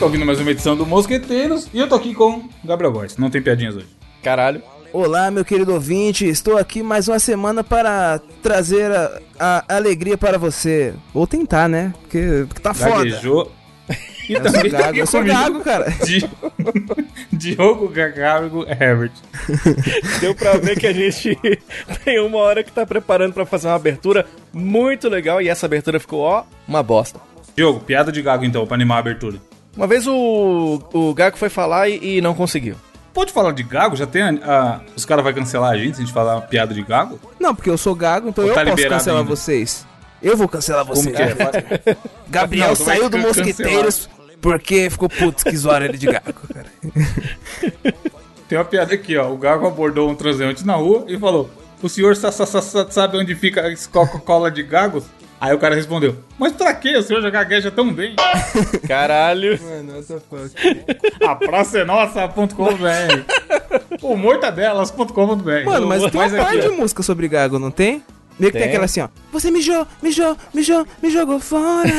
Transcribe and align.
Estão 0.00 0.08
ouvindo 0.08 0.24
mais 0.24 0.40
uma 0.40 0.50
edição 0.50 0.74
do 0.74 0.86
Mosqueteiros 0.86 1.68
e 1.74 1.78
eu 1.78 1.86
tô 1.86 1.94
aqui 1.94 2.14
com 2.14 2.48
Gabriel 2.64 2.90
Góes. 2.90 3.18
Não 3.18 3.28
tem 3.28 3.42
piadinhas 3.42 3.76
hoje. 3.76 3.86
Caralho. 4.22 4.62
Olá, 4.94 5.30
meu 5.30 5.44
querido 5.44 5.74
ouvinte, 5.74 6.26
estou 6.26 6.56
aqui 6.56 6.82
mais 6.82 7.06
uma 7.06 7.18
semana 7.18 7.62
para 7.62 8.18
trazer 8.42 8.90
a, 8.90 9.20
a 9.68 9.76
alegria 9.76 10.16
para 10.16 10.38
você. 10.38 10.94
Ou 11.12 11.26
tentar, 11.26 11.68
né? 11.68 11.92
Porque, 12.00 12.44
porque 12.48 12.62
tá 12.62 12.72
foda. 12.72 13.04
Gaguejou. 13.04 13.52
E 14.26 14.32
Eu 14.32 14.42
sou 14.42 14.52
também 14.52 14.70
tá 14.70 14.78
gago, 14.78 14.98
eu 14.98 15.06
sou 15.06 15.22
gago, 15.22 15.60
cara. 15.60 15.90
Di- 16.06 16.30
Diogo 17.30 17.88
Gagargo 17.88 18.64
Herbert. 18.66 19.12
Deu 20.20 20.34
pra 20.34 20.52
ver 20.54 20.78
que 20.80 20.86
a 20.86 20.94
gente 20.94 21.36
tem 22.06 22.18
uma 22.20 22.38
hora 22.38 22.64
que 22.64 22.72
tá 22.72 22.86
preparando 22.86 23.34
pra 23.34 23.44
fazer 23.44 23.68
uma 23.68 23.74
abertura 23.74 24.24
muito 24.50 25.10
legal 25.10 25.42
e 25.42 25.48
essa 25.48 25.66
abertura 25.66 26.00
ficou, 26.00 26.20
ó, 26.20 26.44
uma 26.66 26.82
bosta. 26.82 27.20
Diogo, 27.54 27.80
piada 27.80 28.10
de 28.10 28.22
gago 28.22 28.46
então, 28.46 28.66
pra 28.66 28.76
animar 28.76 28.96
a 28.96 29.00
abertura. 29.00 29.38
Uma 29.80 29.86
vez 29.86 30.06
o, 30.06 30.78
o 30.92 31.14
Gago 31.14 31.38
foi 31.38 31.48
falar 31.48 31.88
e, 31.88 32.18
e 32.18 32.20
não 32.20 32.34
conseguiu. 32.34 32.76
Pode 33.14 33.32
falar 33.32 33.52
de 33.52 33.62
gago? 33.62 33.96
Já 33.96 34.06
tem 34.06 34.20
a, 34.20 34.28
a- 34.44 34.80
os 34.94 35.06
caras 35.06 35.24
vão 35.24 35.32
cancelar 35.32 35.72
a 35.72 35.78
gente 35.78 35.96
se 35.96 36.02
a 36.02 36.04
gente 36.04 36.12
falar 36.12 36.34
uma 36.36 36.42
piada 36.42 36.74
de 36.74 36.82
gago? 36.82 37.18
Não, 37.40 37.54
porque 37.54 37.70
eu 37.70 37.78
sou 37.78 37.94
gago, 37.94 38.28
então 38.28 38.44
Ou 38.44 38.50
eu 38.50 38.54
tá 38.54 38.62
posso 38.62 38.86
cancelar 38.86 39.20
ainda? 39.22 39.34
vocês. 39.34 39.86
Eu 40.22 40.36
vou 40.36 40.46
cancelar 40.46 40.84
vocês. 40.84 41.16
Como 41.16 41.16
que 41.16 41.22
é? 41.22 41.34
né? 41.34 41.96
Gabriel 42.28 42.68
Não, 42.68 42.76
saiu 42.76 43.08
do 43.08 43.16
Mosqueteiros 43.16 44.06
porque 44.38 44.90
ficou 44.90 45.08
puto 45.08 45.42
que 45.46 45.56
zoaram 45.56 45.86
ele 45.86 45.96
de 45.96 46.06
gago, 46.08 46.34
cara. 46.52 46.66
Tem 48.46 48.58
uma 48.58 48.64
piada 48.66 48.92
aqui, 48.94 49.16
ó. 49.16 49.30
O 49.32 49.36
gago 49.38 49.66
abordou 49.66 50.10
um 50.10 50.14
transeunte 50.14 50.66
na 50.66 50.74
rua 50.74 51.04
e 51.08 51.18
falou: 51.18 51.48
O 51.82 51.88
senhor 51.88 52.14
sa- 52.16 52.30
sa- 52.30 52.44
sa- 52.44 52.60
sa- 52.60 52.90
sabe 52.90 53.16
onde 53.16 53.34
fica 53.34 53.66
a 53.66 53.74
Coca-Cola 53.90 54.50
de 54.50 54.62
gagos? 54.62 55.04
Aí 55.40 55.54
o 55.54 55.58
cara 55.58 55.74
respondeu: 55.74 56.16
Mas 56.38 56.52
pra 56.52 56.74
quê? 56.74 56.96
O 56.98 57.02
senhor 57.02 57.22
já 57.22 57.30
gagueja 57.30 57.70
tão 57.70 57.90
bem. 57.92 58.14
Caralho. 58.86 59.58
Mano, 59.62 59.94
what 59.94 60.06
the 60.06 60.20
fuck. 60.28 61.24
A 61.26 61.34
praça 61.34 61.78
é 61.78 61.84
nossa.com.br. 61.84 62.52
O 64.02 64.16
mortadelas.com.br. 64.16 65.64
Mano, 65.64 65.86
mas 65.86 66.02
tem 66.10 66.20
uma 66.20 66.26
aqui, 66.26 66.36
parte 66.36 66.60
de 66.60 66.68
ó. 66.68 66.72
música 66.72 67.02
sobre 67.02 67.26
gago, 67.26 67.58
não 67.58 67.70
tem? 67.70 68.02
Meio 68.38 68.52
que 68.52 68.58
tem 68.58 68.62
Tem. 68.62 68.70
aquela 68.70 68.86
assim, 68.86 69.00
ó. 69.02 69.08
Você 69.32 69.50
mijou, 69.50 69.86
mijou, 70.02 70.34
mijou, 70.54 70.86
me 71.02 71.10
jogou 71.10 71.38
fora. 71.38 71.90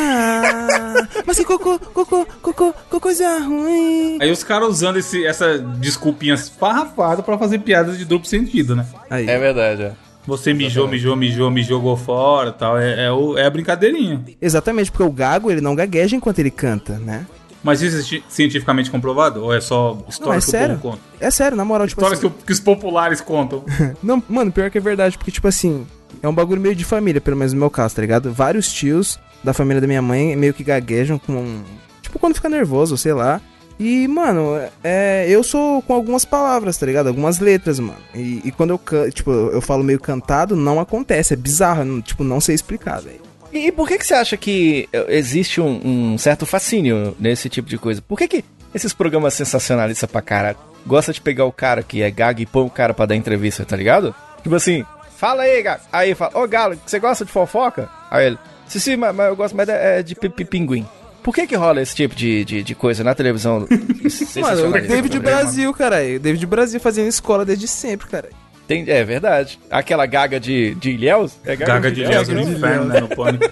Mas 1.23 1.38
que 1.38 1.45
cocô, 1.45 1.78
cocô, 1.78 2.25
cocô, 2.42 2.73
cocô, 2.73 3.00
coisa 3.00 3.38
ruim. 3.38 4.17
Aí 4.19 4.31
os 4.31 4.44
caras 4.44 4.67
usando 4.67 4.97
esse, 4.97 5.23
essa 5.23 5.59
desculpinha 5.59 6.34
esfarrafada 6.34 7.22
pra 7.22 7.38
fazer 7.38 7.59
piadas 7.59 7.95
de 7.95 8.06
duplo 8.06 8.28
sentido, 8.28 8.75
né? 8.75 8.88
Aí. 9.08 9.30
É 9.30 9.38
verdade, 9.38 9.84
é. 9.84 9.92
Você 10.28 10.54
mijou, 10.54 10.88
mijou, 10.88 11.16
mijou, 11.16 11.50
me 11.52 11.64
jogou 11.64 11.98
fora 11.98 12.50
e 12.50 12.54
tal. 12.54 12.78
É, 12.78 13.06
é, 13.06 13.12
o- 13.12 13.38
é 13.38 13.46
a 13.46 13.50
brincadeirinha. 13.50 14.24
Exatamente, 14.42 14.92
porque 14.92 15.04
o 15.04 15.12
gago, 15.12 15.50
ele 15.52 15.62
não 15.62 15.76
gagueja 15.76 16.16
enquanto 16.16 16.40
ele 16.40 16.52
canta, 16.52 17.00
né? 17.00 17.26
Mas 17.64 17.82
isso 17.82 17.98
é 17.98 18.02
ci- 18.02 18.24
cientificamente 18.28 18.90
comprovado? 18.90 19.44
Ou 19.44 19.54
é 19.54 19.62
só 19.62 19.98
história 20.10 20.32
Não, 20.32 20.38
é 20.38 20.40
que 20.40 20.46
sério. 20.46 20.76
o 20.76 20.80
povo 20.80 20.94
conta? 20.98 21.04
É 21.20 21.30
sério, 21.32 21.56
na 21.58 21.64
moral, 21.66 21.88
tipo 21.88 22.02
Histórias 22.02 22.20
assim... 22.20 22.30
que, 22.40 22.46
que 22.46 22.52
os 22.54 22.60
populares 22.60 23.22
contam. 23.22 23.64
Não, 24.02 24.22
mano, 24.28 24.52
pior 24.52 24.70
que 24.72 24.78
é 24.78 24.81
verdade, 24.81 25.18
porque, 25.18 25.31
tipo 25.31 25.48
assim, 25.48 25.86
é 26.24 26.28
um 26.28 26.34
bagulho 26.34 26.60
meio 26.62 26.76
de 26.76 26.84
família, 26.84 27.22
pelo 27.22 27.38
menos 27.38 27.54
no 27.54 27.60
meu 27.60 27.70
caso, 27.70 27.96
tá 27.96 28.02
ligado? 28.02 28.31
Vários 28.31 28.72
tios 28.72 29.20
da 29.44 29.54
família 29.54 29.80
da 29.81 29.88
minha 29.88 30.02
mãe 30.02 30.36
meio 30.36 30.54
que 30.54 30.64
gaguejam 30.64 31.20
com. 31.20 31.62
Tipo, 32.02 32.18
quando 32.20 32.36
fica 32.36 32.50
nervoso, 32.50 32.98
sei 32.98 33.14
lá. 33.14 33.40
E, 33.84 34.08
mano, 34.08 34.62
é, 34.84 35.25
eu 35.28 35.42
sou 35.42 35.81
com 35.81 35.94
algumas 35.96 36.24
palavras, 36.24 36.78
tá 36.78 36.86
ligado? 36.86 37.08
Algumas 37.08 37.40
letras, 37.40 37.80
mano. 37.80 37.97
E, 38.14 38.40
e 38.46 38.52
quando 38.52 38.80
eu 38.94 39.12
tipo, 39.12 39.31
eu 39.31 39.59
falo 39.59 39.84
meio 39.84 40.00
cantado, 40.00 40.56
não 40.56 40.80
acontece, 40.80 41.34
é 41.34 41.36
bizarro, 41.38 41.84
não- 41.84 42.00
tipo, 42.00 42.24
não 42.24 42.40
sei 42.40 42.53
explicar, 42.53 43.02
velho. 43.02 43.19
E, 43.52 43.72
por 43.72 43.88
que, 43.88 43.97
que 43.97 44.06
você 44.06 44.14
acha 44.14 44.38
que 44.38 44.88
eh, 44.94 45.06
existe 45.18 45.59
um, 45.59 45.81
um 46.14 46.18
certo 46.19 46.46
fascínio 46.46 47.16
nesse 47.19 47.50
tipo 47.50 47.68
de 47.68 47.78
coisa? 47.80 48.03
Por 48.03 48.19
que, 48.19 48.28
que 48.28 48.46
esses 48.74 48.94
programas 48.94 49.34
sensacionalistas 49.34 50.09
pra 50.09 50.22
caralho 50.22 50.58
gostam 50.86 51.12
de 51.12 51.19
pegar 51.19 51.46
o 51.46 51.52
cara 51.52 51.81
que 51.81 52.03
é 52.03 52.12
gago 52.12 52.40
e 52.40 52.46
põe 52.46 52.63
o 52.66 52.69
cara 52.69 52.94
pra 52.94 53.08
dar 53.08 53.16
entrevista, 53.16 53.66
tá 53.66 53.75
ligado? 53.75 54.13
Tipo 54.44 54.56
assim, 54.56 54.86
fala 55.18 55.42
aí, 55.42 55.62
gago. 55.63 55.81
Aí 55.92 56.13
fala, 56.13 56.38
ô 56.40 56.48
galo, 56.48 56.78
você 56.86 57.00
gosta 57.00 57.25
de 57.25 57.31
fofoca? 57.31 57.90
Aí 58.12 58.28
ele, 58.28 58.38
sim, 58.68 58.78
sim, 58.80 58.96
mas, 58.96 59.13
mas 59.16 59.28
eu 59.28 59.36
gosto 59.36 59.56
mais 59.56 59.68
de, 59.68 59.74
é, 59.74 60.02
de 60.03 60.13
pi- 60.16 60.46
pinguim. 60.46 60.86
Por 61.24 61.36
que 61.36 61.46
que 61.46 61.56
rola 61.56 61.82
esse 61.82 61.96
tipo 61.96 62.16
de, 62.16 62.44
de, 62.44 62.64
de 62.64 62.76
coisa 62.76 63.04
na 63.04 63.14
televisão? 63.14 63.68
Mano, 64.42 64.70
o 64.70 64.72
David? 64.72 65.20
Brasil, 65.20 65.72
caralho. 65.74 66.16
O 66.16 66.20
David 66.20 66.46
Brasil 66.46 66.80
fazendo 66.80 67.08
escola 67.08 67.46
desde 67.46 67.68
sempre, 67.68 68.08
cara. 68.08 68.30
Tem, 68.68 68.90
é 68.90 69.04
verdade. 69.04 69.60
Aquela 69.70 70.06
gaga 70.06 70.40
de, 70.40 70.74
de 70.76 70.92
Ilhéus? 70.92 71.34
É 71.46 71.56
Gaga 71.56 71.92
de 71.92 72.02
Ilhéus 72.02 72.30
no 72.30 72.36
né? 72.36 72.44
inferno, 72.44 72.86
né? 72.86 73.02
No 73.02 73.10
pânico. 73.10 73.44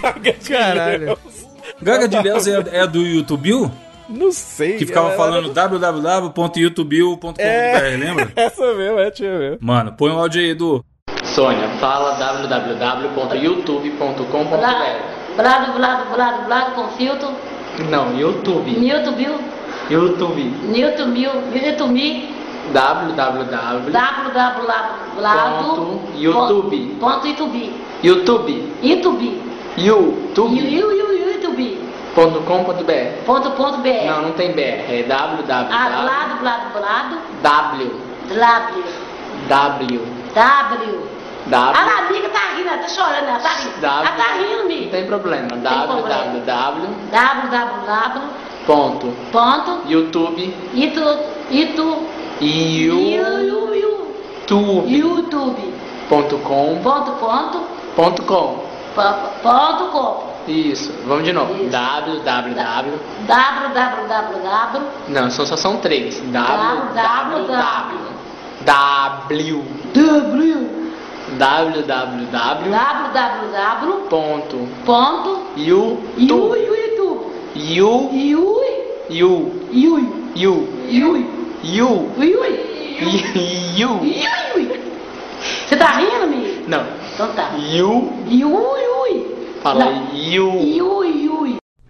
Gaga 0.00 0.32
de 0.32 0.48
Caralho. 0.48 1.02
Ilhéus. 1.02 1.18
Gaga 1.82 2.08
de 2.08 2.16
Ilhéus 2.16 2.46
é, 2.46 2.64
é 2.72 2.80
a 2.80 2.86
do 2.86 3.02
YouTube? 3.02 3.70
Não 4.08 4.32
sei. 4.32 4.78
Que 4.78 4.86
ficava 4.86 5.10
falando 5.10 5.52
www.youtube.com.br, 5.52 7.38
É. 7.38 7.94
lembra? 7.96 8.32
Essa 8.34 8.74
mesmo, 8.74 8.98
é, 8.98 9.10
tinha 9.10 9.38
mesmo. 9.38 9.58
Mano, 9.60 9.92
põe 9.92 10.10
o 10.10 10.18
áudio 10.18 10.40
aí, 10.40 10.48
Edu. 10.50 10.82
Sônia, 11.24 11.68
fala 11.78 12.18
www.youtube.com.br 12.18 15.17
Blado, 15.38 15.72
blado, 15.74 16.12
blado, 16.12 16.42
blado 16.46 16.72
com 16.72 16.88
filtro. 16.96 17.28
Não, 17.88 18.12
YouTube. 18.18 18.72
YouTube. 18.72 19.30
Mil, 19.86 20.88
Newton 20.88 21.86
mil, 21.86 22.22
www. 22.72 23.92
www. 23.92 24.90
YouTube. 26.16 26.96
Ponto 26.98 27.26
YouTube. 27.28 27.72
YouTube. 28.02 28.72
YouTube. 28.82 29.42
YouTube. 29.76 30.56
You, 30.56 30.66
you, 30.66 30.92
you, 30.92 31.30
YouTube. 31.30 31.88
Ponto 32.16 32.40
com 32.40 32.64
ponto 32.64 32.82
br. 32.82 33.22
Ponto, 33.24 33.50
ponto 33.52 33.78
BR. 33.78 34.06
Não, 34.06 34.22
não 34.22 34.32
tem 34.32 34.50
BR. 34.50 34.90
É 34.90 35.04
www. 35.06 35.68
Ah, 35.70 36.02
blado, 36.02 36.40
blado, 36.40 36.72
blado. 36.72 37.16
W. 37.44 37.92
W. 38.28 38.84
W. 39.48 40.00
W. 40.34 41.17
A 41.48 41.70
W. 41.72 42.06
amiga 42.06 42.28
tá 42.28 42.40
rindo, 42.56 42.68
ela 42.68 42.78
tá 42.78 42.88
chorando, 42.88 43.28
ela 43.28 43.38
tá 43.38 43.48
rindo. 43.50 43.84
Ela 43.84 44.02
tá 44.12 44.32
rindo, 44.34 44.58
Não 44.58 44.66
mi. 44.68 44.88
tem 44.90 45.06
problema. 45.06 45.48
www. 45.48 46.88
www. 47.10 48.22
Ponto. 48.66 49.06
Ponto. 49.32 49.80
YouTube. 49.88 50.54
YouTube. 50.74 51.24
YouTube. 54.86 55.74
Ponto 56.08 56.38
com. 56.38 56.80
Ponto, 56.82 57.12
ponto. 57.12 57.60
Ponto 57.96 58.22
com. 58.22 58.68
Ponto, 59.42 59.84
com. 59.90 60.28
Isso. 60.46 60.92
Vamos 61.06 61.24
de 61.24 61.32
novo. 61.32 61.54
Isso. 61.54 61.70
www. 61.70 62.98
www. 63.26 64.82
Não, 65.08 65.30
só, 65.30 65.46
só 65.46 65.56
são 65.56 65.78
três. 65.78 66.20
www. 66.20 67.98
W. 68.64 69.64
W. 69.94 70.87
www. 71.36 72.70
www. 72.70 74.08
Ponto. 74.08 74.68
Ponto. 74.84 75.42
You, 75.56 75.98
You. 76.16 76.54
you, 76.54 76.76
You. 77.56 78.10
you, 79.10 79.38
You. 79.70 80.68
you, 80.72 81.08
You. 81.62 82.08
you. 83.76 84.78
Você 85.68 85.76
tá 85.76 85.92
rindo, 85.92 86.24
amigo? 86.24 86.64
Não. 86.66 86.84
Então 87.14 87.28
tá. 87.32 87.50
You, 87.58 88.12
you. 88.28 88.68
Fala 89.62 89.86
you. 90.14 90.97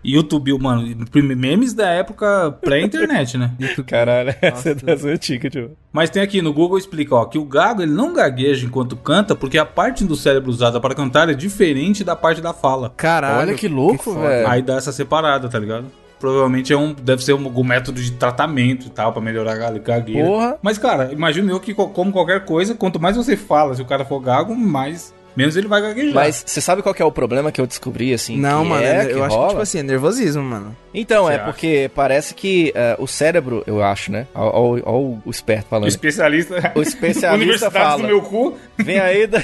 You, 0.09 0.15
you. 0.17 0.29
YouTube, 0.29 0.59
mano, 0.59 0.85
memes 1.15 1.73
da 1.73 1.89
época 1.89 2.51
pré-internet, 2.61 3.39
né? 3.39 3.53
Caralho, 3.87 4.35
essa 4.43 4.71
é 4.71 4.75
das 4.75 5.05
antigas, 5.05 5.51
tio. 5.51 5.71
Mas 5.93 6.11
tem 6.11 6.23
aqui 6.23 6.43
no 6.43 6.53
Google 6.53 6.77
explica, 6.79 7.15
ó, 7.15 7.25
que 7.25 7.39
o 7.39 7.45
gago 7.45 7.83
ele 7.83 7.93
não 7.93 8.13
gagueja 8.13 8.67
enquanto 8.67 8.97
canta, 8.97 9.35
porque 9.35 9.57
a 9.59 9.65
parte 9.65 10.05
do 10.05 10.15
cérebro 10.17 10.51
usada 10.51 10.81
para 10.81 10.95
cantar 10.95 11.29
é 11.29 11.35
diferente 11.35 12.05
da 12.05 12.15
parte 12.15 12.41
da 12.41 12.53
fala. 12.53 12.93
Caralho. 12.97 13.41
Olha 13.41 13.55
que 13.55 13.69
louco, 13.69 14.13
velho. 14.15 14.49
Aí 14.49 14.61
dá 14.63 14.77
essa 14.77 14.93
separada, 14.93 15.49
tá 15.49 15.59
ligado? 15.59 15.87
Provavelmente 16.21 16.73
é 16.73 16.77
um, 16.77 16.93
deve 16.93 17.23
ser 17.25 17.33
um, 17.33 17.63
método 17.65 18.03
de 18.03 18.11
tratamento 18.13 18.87
e 18.89 18.91
tal, 18.91 19.13
pra 19.13 19.23
melhorar 19.23 19.53
a 19.63 19.79
gagueira. 19.79 20.27
Porra. 20.27 20.59
Mas, 20.61 20.77
cara, 20.77 21.11
imagino 21.13 21.51
eu 21.51 21.61
que, 21.61 21.73
co- 21.73 21.89
como 21.89 22.11
qualquer 22.13 22.45
coisa, 22.45 22.75
quanto 22.75 23.01
mais 23.01 23.17
você 23.17 23.37
fala, 23.37 23.75
se 23.75 23.83
o 23.83 23.85
cara 23.87 24.05
for 24.05 24.19
gago, 24.21 24.55
mais 24.55 25.15
menos 25.37 25.57
ele 25.57 25.69
vai 25.69 25.81
gaguejar. 25.81 26.15
Mas 26.15 26.43
você 26.47 26.61
sabe 26.61 26.83
qual 26.83 26.95
que 26.95 27.01
é 27.03 27.05
o 27.05 27.13
problema 27.13 27.53
que 27.53 27.61
eu 27.61 27.67
descobri, 27.67 28.13
assim? 28.13 28.37
Não, 28.37 28.63
que 28.65 28.69
mano, 28.71 28.85
é, 28.85 29.05
eu 29.05 29.17
que 29.17 29.21
acho 29.23 29.35
rola? 29.37 29.43
que, 29.47 29.51
tipo 29.51 29.63
assim, 29.63 29.79
é 29.79 29.83
nervosismo, 29.83 30.43
mano. 30.43 30.77
Então, 30.93 31.25
Você 31.27 31.33
é 31.33 31.37
acha? 31.37 31.45
porque 31.45 31.91
parece 31.95 32.35
que 32.35 32.73
eh, 32.75 32.97
o 32.99 33.07
cérebro, 33.07 33.63
eu 33.67 33.83
acho, 33.83 34.11
né? 34.11 34.27
Olha 34.35 34.83
o 34.87 35.21
esperto 35.31 35.67
o 35.67 35.69
falando. 35.71 35.89
especialista. 35.89 36.73
O 36.75 36.83
especialista 36.83 37.35
Universidade 37.37 37.73
fala. 37.75 38.03
do 38.03 38.09
meu 38.09 38.23
cu. 38.23 38.57
Vem 38.77 38.99
aí, 38.99 39.27
da... 39.29 39.41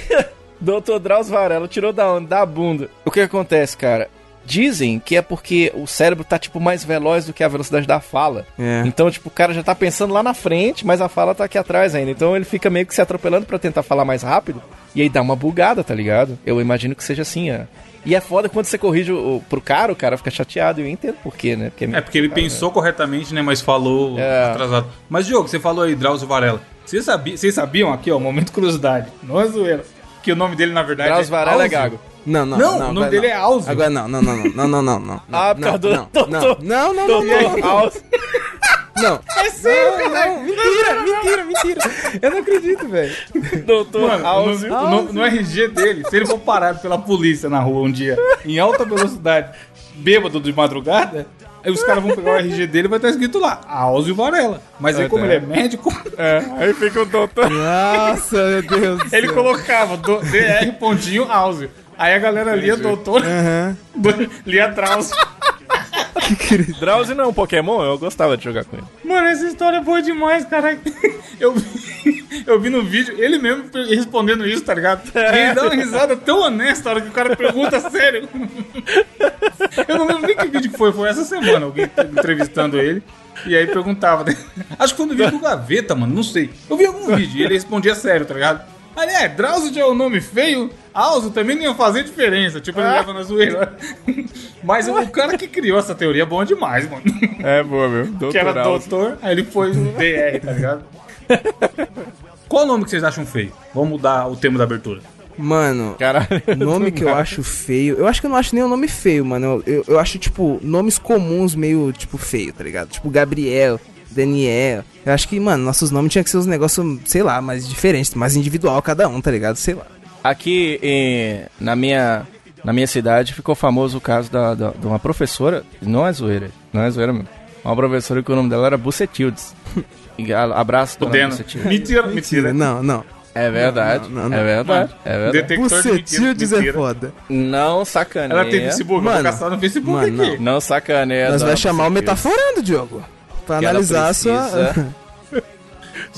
Dr. 0.61 0.99
Drauzio 1.01 1.33
Varela, 1.35 1.69
tirou 1.69 1.93
da 1.93 2.11
onde? 2.13 2.27
Da 2.27 2.45
bunda. 2.47 2.89
O 3.05 3.11
que 3.11 3.21
acontece, 3.21 3.77
cara? 3.77 4.09
Dizem 4.47 4.99
que 4.99 5.17
é 5.17 5.23
porque 5.23 5.73
o 5.75 5.87
cérebro 5.87 6.25
tá, 6.25 6.39
tipo, 6.39 6.61
mais 6.61 6.85
veloz 6.85 7.27
do 7.27 7.33
que 7.33 7.43
a 7.43 7.49
velocidade 7.49 7.87
da 7.87 7.99
fala. 8.01 8.47
É. 8.59 8.83
Então, 8.85 9.11
tipo, 9.11 9.29
o 9.29 9.33
cara 9.33 9.55
já 9.55 9.63
tá 9.63 9.75
pensando 9.75 10.13
lá 10.13 10.23
na 10.23 10.35
frente, 10.35 10.87
mas 10.87 11.01
a 11.01 11.09
fala 11.09 11.35
tá 11.35 11.45
aqui 11.45 11.57
atrás 11.57 11.95
ainda. 11.95 12.11
Então 12.11 12.37
ele 12.37 12.45
fica 12.45 12.69
meio 12.69 12.85
que 12.87 12.95
se 12.95 13.01
atropelando 13.01 13.47
pra 13.47 13.59
tentar 13.59 13.83
falar 13.83 14.05
mais 14.05 14.23
rápido. 14.23 14.63
E 14.95 15.01
aí 15.03 15.09
dá 15.09 15.23
uma 15.23 15.35
bugada, 15.35 15.83
tá 15.83 15.95
ligado? 15.95 16.39
Eu 16.45 16.61
imagino 16.61 16.95
que 16.95 17.03
seja 17.03 17.23
assim, 17.23 17.51
é. 17.51 17.67
E 18.07 18.15
é 18.15 18.21
foda 18.21 18.51
quando 18.51 18.67
você 18.67 18.77
corrige 18.77 19.11
o, 19.13 19.43
pro 19.49 19.63
cara, 19.63 19.91
o 19.91 19.97
cara 19.97 20.19
fica 20.19 20.31
chateado. 20.31 20.79
E 20.81 20.85
eu 20.85 20.89
entendo 20.89 21.17
por 21.23 21.35
quê, 21.35 21.57
né? 21.57 21.71
Porque 21.71 21.85
É 21.87 22.01
porque 22.03 22.19
ele 22.19 22.29
pensou 22.29 22.71
corretamente, 22.71 23.33
né? 23.33 23.41
Mas 23.41 23.63
falou 23.63 24.19
É. 24.19 24.51
atrasado. 24.51 24.89
Mas, 25.09 25.27
Diogo, 25.27 25.49
você 25.49 25.59
falou 25.59 25.85
aí, 25.85 25.95
Drauzio 25.95 26.29
Varela. 26.29 26.61
Vocês, 26.85 27.03
sabi- 27.03 27.39
vocês 27.39 27.55
sabiam 27.55 27.91
aqui, 27.95 28.11
ó, 28.11 28.19
momento 28.21 28.53
curiosidade. 28.53 29.09
Não 29.23 29.41
é 29.41 29.47
zoeira. 29.47 29.85
Que 30.23 30.33
o 30.33 30.37
nome 30.37 30.55
dele, 30.55 30.73
na 30.73 30.83
verdade, 30.83 31.09
Drauzio 31.09 31.31
Varela 31.31 31.65
é 31.65 31.69
gago. 31.69 31.99
Não, 32.27 32.47
não, 32.47 32.59
Não, 32.59 32.79
não. 32.79 32.91
o 32.91 32.93
nome 32.95 33.11
dele 33.11 33.27
é 33.27 33.35
Áuzio. 33.35 33.71
Agora 33.71 33.91
não, 33.91 34.09
não, 34.09 34.23
não, 34.23 34.37
não, 34.37 34.45
não, 34.49 34.69
não, 34.69 34.83
não, 34.83 34.99
não. 35.01 35.23
Ah, 35.33 35.55
por 35.55 35.61
não, 35.61 35.69
causa 35.69 35.79
do 35.79 35.89
não, 35.91 36.09
não, 36.15 36.27
não, 36.27 36.41
não, 36.41 36.95
não, 36.95 36.95
não, 36.95 37.07
Doutor 37.07 38.03
não. 38.97 39.21
É 39.37 39.51
sério, 39.51 40.09
não, 40.09 40.43
mentira, 40.45 41.03
mentira, 41.03 41.45
mentira. 41.45 41.81
Eu 42.23 42.31
não 42.31 42.39
acredito, 42.39 42.89
velho. 42.89 43.15
Doutor 43.67 44.23
House. 44.23 44.63
no, 44.63 44.91
no- 45.03 45.13
no 45.13 45.25
RG 45.25 45.69
dele, 45.69 46.05
se 46.09 46.17
ele 46.17 46.27
for 46.27 46.39
parado 46.39 46.79
pela 46.79 46.97
polícia 46.97 47.51
na 47.51 47.59
rua 47.59 47.83
um 47.83 47.91
dia, 47.93 48.17
em 48.47 48.59
alta 48.59 48.85
velocidade, 48.85 49.51
bêbado 49.97 50.41
de 50.41 50.53
madrugada, 50.53 51.27
aí 51.63 51.73
os 51.73 51.83
caras 51.83 52.03
vão 52.05 52.15
pegar 52.15 52.33
o 52.35 52.37
RG 52.37 52.67
dele 52.69 52.87
e 52.87 52.89
vai 52.91 52.99
estar 52.99 53.09
escrito 53.11 53.39
lá, 53.41 53.61
Áuzio 53.69 54.15
Varela. 54.15 54.63
Mas 54.79 54.99
aí, 54.99 55.09
como 55.09 55.25
ele 55.25 55.35
é 55.35 55.41
médico, 55.41 55.93
É, 56.17 56.45
aí 56.59 56.73
fica 56.73 57.03
o 57.03 57.05
doutor. 57.05 57.51
Nossa, 57.51 58.37
meu 58.37 58.63
Deus 58.63 59.11
do 59.11 59.17
ele 59.17 59.29
colocava 59.33 59.97
DR 59.97 60.73
pontinho 60.79 61.31
Áuzio. 61.31 61.69
Aí 61.99 62.15
a 62.15 62.19
galera 62.19 62.55
lia 62.57 62.77
doutor, 62.77 63.23
do- 63.23 64.31
lia 64.47 64.69
Drauzio. 64.69 65.17
Drauzio 66.81 67.15
não 67.15 67.25
é 67.25 67.27
um 67.29 67.35
Pokémon, 67.35 67.83
eu 67.85 67.99
gostava 67.99 68.37
de 68.37 68.45
jogar 68.45 68.65
com 68.65 68.77
ele. 68.77 68.87
Mano, 69.05 69.27
essa 69.29 69.47
história 69.47 69.77
é 69.79 69.81
boa 69.81 70.01
demais, 70.03 70.45
cara. 70.45 70.79
Eu 71.41 71.53
vi, 71.53 72.45
eu 72.47 72.61
vi 72.61 72.71
no 72.71 72.85
vídeo 72.85 73.17
ele 73.19 73.39
mesmo 73.39 73.65
respondendo 73.89 74.47
isso, 74.47 74.63
tá 74.63 74.73
ligado? 74.73 75.03
E 75.13 75.19
ele 75.19 75.53
dá 75.53 75.65
uma 75.65 75.75
risada 75.75 76.17
tão 76.17 76.41
honesta 76.43 76.85
na 76.85 76.91
hora 76.93 77.01
que 77.01 77.09
o 77.09 77.13
cara 77.13 77.35
pergunta 77.35 77.81
sério. 77.91 78.29
Eu 79.89 79.99
não 79.99 80.07
lembro 80.07 80.23
nem 80.29 80.37
que 80.37 80.47
vídeo 80.47 80.71
que 80.71 80.79
foi, 80.79 80.93
foi 80.93 81.09
essa 81.09 81.25
semana, 81.25 81.67
alguém 81.67 81.91
entrevistando 82.13 82.79
ele. 82.81 83.03
E 83.47 83.57
aí 83.57 83.67
perguntava. 83.67 84.23
né? 84.25 84.37
Acho 84.79 84.95
que 84.95 84.99
foi 84.99 85.07
no 85.07 85.15
vídeo 85.17 85.33
do 85.33 85.41
Gaveta, 85.41 85.95
mano, 85.97 86.15
não 86.15 86.23
sei. 86.23 86.51
Eu 86.71 86.77
vi 86.77 86.87
algum 86.87 87.17
vídeo 87.17 87.37
e 87.41 87.43
ele 87.43 87.55
respondia 87.55 87.97
sério, 87.97 88.25
tá 88.25 88.33
ligado? 88.35 88.65
Ali 88.97 89.13
é, 89.13 89.29
Drauzio 89.29 89.73
já 89.75 89.81
é 89.81 89.87
um 89.87 89.95
nome 89.95 90.21
feio, 90.21 90.71
Alzo 90.93 91.31
também 91.31 91.57
não 91.57 91.63
ia 91.63 91.75
fazer 91.75 92.05
diferença. 92.05 92.61
Tipo, 92.61 92.81
ele 92.81 92.89
leva 92.89 93.13
na 93.13 93.23
zoeira. 93.23 93.77
Mas 94.63 94.89
o 94.89 95.07
cara 95.09 95.37
que 95.37 95.49
criou 95.49 95.79
essa 95.79 95.95
teoria 95.95 96.23
é 96.23 96.27
bom 96.27 96.45
demais, 96.45 96.89
mano. 96.89 97.03
É 97.41 97.63
boa, 97.63 97.89
meu. 97.89 98.07
Doutor 98.07 98.31
Que 98.33 98.39
era 98.39 98.53
House. 98.53 98.87
doutor, 98.87 99.19
aí 99.21 99.33
ele 99.33 99.45
foi 99.45 99.73
DR, 99.75 100.41
tá 100.45 100.53
ligado? 100.53 100.85
Qual 102.49 102.67
nome 102.67 102.85
que 102.85 102.91
vocês 102.91 103.03
acham 103.05 103.27
feio? 103.27 103.53
Vamos 103.75 103.91
mudar 103.91 104.29
o 104.29 104.37
tema 104.37 104.59
da 104.59 104.65
abertura. 104.65 105.01
Mano, 105.37 105.97
Caralho. 105.99 106.29
nome 106.57 106.93
que 106.93 107.03
eu 107.03 107.13
acho 107.13 107.43
feio. 107.43 107.97
Eu 107.97 108.07
acho 108.07 108.21
que 108.21 108.27
eu 108.27 108.31
não 108.31 108.37
acho 108.37 108.55
nenhum 108.55 108.69
nome 108.69 108.87
feio, 108.87 109.25
mano. 109.25 109.63
Eu, 109.67 109.75
eu, 109.75 109.85
eu 109.89 109.99
acho, 109.99 110.17
tipo, 110.19 110.61
nomes 110.63 110.97
comuns 110.97 111.57
meio, 111.57 111.93
tipo, 111.93 112.17
feio, 112.17 112.53
tá 112.53 112.63
ligado? 112.63 112.91
Tipo, 112.91 113.11
Gabriel, 113.11 113.81
Daniel. 114.11 114.85
Eu 115.05 115.13
acho 115.13 115.29
que, 115.29 115.39
mano, 115.41 115.65
nossos 115.65 115.91
nomes 115.91 116.13
tinham 116.13 116.25
que 116.25 116.31
ser 116.31 116.37
uns 116.39 116.47
negócios, 116.47 116.99
sei 117.05 117.23
lá, 117.23 117.41
mais 117.41 117.69
diferentes, 117.69 118.15
mais 118.15 118.37
individual 118.37 118.81
cada 118.83 119.09
um, 119.09 119.21
tá 119.21 119.31
ligado? 119.31 119.57
Sei 119.57 119.75
lá. 119.75 119.87
Aqui 120.23 120.79
em- 120.83 121.43
na, 121.61 121.77
minha, 121.77 122.27
na 122.65 122.73
minha 122.73 122.87
cidade 122.87 123.35
ficou 123.35 123.55
famoso 123.55 123.99
o 123.99 124.01
caso 124.01 124.31
da, 124.31 124.55
da- 124.55 124.71
de 124.71 124.87
uma 124.87 124.99
professora, 124.99 125.63
não 125.83 126.07
é 126.07 126.13
zoeira, 126.13 126.51
não 126.73 126.83
é 126.83 126.91
zoeira 126.91 127.13
mesmo. 127.13 127.29
Uma 127.65 127.77
professora 127.77 128.23
que 128.23 128.31
o 128.33 128.37
nome 128.37 128.49
dela 128.51 128.67
era 128.67 128.77
Bucetildes. 128.79 129.55
Abraço, 130.55 130.99
dona. 130.99 131.29
Bucetildes. 131.29 131.67
Mentira, 131.69 132.07
mentira. 132.07 132.53
Não, 132.55 132.83
não. 132.83 133.05
É 133.37 133.51
verdade, 133.51 134.09
Não, 134.11 134.23
não, 134.23 134.29
não. 134.29 134.39
é 134.39 134.45
verdade, 134.45 134.95
é 135.05 135.11
verdade. 135.19 135.33
Detector 135.33 135.69
de 135.83 135.89
Bucetildes 136.03 136.53
é 136.53 136.73
foda. 136.73 137.13
Não 137.29 137.85
sacaneia. 137.85 138.39
Ela 138.41 138.49
tem 138.49 138.61
Facebook, 138.61 138.93
eu 138.99 139.03
vou 139.03 139.13
Mano, 139.13 139.25
caçar 139.25 139.51
no 139.51 139.59
Facebook 139.59 139.91
mano, 139.91 140.23
aqui. 140.23 140.39
Não 140.43 140.61
sacaneia. 140.61 141.31
Nós 141.31 141.43
vai 141.43 141.57
chamar 141.57 141.89
o. 141.89 141.91
Metaforando, 141.91 142.63
Diogo. 142.63 143.03
Pra 143.47 143.59
Que 143.59 143.67
analisar 143.67 144.09
a 144.09 144.15
sua... 144.15 144.51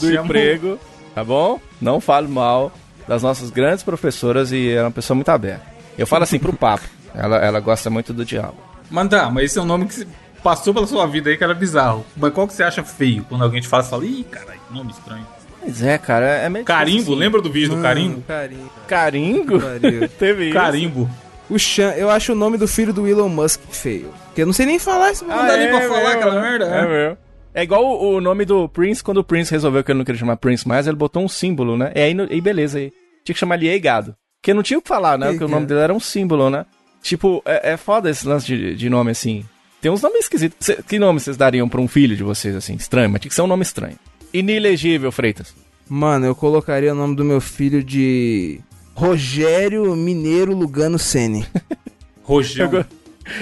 do 0.00 0.14
emprego, 0.14 0.78
tá 1.14 1.24
bom? 1.24 1.60
Não 1.80 2.00
fale 2.00 2.28
mal 2.28 2.72
das 3.06 3.22
nossas 3.22 3.50
grandes 3.50 3.82
professoras 3.82 4.52
e 4.52 4.70
é 4.70 4.82
uma 4.82 4.90
pessoa 4.90 5.14
muito 5.14 5.28
aberta. 5.28 5.62
Eu 5.96 6.06
falo 6.06 6.24
assim 6.24 6.38
pro 6.38 6.52
papo. 6.52 6.84
Ela, 7.14 7.36
ela 7.38 7.60
gosta 7.60 7.88
muito 7.88 8.12
do 8.12 8.24
diálogo. 8.24 8.58
Mas 8.90 9.08
tá, 9.08 9.30
mas 9.30 9.44
esse 9.44 9.58
é 9.58 9.62
um 9.62 9.66
nome 9.66 9.86
que 9.86 10.06
passou 10.42 10.74
pela 10.74 10.86
sua 10.86 11.06
vida 11.06 11.30
aí 11.30 11.36
que 11.36 11.44
era 11.44 11.54
bizarro. 11.54 12.04
Mas 12.16 12.32
qual 12.32 12.46
que 12.46 12.52
você 12.52 12.62
acha 12.62 12.82
feio? 12.82 13.24
Quando 13.28 13.42
alguém 13.42 13.60
te 13.60 13.68
fala, 13.68 13.82
você 13.82 13.90
fala, 13.90 14.04
ih, 14.04 14.24
caralho, 14.24 14.60
nome 14.70 14.92
estranho. 14.92 15.26
Pois 15.60 15.82
é, 15.82 15.98
cara, 15.98 16.26
é 16.26 16.48
meio 16.48 16.64
Carimbo, 16.64 17.12
assim. 17.12 17.14
lembra 17.16 17.40
do 17.42 17.50
vídeo 17.50 17.74
do 17.74 17.82
carimbo? 17.82 18.22
Carinho. 18.22 18.70
Caringo? 18.86 19.60
Pariu. 19.60 20.08
Teve 20.18 20.44
isso. 20.44 20.54
Carimbo. 20.54 21.10
O 21.48 21.58
Chan, 21.58 21.92
eu 21.92 22.10
acho 22.10 22.32
o 22.32 22.34
nome 22.36 22.58
do 22.58 22.66
filho 22.66 22.92
do 22.92 23.06
Elon 23.06 23.28
Musk 23.28 23.60
feio. 23.70 24.12
Porque 24.26 24.42
eu 24.42 24.46
não 24.46 24.52
sei 24.52 24.66
nem 24.66 24.78
falar 24.78 25.12
esse 25.12 25.24
Não 25.24 25.46
dá 25.46 25.56
nem 25.56 25.68
pra 25.68 25.80
falar 25.88 26.12
aquela 26.12 26.40
merda, 26.40 26.64
É 26.66 26.68
né? 26.82 26.88
mesmo. 26.88 27.18
É 27.54 27.62
igual 27.62 27.84
o, 27.84 28.16
o 28.16 28.20
nome 28.20 28.44
do 28.44 28.68
Prince, 28.68 29.02
quando 29.02 29.18
o 29.18 29.24
Prince 29.24 29.50
resolveu 29.50 29.82
que 29.82 29.90
ele 29.90 29.98
não 29.98 30.04
queria 30.04 30.18
chamar 30.18 30.36
Prince 30.36 30.66
mais, 30.68 30.86
ele 30.86 30.96
botou 30.96 31.22
um 31.24 31.28
símbolo, 31.28 31.76
né? 31.76 31.92
E 31.94 32.00
aí, 32.00 32.12
no- 32.14 32.26
e 32.30 32.40
beleza, 32.40 32.78
aí. 32.78 32.92
Tinha 33.24 33.32
que 33.34 33.38
chamar 33.40 33.54
ele 33.56 33.68
Eigado. 33.68 34.14
Porque 34.42 34.52
não 34.52 34.62
tinha 34.62 34.78
o 34.78 34.82
que 34.82 34.88
falar, 34.88 35.16
né? 35.18 35.28
Porque 35.30 35.44
o 35.44 35.48
nome 35.48 35.66
dele 35.66 35.80
era 35.80 35.94
um 35.94 36.00
símbolo, 36.00 36.50
né? 36.50 36.66
Tipo, 37.02 37.40
é, 37.46 37.72
é 37.72 37.76
foda 37.76 38.10
esse 38.10 38.26
lance 38.26 38.46
de, 38.46 38.74
de 38.74 38.90
nome 38.90 39.10
assim. 39.12 39.44
Tem 39.80 39.90
uns 39.90 40.02
nomes 40.02 40.20
esquisitos. 40.20 40.58
Cê- 40.60 40.80
que 40.86 40.98
nome 40.98 41.18
vocês 41.20 41.36
dariam 41.36 41.68
pra 41.68 41.80
um 41.80 41.88
filho 41.88 42.16
de 42.16 42.22
vocês, 42.22 42.54
assim? 42.56 42.74
Estranho, 42.74 43.08
mas 43.08 43.20
tinha 43.20 43.28
que 43.30 43.34
ser 43.34 43.42
um 43.42 43.46
nome 43.46 43.62
estranho. 43.62 43.96
Inelegível, 44.34 45.10
Freitas. 45.10 45.54
Mano, 45.88 46.26
eu 46.26 46.34
colocaria 46.34 46.92
o 46.92 46.96
nome 46.96 47.14
do 47.16 47.24
meu 47.24 47.40
filho 47.40 47.82
de 47.82 48.60
Rogério 48.96 49.94
Mineiro 49.94 50.54
Lugano 50.54 50.98
Sene. 50.98 51.46
Rojão. 52.24 52.82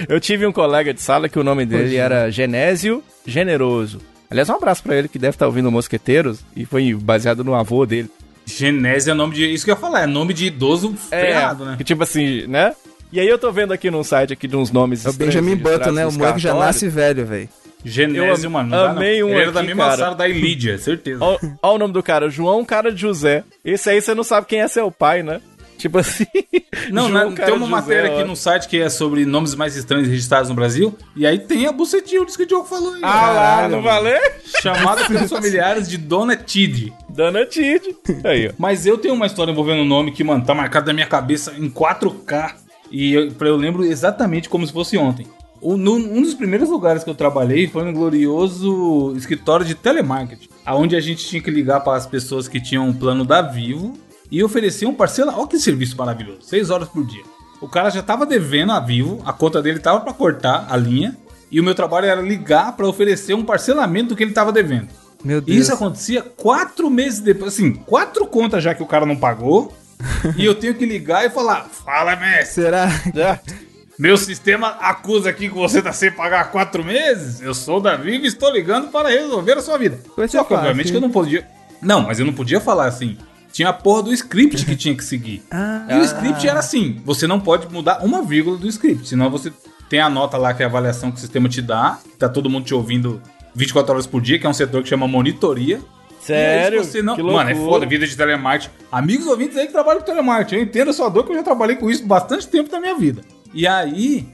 Eu, 0.09 0.19
tive 0.19 0.45
um 0.45 0.51
colega 0.51 0.93
de 0.93 1.01
sala 1.01 1.29
que 1.29 1.39
o 1.39 1.43
nome 1.45 1.65
dele 1.65 1.95
é. 1.95 1.99
era 1.99 2.29
Genésio 2.29 3.01
Generoso. 3.25 4.01
Aliás, 4.29 4.49
um 4.49 4.55
abraço 4.55 4.83
pra 4.83 4.97
ele 4.97 5.07
que 5.07 5.17
deve 5.17 5.35
estar 5.35 5.45
ouvindo 5.45 5.71
Mosqueteiros 5.71 6.41
e 6.57 6.65
foi 6.65 6.93
baseado 6.93 7.41
no 7.41 7.55
avô 7.55 7.85
dele. 7.85 8.09
Genésio 8.45 9.11
é 9.11 9.13
nome 9.13 9.33
de. 9.33 9.45
Isso 9.45 9.63
que 9.63 9.71
eu 9.71 9.75
ia 9.75 9.79
falar, 9.79 10.01
é 10.01 10.05
nome 10.05 10.33
de 10.33 10.47
idoso 10.47 10.93
ferrado, 10.93 11.63
né? 11.63 11.75
Que 11.77 11.85
tipo 11.85 12.03
assim, 12.03 12.45
né? 12.47 12.75
E 13.09 13.19
aí 13.21 13.27
eu 13.27 13.39
tô 13.39 13.49
vendo 13.49 13.71
aqui 13.71 13.89
num 13.89 14.03
site 14.03 14.33
aqui 14.33 14.49
de 14.49 14.57
uns 14.57 14.71
nomes 14.71 15.05
É 15.05 15.09
o 15.09 15.13
Benjamin 15.13 15.55
Button, 15.55 15.91
né? 15.91 16.05
O 16.05 16.11
moleque 16.11 16.39
já 16.39 16.53
nasce 16.53 16.89
velho, 16.89 17.25
velho. 17.25 17.47
Genésio, 17.85 18.49
mano. 18.51 18.69
Não 18.69 18.77
dá, 18.77 18.83
não. 18.85 18.97
amei 18.97 19.23
um 19.23 19.29
Ele 19.29 19.39
era 19.41 19.51
da 19.51 19.63
mesma 19.63 19.85
cara. 19.85 19.97
sala 19.97 20.15
da 20.15 20.27
Ilídia, 20.27 20.77
certeza. 20.79 21.23
Ó, 21.23 21.37
ó 21.61 21.75
o 21.75 21.77
nome 21.77 21.93
do 21.93 22.01
cara, 22.03 22.29
João 22.29 22.65
Cara 22.65 22.91
de 22.91 22.99
José. 23.01 23.43
Esse 23.63 23.89
aí 23.89 24.01
você 24.01 24.13
não 24.15 24.23
sabe 24.23 24.47
quem 24.47 24.59
é 24.61 24.67
seu 24.67 24.91
pai, 24.91 25.21
né? 25.23 25.39
Tipo 25.77 25.97
assim. 25.99 26.25
Não, 26.89 27.09
João 27.09 27.29
na- 27.31 27.35
Cara 27.35 27.47
tem 27.49 27.57
uma 27.57 27.65
de 27.65 27.71
matéria 27.71 28.03
José, 28.03 28.13
aqui 28.13 28.23
ó. 28.23 28.27
no 28.27 28.35
site 28.35 28.67
que 28.69 28.79
é 28.81 28.89
sobre 28.89 29.25
nomes 29.25 29.55
mais 29.55 29.75
estranhos 29.75 30.07
registrados 30.07 30.49
no 30.49 30.55
Brasil. 30.55 30.95
E 31.17 31.27
aí 31.27 31.37
tem 31.37 31.67
a 31.67 31.71
Bucetildes 31.73 32.37
que 32.37 32.43
o 32.43 32.45
Diogo 32.45 32.65
falou 32.65 32.93
aí. 32.93 33.01
Ah 33.03 33.07
lá, 33.31 33.33
Caralho, 33.55 33.75
não 33.75 33.81
valeu? 33.83 34.19
Chamada 34.61 35.03
pelos 35.09 35.29
familiares 35.29 35.89
de 35.89 35.97
Dona 35.97 36.37
Tid. 36.37 36.93
Dona 37.09 37.45
Tid. 37.45 37.81
Aí, 38.23 38.47
ó. 38.47 38.51
Mas 38.57 38.85
eu 38.85 38.97
tenho 38.97 39.13
uma 39.13 39.25
história 39.25 39.51
envolvendo 39.51 39.81
um 39.81 39.85
nome 39.85 40.11
que, 40.13 40.23
mano, 40.23 40.45
tá 40.45 40.55
marcado 40.55 40.87
na 40.87 40.93
minha 40.93 41.07
cabeça 41.07 41.53
em 41.57 41.69
4K. 41.69 42.53
E 42.89 43.13
eu, 43.13 43.31
eu 43.41 43.55
lembro 43.57 43.83
exatamente 43.83 44.47
como 44.47 44.65
se 44.65 44.71
fosse 44.71 44.97
ontem. 44.97 45.27
Um 45.61 46.21
dos 46.21 46.33
primeiros 46.33 46.69
lugares 46.69 47.03
que 47.03 47.09
eu 47.09 47.15
trabalhei 47.15 47.67
foi 47.67 47.83
no 47.83 47.93
glorioso 47.93 49.13
escritório 49.15 49.65
de 49.65 49.73
telemarketing. 49.75 50.49
Onde 50.67 50.95
a 50.95 50.99
gente 50.99 51.25
tinha 51.25 51.41
que 51.41 51.49
ligar 51.49 51.79
para 51.81 51.97
as 51.97 52.05
pessoas 52.05 52.47
que 52.47 52.59
tinham 52.61 52.87
um 52.87 52.93
plano 52.93 53.23
da 53.25 53.41
Vivo 53.41 53.93
e 54.31 54.43
oferecer 54.43 54.85
um 54.85 54.93
parcela. 54.93 55.33
Olha 55.37 55.47
que 55.47 55.57
serviço 55.59 55.95
maravilhoso. 55.97 56.41
6 56.43 56.69
horas 56.69 56.87
por 56.89 57.05
dia. 57.05 57.23
O 57.61 57.67
cara 57.67 57.89
já 57.89 58.03
tava 58.03 58.25
devendo 58.25 58.71
a 58.73 58.79
Vivo, 58.79 59.21
a 59.25 59.33
conta 59.33 59.61
dele 59.61 59.79
tava 59.79 60.01
para 60.01 60.13
cortar 60.13 60.67
a 60.69 60.75
linha. 60.77 61.15
E 61.51 61.59
o 61.59 61.63
meu 61.63 61.73
trabalho 61.73 62.05
era 62.07 62.21
ligar 62.21 62.75
para 62.75 62.87
oferecer 62.87 63.33
um 63.33 63.43
parcelamento 63.45 64.09
do 64.09 64.15
que 64.15 64.23
ele 64.23 64.33
tava 64.33 64.51
devendo. 64.51 64.89
Meu 65.23 65.37
E 65.39 65.41
Deus. 65.41 65.57
isso 65.59 65.73
acontecia 65.73 66.21
quatro 66.21 66.89
meses 66.89 67.19
depois. 67.21 67.53
Assim, 67.53 67.73
quatro 67.73 68.27
contas 68.27 68.63
já 68.63 68.75
que 68.75 68.83
o 68.83 68.87
cara 68.87 69.05
não 69.05 69.15
pagou. 69.15 69.73
e 70.35 70.43
eu 70.45 70.53
tenho 70.53 70.75
que 70.75 70.85
ligar 70.85 71.25
e 71.25 71.29
falar: 71.29 71.65
Fala, 71.71 72.15
mestre. 72.17 72.63
Será? 72.63 72.89
Meu 73.97 74.17
sistema 74.17 74.67
acusa 74.81 75.29
aqui 75.29 75.47
que 75.47 75.55
você 75.55 75.81
tá 75.81 75.93
sem 75.93 76.11
pagar 76.11 76.41
há 76.41 76.43
quatro 76.45 76.83
meses. 76.83 77.41
Eu 77.41 77.53
sou 77.53 77.77
o 77.77 77.79
Davi 77.79 78.17
e 78.17 78.25
estou 78.25 78.51
ligando 78.51 78.89
para 78.89 79.09
resolver 79.09 79.53
a 79.53 79.61
sua 79.61 79.77
vida. 79.77 79.97
Vai 80.17 80.27
ser 80.27 80.37
Só 80.37 80.43
que, 80.43 80.53
obviamente, 80.53 80.91
que 80.91 80.97
eu 80.97 81.01
não 81.01 81.09
podia. 81.09 81.47
Não, 81.81 82.01
mas 82.01 82.19
eu 82.19 82.25
não 82.25 82.33
podia 82.33 82.59
falar 82.59 82.87
assim. 82.87 83.17
Tinha 83.53 83.69
a 83.69 83.73
porra 83.73 84.03
do 84.03 84.13
script 84.13 84.65
que 84.65 84.75
tinha 84.75 84.93
que 84.95 85.03
seguir. 85.03 85.43
Ah. 85.51 85.87
E 85.89 85.99
o 85.99 86.03
script 86.03 86.45
era 86.45 86.59
assim: 86.59 87.01
você 87.05 87.25
não 87.25 87.39
pode 87.39 87.71
mudar 87.71 88.03
uma 88.03 88.21
vírgula 88.21 88.57
do 88.57 88.67
script, 88.67 89.07
senão 89.07 89.29
você 89.29 89.53
tem 89.87 90.01
a 90.01 90.09
nota 90.09 90.37
lá 90.37 90.53
que 90.53 90.61
é 90.61 90.65
a 90.65 90.69
avaliação 90.69 91.11
que 91.11 91.17
o 91.17 91.19
sistema 91.19 91.47
te 91.47 91.61
dá, 91.61 91.99
que 92.03 92.17
tá 92.17 92.27
todo 92.27 92.49
mundo 92.49 92.65
te 92.65 92.73
ouvindo 92.73 93.21
24 93.53 93.93
horas 93.93 94.07
por 94.07 94.19
dia, 94.19 94.37
que 94.37 94.45
é 94.45 94.49
um 94.49 94.53
setor 94.53 94.83
que 94.83 94.89
chama 94.89 95.07
monitoria. 95.07 95.79
Sério? 96.19 96.81
Aí, 96.81 97.01
não... 97.03 97.15
Que 97.15 97.21
Mano, 97.21 97.49
é 97.51 97.55
foda, 97.55 97.85
vida 97.85 98.05
de 98.05 98.17
telemarketing. 98.17 98.73
Amigos 98.91 99.27
ouvintes 99.27 99.55
aí 99.55 99.67
que 99.67 99.71
trabalham 99.71 99.99
com 99.99 100.05
telemarketing, 100.07 100.55
eu 100.55 100.63
entendo 100.63 100.89
a 100.89 100.93
sua 100.93 101.07
dor, 101.07 101.23
que 101.23 101.31
eu 101.31 101.35
já 101.35 101.43
trabalhei 101.43 101.75
com 101.75 101.89
isso 101.89 102.03
bastante 102.03 102.47
tempo 102.47 102.69
da 102.69 102.79
minha 102.79 102.97
vida. 102.97 103.21
E 103.55 103.65
aí, 103.65 104.27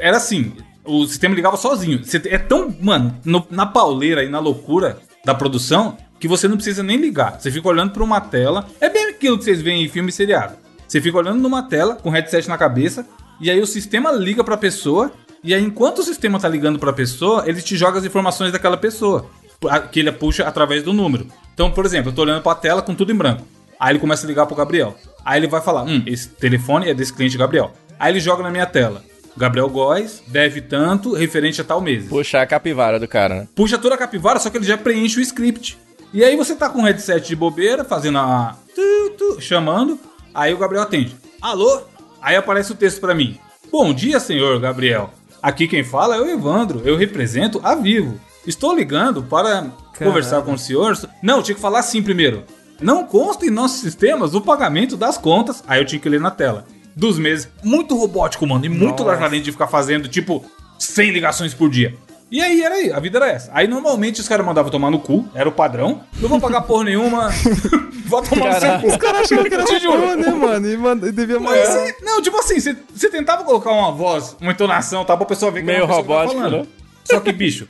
era 0.00 0.16
assim, 0.18 0.52
o 0.84 1.06
sistema 1.06 1.34
ligava 1.34 1.56
sozinho. 1.56 2.02
É 2.28 2.36
tão, 2.38 2.74
mano, 2.82 3.16
no- 3.24 3.46
na 3.50 3.64
pauleira 3.64 4.22
e 4.24 4.28
na 4.28 4.38
loucura 4.40 4.98
da 5.24 5.34
produção 5.34 5.96
que 6.20 6.28
você 6.28 6.46
não 6.48 6.56
precisa 6.56 6.82
nem 6.82 6.96
ligar. 6.98 7.40
Você 7.40 7.50
fica 7.50 7.68
olhando 7.68 7.92
pra 7.92 8.02
uma 8.04 8.20
tela. 8.20 8.66
É 8.80 8.90
bem 8.90 9.06
aquilo 9.06 9.38
que 9.38 9.44
vocês 9.44 9.62
veem 9.62 9.84
em 9.84 9.88
filme 9.88 10.08
e 10.10 10.12
seriado. 10.12 10.56
Você 10.86 11.00
fica 11.00 11.16
olhando 11.16 11.40
numa 11.40 11.62
tela 11.62 11.94
com 11.94 12.10
headset 12.10 12.48
na 12.48 12.58
cabeça 12.58 13.06
e 13.40 13.50
aí 13.50 13.60
o 13.60 13.66
sistema 13.66 14.12
liga 14.12 14.42
pra 14.44 14.56
pessoa 14.56 15.12
e 15.42 15.54
aí 15.54 15.62
enquanto 15.62 15.98
o 16.00 16.02
sistema 16.02 16.38
tá 16.38 16.48
ligando 16.48 16.78
pra 16.78 16.92
pessoa, 16.92 17.44
ele 17.46 17.60
te 17.62 17.76
joga 17.76 17.98
as 17.98 18.04
informações 18.04 18.52
daquela 18.52 18.76
pessoa, 18.76 19.26
a- 19.68 19.80
que 19.80 20.00
ele 20.00 20.10
puxa 20.12 20.44
através 20.44 20.82
do 20.82 20.92
número. 20.92 21.26
Então, 21.52 21.70
por 21.70 21.84
exemplo, 21.86 22.10
eu 22.10 22.14
tô 22.14 22.22
olhando 22.22 22.42
pra 22.42 22.54
tela 22.54 22.80
com 22.82 22.94
tudo 22.94 23.12
em 23.12 23.14
branco. 23.14 23.46
Aí 23.78 23.92
ele 23.92 23.98
começa 23.98 24.24
a 24.24 24.28
ligar 24.28 24.46
pro 24.46 24.54
Gabriel. 24.56 24.96
Aí 25.24 25.40
ele 25.40 25.48
vai 25.48 25.60
falar: 25.60 25.82
"Hum, 25.82 26.02
esse 26.06 26.28
telefone 26.28 26.88
é 26.88 26.94
desse 26.94 27.12
cliente 27.12 27.36
Gabriel". 27.36 27.72
Aí 27.98 28.12
ele 28.12 28.20
joga 28.20 28.42
na 28.42 28.50
minha 28.50 28.66
tela. 28.66 29.02
Gabriel 29.36 29.68
Góes 29.68 30.22
deve 30.28 30.60
tanto 30.60 31.12
referente 31.12 31.60
a 31.60 31.64
tal 31.64 31.80
mês. 31.80 32.06
Puxar 32.06 32.42
a 32.42 32.46
capivara 32.46 33.00
do 33.00 33.08
cara, 33.08 33.34
né? 33.34 33.48
Puxa 33.54 33.78
toda 33.78 33.94
a 33.94 33.98
capivara, 33.98 34.38
só 34.38 34.48
que 34.48 34.58
ele 34.58 34.64
já 34.64 34.78
preenche 34.78 35.18
o 35.18 35.22
script. 35.22 35.78
E 36.12 36.22
aí 36.22 36.36
você 36.36 36.54
tá 36.54 36.68
com 36.68 36.80
o 36.80 36.84
headset 36.84 37.26
de 37.26 37.34
bobeira, 37.34 37.84
fazendo 37.84 38.18
a. 38.18 38.56
tu, 38.74 39.10
tu, 39.18 39.40
chamando. 39.40 39.98
Aí 40.32 40.54
o 40.54 40.58
Gabriel 40.58 40.84
atende. 40.84 41.16
Alô? 41.42 41.82
Aí 42.22 42.36
aparece 42.36 42.72
o 42.72 42.76
texto 42.76 43.00
pra 43.00 43.14
mim. 43.14 43.38
Bom 43.70 43.92
dia, 43.92 44.20
senhor 44.20 44.60
Gabriel. 44.60 45.10
Aqui 45.42 45.66
quem 45.66 45.82
fala 45.82 46.16
é 46.16 46.20
o 46.20 46.30
Evandro. 46.30 46.80
Eu 46.84 46.96
represento 46.96 47.60
a 47.62 47.74
Vivo. 47.74 48.20
Estou 48.46 48.74
ligando 48.74 49.22
para 49.22 49.66
conversar 49.98 50.42
com 50.42 50.54
o 50.54 50.58
senhor. 50.58 50.96
Não, 51.22 51.42
tinha 51.42 51.54
que 51.54 51.60
falar 51.60 51.80
assim 51.80 52.02
primeiro. 52.02 52.44
Não 52.80 53.04
consta 53.04 53.44
em 53.46 53.50
nossos 53.50 53.80
sistemas 53.80 54.34
o 54.34 54.40
pagamento 54.40 54.96
das 54.96 55.18
contas. 55.18 55.62
Aí 55.66 55.80
eu 55.80 55.84
tinha 55.84 56.00
que 56.00 56.08
ler 56.08 56.20
na 56.20 56.30
tela. 56.30 56.64
Dos 56.96 57.18
meses. 57.18 57.48
Muito 57.62 57.96
robótico, 57.96 58.46
mano. 58.46 58.64
E 58.64 58.68
muito 58.68 59.02
largadinho 59.02 59.42
de 59.42 59.50
ficar 59.52 59.66
fazendo, 59.66 60.08
tipo, 60.08 60.44
100 60.78 61.10
ligações 61.10 61.52
por 61.54 61.68
dia. 61.68 61.94
E 62.30 62.40
aí 62.40 62.62
era 62.62 62.74
aí, 62.74 62.90
a 62.92 62.98
vida 62.98 63.18
era 63.18 63.28
essa. 63.30 63.50
Aí 63.54 63.68
normalmente 63.68 64.20
os 64.20 64.26
caras 64.28 64.44
mandavam 64.44 64.70
tomar 64.70 64.90
no 64.90 64.98
cu, 64.98 65.28
era 65.34 65.48
o 65.48 65.52
padrão. 65.52 66.00
Não 66.18 66.28
vou 66.28 66.40
pagar 66.40 66.62
porra 66.62 66.84
nenhuma. 66.84 67.30
vou 68.06 68.22
tomar 68.22 68.54
no 68.54 68.60
seu 68.60 68.78
cu. 68.80 68.86
Os 68.88 68.96
caras 68.96 69.20
acharam 69.22 69.44
que 69.44 69.54
era 69.54 69.64
Te 69.64 69.78
juro. 69.78 70.16
né, 70.16 70.30
mano? 70.30 70.68
E, 70.68 70.76
manda, 70.76 71.08
e 71.08 71.12
devia 71.12 71.38
mandar. 71.38 71.64
você- 71.64 71.96
não, 72.02 72.20
tipo 72.22 72.36
assim, 72.38 72.58
você, 72.58 72.76
você 72.92 73.08
tentava 73.10 73.44
colocar 73.44 73.70
uma 73.70 73.92
voz, 73.92 74.36
uma 74.40 74.50
entonação, 74.52 75.04
tá? 75.04 75.16
Pra 75.16 75.26
pessoa 75.26 75.52
ver 75.52 75.60
que 75.60 75.66
Meio 75.66 75.76
era 75.76 75.84
uma 75.84 75.96
pessoa 75.96 76.04
que 76.04 76.12
robótico, 76.12 76.40
falando. 76.42 76.62
né? 76.62 76.68
Só 77.04 77.20
que, 77.20 77.30
bicho, 77.32 77.68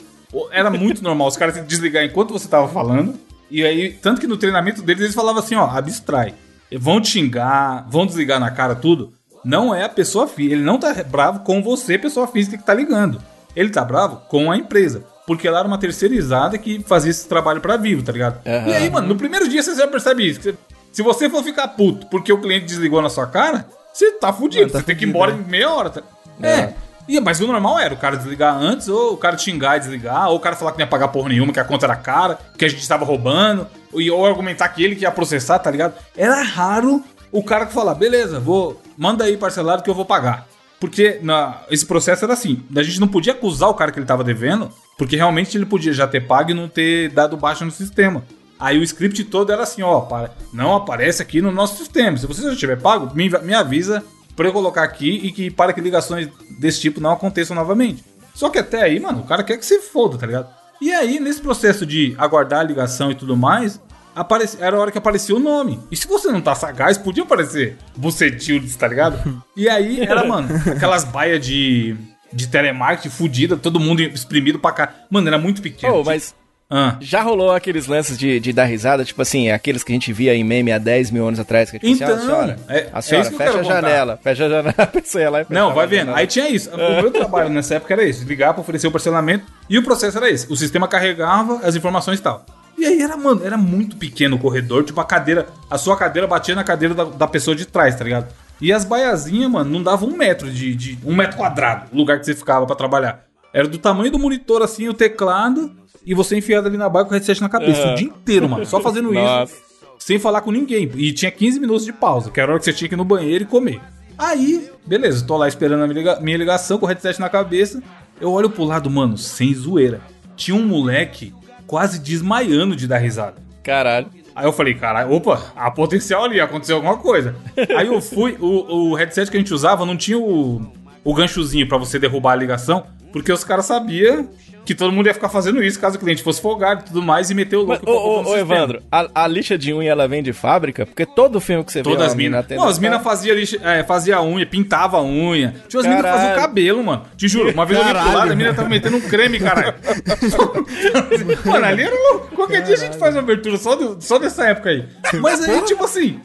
era 0.51 0.69
muito 0.71 1.03
normal 1.03 1.27
os 1.27 1.37
caras 1.37 1.63
desligar 1.67 2.03
enquanto 2.03 2.31
você 2.31 2.47
tava 2.47 2.67
falando. 2.67 3.13
E 3.51 3.63
aí, 3.63 3.91
tanto 3.93 4.19
que 4.19 4.25
no 4.25 4.37
treinamento 4.37 4.81
deles 4.81 5.03
eles 5.03 5.15
falavam 5.15 5.43
assim, 5.43 5.53
ó, 5.55 5.65
abstrai. 5.69 6.33
Vão 6.77 6.99
te 6.99 7.09
xingar, 7.09 7.85
vão 7.89 8.05
desligar 8.05 8.39
na 8.39 8.51
cara 8.51 8.75
tudo. 8.75 9.13
Não 9.43 9.73
é 9.73 9.83
a 9.83 9.89
pessoa 9.89 10.27
física. 10.27 10.55
Ele 10.55 10.63
não 10.63 10.79
tá 10.79 10.93
bravo 11.03 11.41
com 11.41 11.61
você, 11.61 11.97
pessoa 11.97 12.27
física 12.27 12.57
que 12.57 12.63
tá 12.63 12.73
ligando. 12.73 13.21
Ele 13.55 13.69
tá 13.69 13.85
bravo 13.85 14.21
com 14.27 14.51
a 14.51 14.57
empresa. 14.57 15.03
Porque 15.27 15.47
ela 15.47 15.59
era 15.59 15.67
uma 15.67 15.77
terceirizada 15.77 16.57
que 16.57 16.83
fazia 16.83 17.11
esse 17.11 17.27
trabalho 17.27 17.61
pra 17.61 17.77
vivo, 17.77 18.03
tá 18.03 18.11
ligado? 18.11 18.39
Aham. 18.45 18.67
E 18.67 18.73
aí, 18.73 18.89
mano, 18.89 19.07
no 19.07 19.15
primeiro 19.15 19.47
dia 19.47 19.61
você 19.61 19.75
já 19.75 19.87
percebe 19.87 20.27
isso. 20.27 20.55
Se 20.91 21.01
você 21.01 21.29
for 21.29 21.43
ficar 21.43 21.67
puto 21.69 22.07
porque 22.07 22.31
o 22.31 22.39
cliente 22.39 22.65
desligou 22.65 23.01
na 23.01 23.09
sua 23.09 23.27
cara, 23.27 23.67
você 23.93 24.11
tá 24.13 24.31
fudido. 24.33 24.63
Mano, 24.63 24.73
tá 24.73 24.79
você 24.79 24.85
tem 24.85 24.95
que 24.95 25.05
ir 25.05 25.07
fudido, 25.07 25.17
embora 25.17 25.33
né? 25.33 25.43
em 25.45 25.49
meia 25.49 25.71
hora. 25.71 25.89
Tá? 25.89 26.01
É. 26.41 26.73
E, 27.07 27.19
mas 27.19 27.39
o 27.39 27.47
normal 27.47 27.79
era 27.79 27.93
o 27.93 27.97
cara 27.97 28.17
desligar 28.17 28.55
antes, 28.55 28.87
ou 28.87 29.13
o 29.13 29.17
cara 29.17 29.37
xingar 29.37 29.77
e 29.77 29.79
desligar, 29.79 30.29
ou 30.29 30.37
o 30.37 30.39
cara 30.39 30.55
falar 30.55 30.71
que 30.71 30.79
não 30.79 30.85
ia 30.85 30.89
pagar 30.89 31.09
porra 31.09 31.29
nenhuma, 31.29 31.53
que 31.53 31.59
a 31.59 31.63
conta 31.63 31.85
era 31.85 31.95
cara, 31.95 32.39
que 32.57 32.65
a 32.65 32.67
gente 32.67 32.81
estava 32.81 33.05
roubando, 33.05 33.67
ou 34.11 34.25
argumentar 34.25 34.67
que 34.69 34.83
ele 34.83 34.95
que 34.95 35.03
ia 35.03 35.11
processar, 35.11 35.59
tá 35.59 35.69
ligado? 35.71 35.93
Era 36.15 36.41
raro 36.43 37.03
o 37.31 37.43
cara 37.43 37.65
que 37.65 37.73
falar, 37.73 37.95
beleza, 37.95 38.39
vou, 38.39 38.81
manda 38.97 39.23
aí 39.25 39.35
parcelado 39.37 39.83
que 39.83 39.89
eu 39.89 39.93
vou 39.95 40.05
pagar. 40.05 40.47
Porque 40.79 41.19
na, 41.21 41.61
esse 41.69 41.85
processo 41.85 42.23
era 42.25 42.33
assim, 42.33 42.61
a 42.75 42.83
gente 42.83 42.99
não 42.99 43.07
podia 43.07 43.33
acusar 43.33 43.69
o 43.69 43.73
cara 43.73 43.91
que 43.91 43.99
ele 43.99 44.05
tava 44.05 44.23
devendo, 44.23 44.69
porque 44.97 45.15
realmente 45.15 45.57
ele 45.57 45.65
podia 45.65 45.93
já 45.93 46.05
ter 46.07 46.21
pago 46.27 46.51
e 46.51 46.53
não 46.53 46.67
ter 46.67 47.09
dado 47.09 47.35
baixa 47.37 47.65
no 47.65 47.71
sistema. 47.71 48.23
Aí 48.59 48.77
o 48.77 48.83
script 48.83 49.23
todo 49.25 49.51
era 49.51 49.63
assim, 49.63 49.81
ó, 49.81 50.01
para- 50.01 50.31
não 50.53 50.75
aparece 50.75 51.21
aqui 51.21 51.41
no 51.41 51.51
nosso 51.51 51.77
sistema. 51.77 52.17
Se 52.17 52.25
você 52.27 52.41
já 52.43 52.55
tiver 52.55 52.79
pago, 52.79 53.13
me, 53.15 53.29
me 53.29 53.53
avisa 53.53 54.03
pra 54.35 54.47
eu 54.47 54.53
colocar 54.53 54.83
aqui 54.83 55.19
e 55.23 55.31
que 55.31 55.49
para 55.49 55.73
que 55.73 55.81
ligações 55.81 56.29
desse 56.59 56.79
tipo 56.81 57.01
não 57.01 57.11
aconteçam 57.11 57.55
novamente. 57.55 58.03
Só 58.33 58.49
que 58.49 58.59
até 58.59 58.81
aí, 58.81 58.99
mano, 58.99 59.19
o 59.21 59.25
cara 59.25 59.43
quer 59.43 59.57
que 59.57 59.65
se 59.65 59.79
foda, 59.79 60.17
tá 60.17 60.25
ligado? 60.27 60.47
E 60.81 60.91
aí, 60.91 61.19
nesse 61.19 61.41
processo 61.41 61.85
de 61.85 62.15
aguardar 62.17 62.59
a 62.59 62.63
ligação 62.63 63.11
e 63.11 63.15
tudo 63.15 63.35
mais, 63.35 63.81
aparece, 64.15 64.57
era 64.61 64.75
a 64.75 64.79
hora 64.79 64.91
que 64.91 64.97
aparecia 64.97 65.35
o 65.35 65.39
nome. 65.39 65.79
E 65.91 65.97
se 65.97 66.07
você 66.07 66.31
não 66.31 66.41
tá 66.41 66.55
sagaz, 66.55 66.97
podia 66.97 67.23
aparecer 67.23 67.77
Bucetildes, 67.95 68.75
tá 68.75 68.87
ligado? 68.87 69.43
E 69.55 69.67
aí 69.69 70.01
era, 70.01 70.25
mano, 70.25 70.49
aquelas 70.71 71.03
baias 71.03 71.45
de, 71.45 71.95
de 72.31 72.47
telemarketing 72.47 73.09
fudida, 73.09 73.57
todo 73.57 73.79
mundo 73.79 74.01
exprimido 74.01 74.59
pra 74.59 74.71
cá. 74.71 74.93
Mano, 75.09 75.27
era 75.27 75.37
muito 75.37 75.61
pequeno. 75.61 75.93
Pô, 75.93 76.03
mas 76.03 76.35
Ah. 76.69 76.97
já 76.99 77.21
rolou 77.21 77.51
aqueles 77.51 77.85
lances 77.85 78.17
de, 78.17 78.39
de 78.39 78.51
dar 78.51 78.65
risada, 78.65 79.05
tipo 79.05 79.21
assim, 79.21 79.51
aqueles 79.51 79.83
que 79.83 79.91
a 79.91 79.95
gente 79.95 80.11
via 80.11 80.33
em 80.33 80.43
meme 80.43 80.71
há 80.71 80.79
10 80.79 81.11
mil 81.11 81.27
anos 81.27 81.39
atrás, 81.39 81.69
que 81.69 81.77
a 81.77 81.79
gente 81.79 82.01
Então, 82.01 82.15
assim, 82.15 82.27
ó, 82.27 82.31
a 82.31 82.35
senhora, 82.35 82.59
é- 82.67 82.89
a 82.91 82.97
é 82.97 83.01
senhora, 83.01 83.27
isso 83.27 83.35
eu 83.35 83.37
fecha 83.37 83.59
a 83.59 83.63
janela, 83.63 84.19
fecha 84.23 84.45
a 84.45 84.49
janela, 84.49 84.73
a 84.77 84.87
pessoa 84.87 85.21
ia 85.21 85.29
lá 85.29 85.41
e 85.41 85.45
Não, 85.49 85.73
vai 85.73 85.85
vendo. 85.85 86.13
Aí 86.13 86.25
tinha 86.25 86.49
isso. 86.49 86.71
O 86.71 87.01
meu 87.01 87.11
trabalho 87.11 87.49
nessa 87.49 87.75
época 87.75 87.93
era 87.93 88.03
esse: 88.03 88.25
ligar 88.25 88.53
pra 88.53 88.61
oferecer 88.61 88.87
o 88.87 88.91
parcelamento. 88.91 89.45
E 89.69 89.77
o 89.77 89.83
processo 89.83 90.17
era 90.17 90.29
esse: 90.29 90.51
o 90.51 90.55
sistema 90.55 90.87
carregava 90.87 91.59
as 91.63 91.75
informações 91.75 92.19
e 92.19 92.23
tal. 92.23 92.43
E 92.77 92.85
aí 92.85 93.01
era, 93.01 93.15
mano, 93.15 93.45
era 93.45 93.57
muito 93.57 93.95
pequeno 93.95 94.35
o 94.35 94.39
corredor. 94.39 94.83
Tipo, 94.83 94.99
a 94.99 95.05
cadeira, 95.05 95.47
a 95.69 95.77
sua 95.77 95.95
cadeira 95.95 96.27
batia 96.27 96.55
na 96.55 96.63
cadeira 96.63 96.93
da, 96.93 97.05
da 97.05 97.27
pessoa 97.27 97.55
de 97.55 97.65
trás, 97.65 97.95
tá 97.95 98.03
ligado? 98.03 98.27
E 98.59 98.71
as 98.73 98.83
baiazinhas, 98.83 99.49
mano, 99.49 99.69
não 99.69 99.83
davam 99.83 100.09
um 100.09 100.17
metro 100.17 100.49
de, 100.49 100.75
de. 100.75 100.97
um 101.05 101.15
metro 101.15 101.37
quadrado, 101.37 101.87
o 101.93 101.97
lugar 101.97 102.19
que 102.19 102.25
você 102.25 102.33
ficava 102.33 102.65
pra 102.65 102.75
trabalhar. 102.75 103.23
Era 103.53 103.67
do 103.67 103.77
tamanho 103.77 104.11
do 104.11 104.19
monitor, 104.19 104.61
assim, 104.61 104.89
o 104.89 104.93
teclado, 104.93 105.71
e 106.05 106.13
você 106.13 106.37
enfiado 106.37 106.67
ali 106.67 106.77
na 106.77 106.87
baia 106.89 107.05
com 107.05 107.11
o 107.11 107.13
headset 107.13 107.41
na 107.41 107.49
cabeça. 107.49 107.91
O 107.91 107.95
dia 107.95 108.07
inteiro, 108.07 108.47
mano. 108.49 108.65
Só 108.65 108.79
fazendo 108.79 109.09
isso 109.15 109.55
sem 109.97 110.19
falar 110.19 110.41
com 110.41 110.51
ninguém. 110.51 110.89
E 110.95 111.11
tinha 111.13 111.31
15 111.31 111.59
minutos 111.59 111.85
de 111.85 111.91
pausa, 111.93 112.29
que 112.29 112.39
era 112.39 112.51
a 112.51 112.53
hora 112.53 112.59
que 112.59 112.65
você 112.65 112.73
tinha 112.73 112.87
que 112.87 112.95
ir 112.95 112.97
no 112.97 113.05
banheiro 113.05 113.43
e 113.43 113.47
comer. 113.47 113.81
Aí, 114.17 114.69
beleza, 114.85 115.25
tô 115.25 115.35
lá 115.35 115.47
esperando 115.47 115.83
a 115.83 115.87
minha 115.87 115.97
liga- 115.99 116.19
minha 116.21 116.37
ligação 116.37 116.77
com 116.77 116.85
o 116.85 116.87
headset 116.89 117.19
na 117.19 117.27
cabeça. 117.29 117.81
Eu 118.21 118.31
olho 118.31 118.49
pro 118.49 118.63
lado, 118.63 118.89
mano, 118.89 119.17
sem 119.17 119.53
zoeira. 119.53 120.01
Tinha 120.35 120.55
um 120.55 120.65
moleque 120.65 121.33
quase 121.67 121.99
desmaiando 121.99 122.75
de 122.75 122.87
dar 122.87 122.97
risada. 122.97 123.35
Caralho. 123.63 124.07
Aí 124.35 124.45
eu 124.45 124.51
falei, 124.53 124.73
caralho, 124.73 125.11
opa, 125.13 125.53
há 125.55 125.71
potencial 125.71 126.25
ali, 126.25 126.39
aconteceu 126.39 126.75
alguma 126.75 126.97
coisa. 126.97 127.35
Aí 127.77 127.87
eu 127.87 128.01
fui, 128.01 128.37
o, 128.39 128.89
o 128.91 128.93
headset 128.95 129.31
que 129.31 129.37
a 129.37 129.39
gente 129.39 129.53
usava 129.53 129.85
não 129.85 129.95
tinha 129.97 130.19
o, 130.19 130.61
o 131.03 131.13
ganchozinho 131.13 131.67
pra 131.67 131.77
você 131.77 131.97
derrubar 131.97 132.33
a 132.33 132.35
ligação, 132.35 132.85
porque 133.15 133.31
os 133.31 133.45
caras 133.45 133.65
sabiam 133.65 134.27
que 134.65 134.73
todo 134.75 134.91
mundo 134.91 135.05
ia 135.05 135.13
ficar 135.13 135.29
fazendo 135.29 135.63
isso 135.63 135.79
caso 135.79 135.95
o 135.95 135.99
cliente 135.99 136.23
fosse 136.23 136.41
folgado 136.41 136.81
e 136.81 136.83
tudo 136.87 136.99
mais 137.01 137.29
e 137.29 137.35
meter 137.35 137.55
o 137.55 137.67
Mas, 137.67 137.79
louco 137.79 137.85
pra 137.85 137.93
ô, 137.93 138.33
ô. 138.33 138.35
Evandro, 138.37 138.81
a, 138.91 139.07
a 139.23 139.27
lixa 139.27 139.57
de 139.57 139.71
unha 139.71 139.89
ela 139.91 140.07
vem 140.07 140.23
de 140.23 140.33
fábrica? 140.33 140.85
Porque 140.87 141.05
todo 141.05 141.39
filme 141.39 141.63
que 141.63 141.71
você 141.71 141.79
vê 141.83 141.83
Todas 141.83 142.07
as 142.07 142.15
mina 142.15 142.29
minas. 142.37 142.47
tendo- 142.47 142.59
Não, 142.61 142.67
as 142.67 142.79
minas 142.79 143.03
faziam 143.03 143.37
é, 143.61 143.83
fazia 143.83 144.19
unha, 144.21 144.43
pintava 144.45 144.97
a 144.97 145.03
unha. 145.03 145.53
Tinha 145.67 145.81
as 145.81 145.85
minas 145.87 146.01
que 146.03 146.09
faziam 146.09 146.29
Caralho. 146.29 146.41
cabelo, 146.41 146.83
mano. 146.83 147.03
Te 147.15 147.27
juro, 147.27 147.51
uma 147.53 147.63
vez 147.65 147.77
eu 147.79 147.83
olhei 147.85 147.93
pro 147.93 148.03
Caralho. 148.03 148.19
lado, 148.19 148.31
a 148.31 148.35
mina 148.35 148.53
tava 148.55 148.67
metendo 148.69 148.97
um 148.97 149.01
creme, 149.01 149.39
caralho. 149.39 149.75
mano, 151.45 151.65
ali 151.65 151.83
era 151.83 151.95
louco. 152.11 152.35
Qualquer 152.35 152.63
dia 152.63 152.73
a 152.73 152.77
gente 152.77 152.97
faz 152.97 153.15
uma 153.15 153.21
abertura 153.21 153.57
só, 153.57 153.75
do- 153.75 153.97
só 154.01 154.17
dessa 154.17 154.45
época 154.47 154.71
aí. 154.71 154.83
Mas 155.21 155.47
aí, 155.47 155.61
tipo 155.61 155.83
assim, 155.85 156.19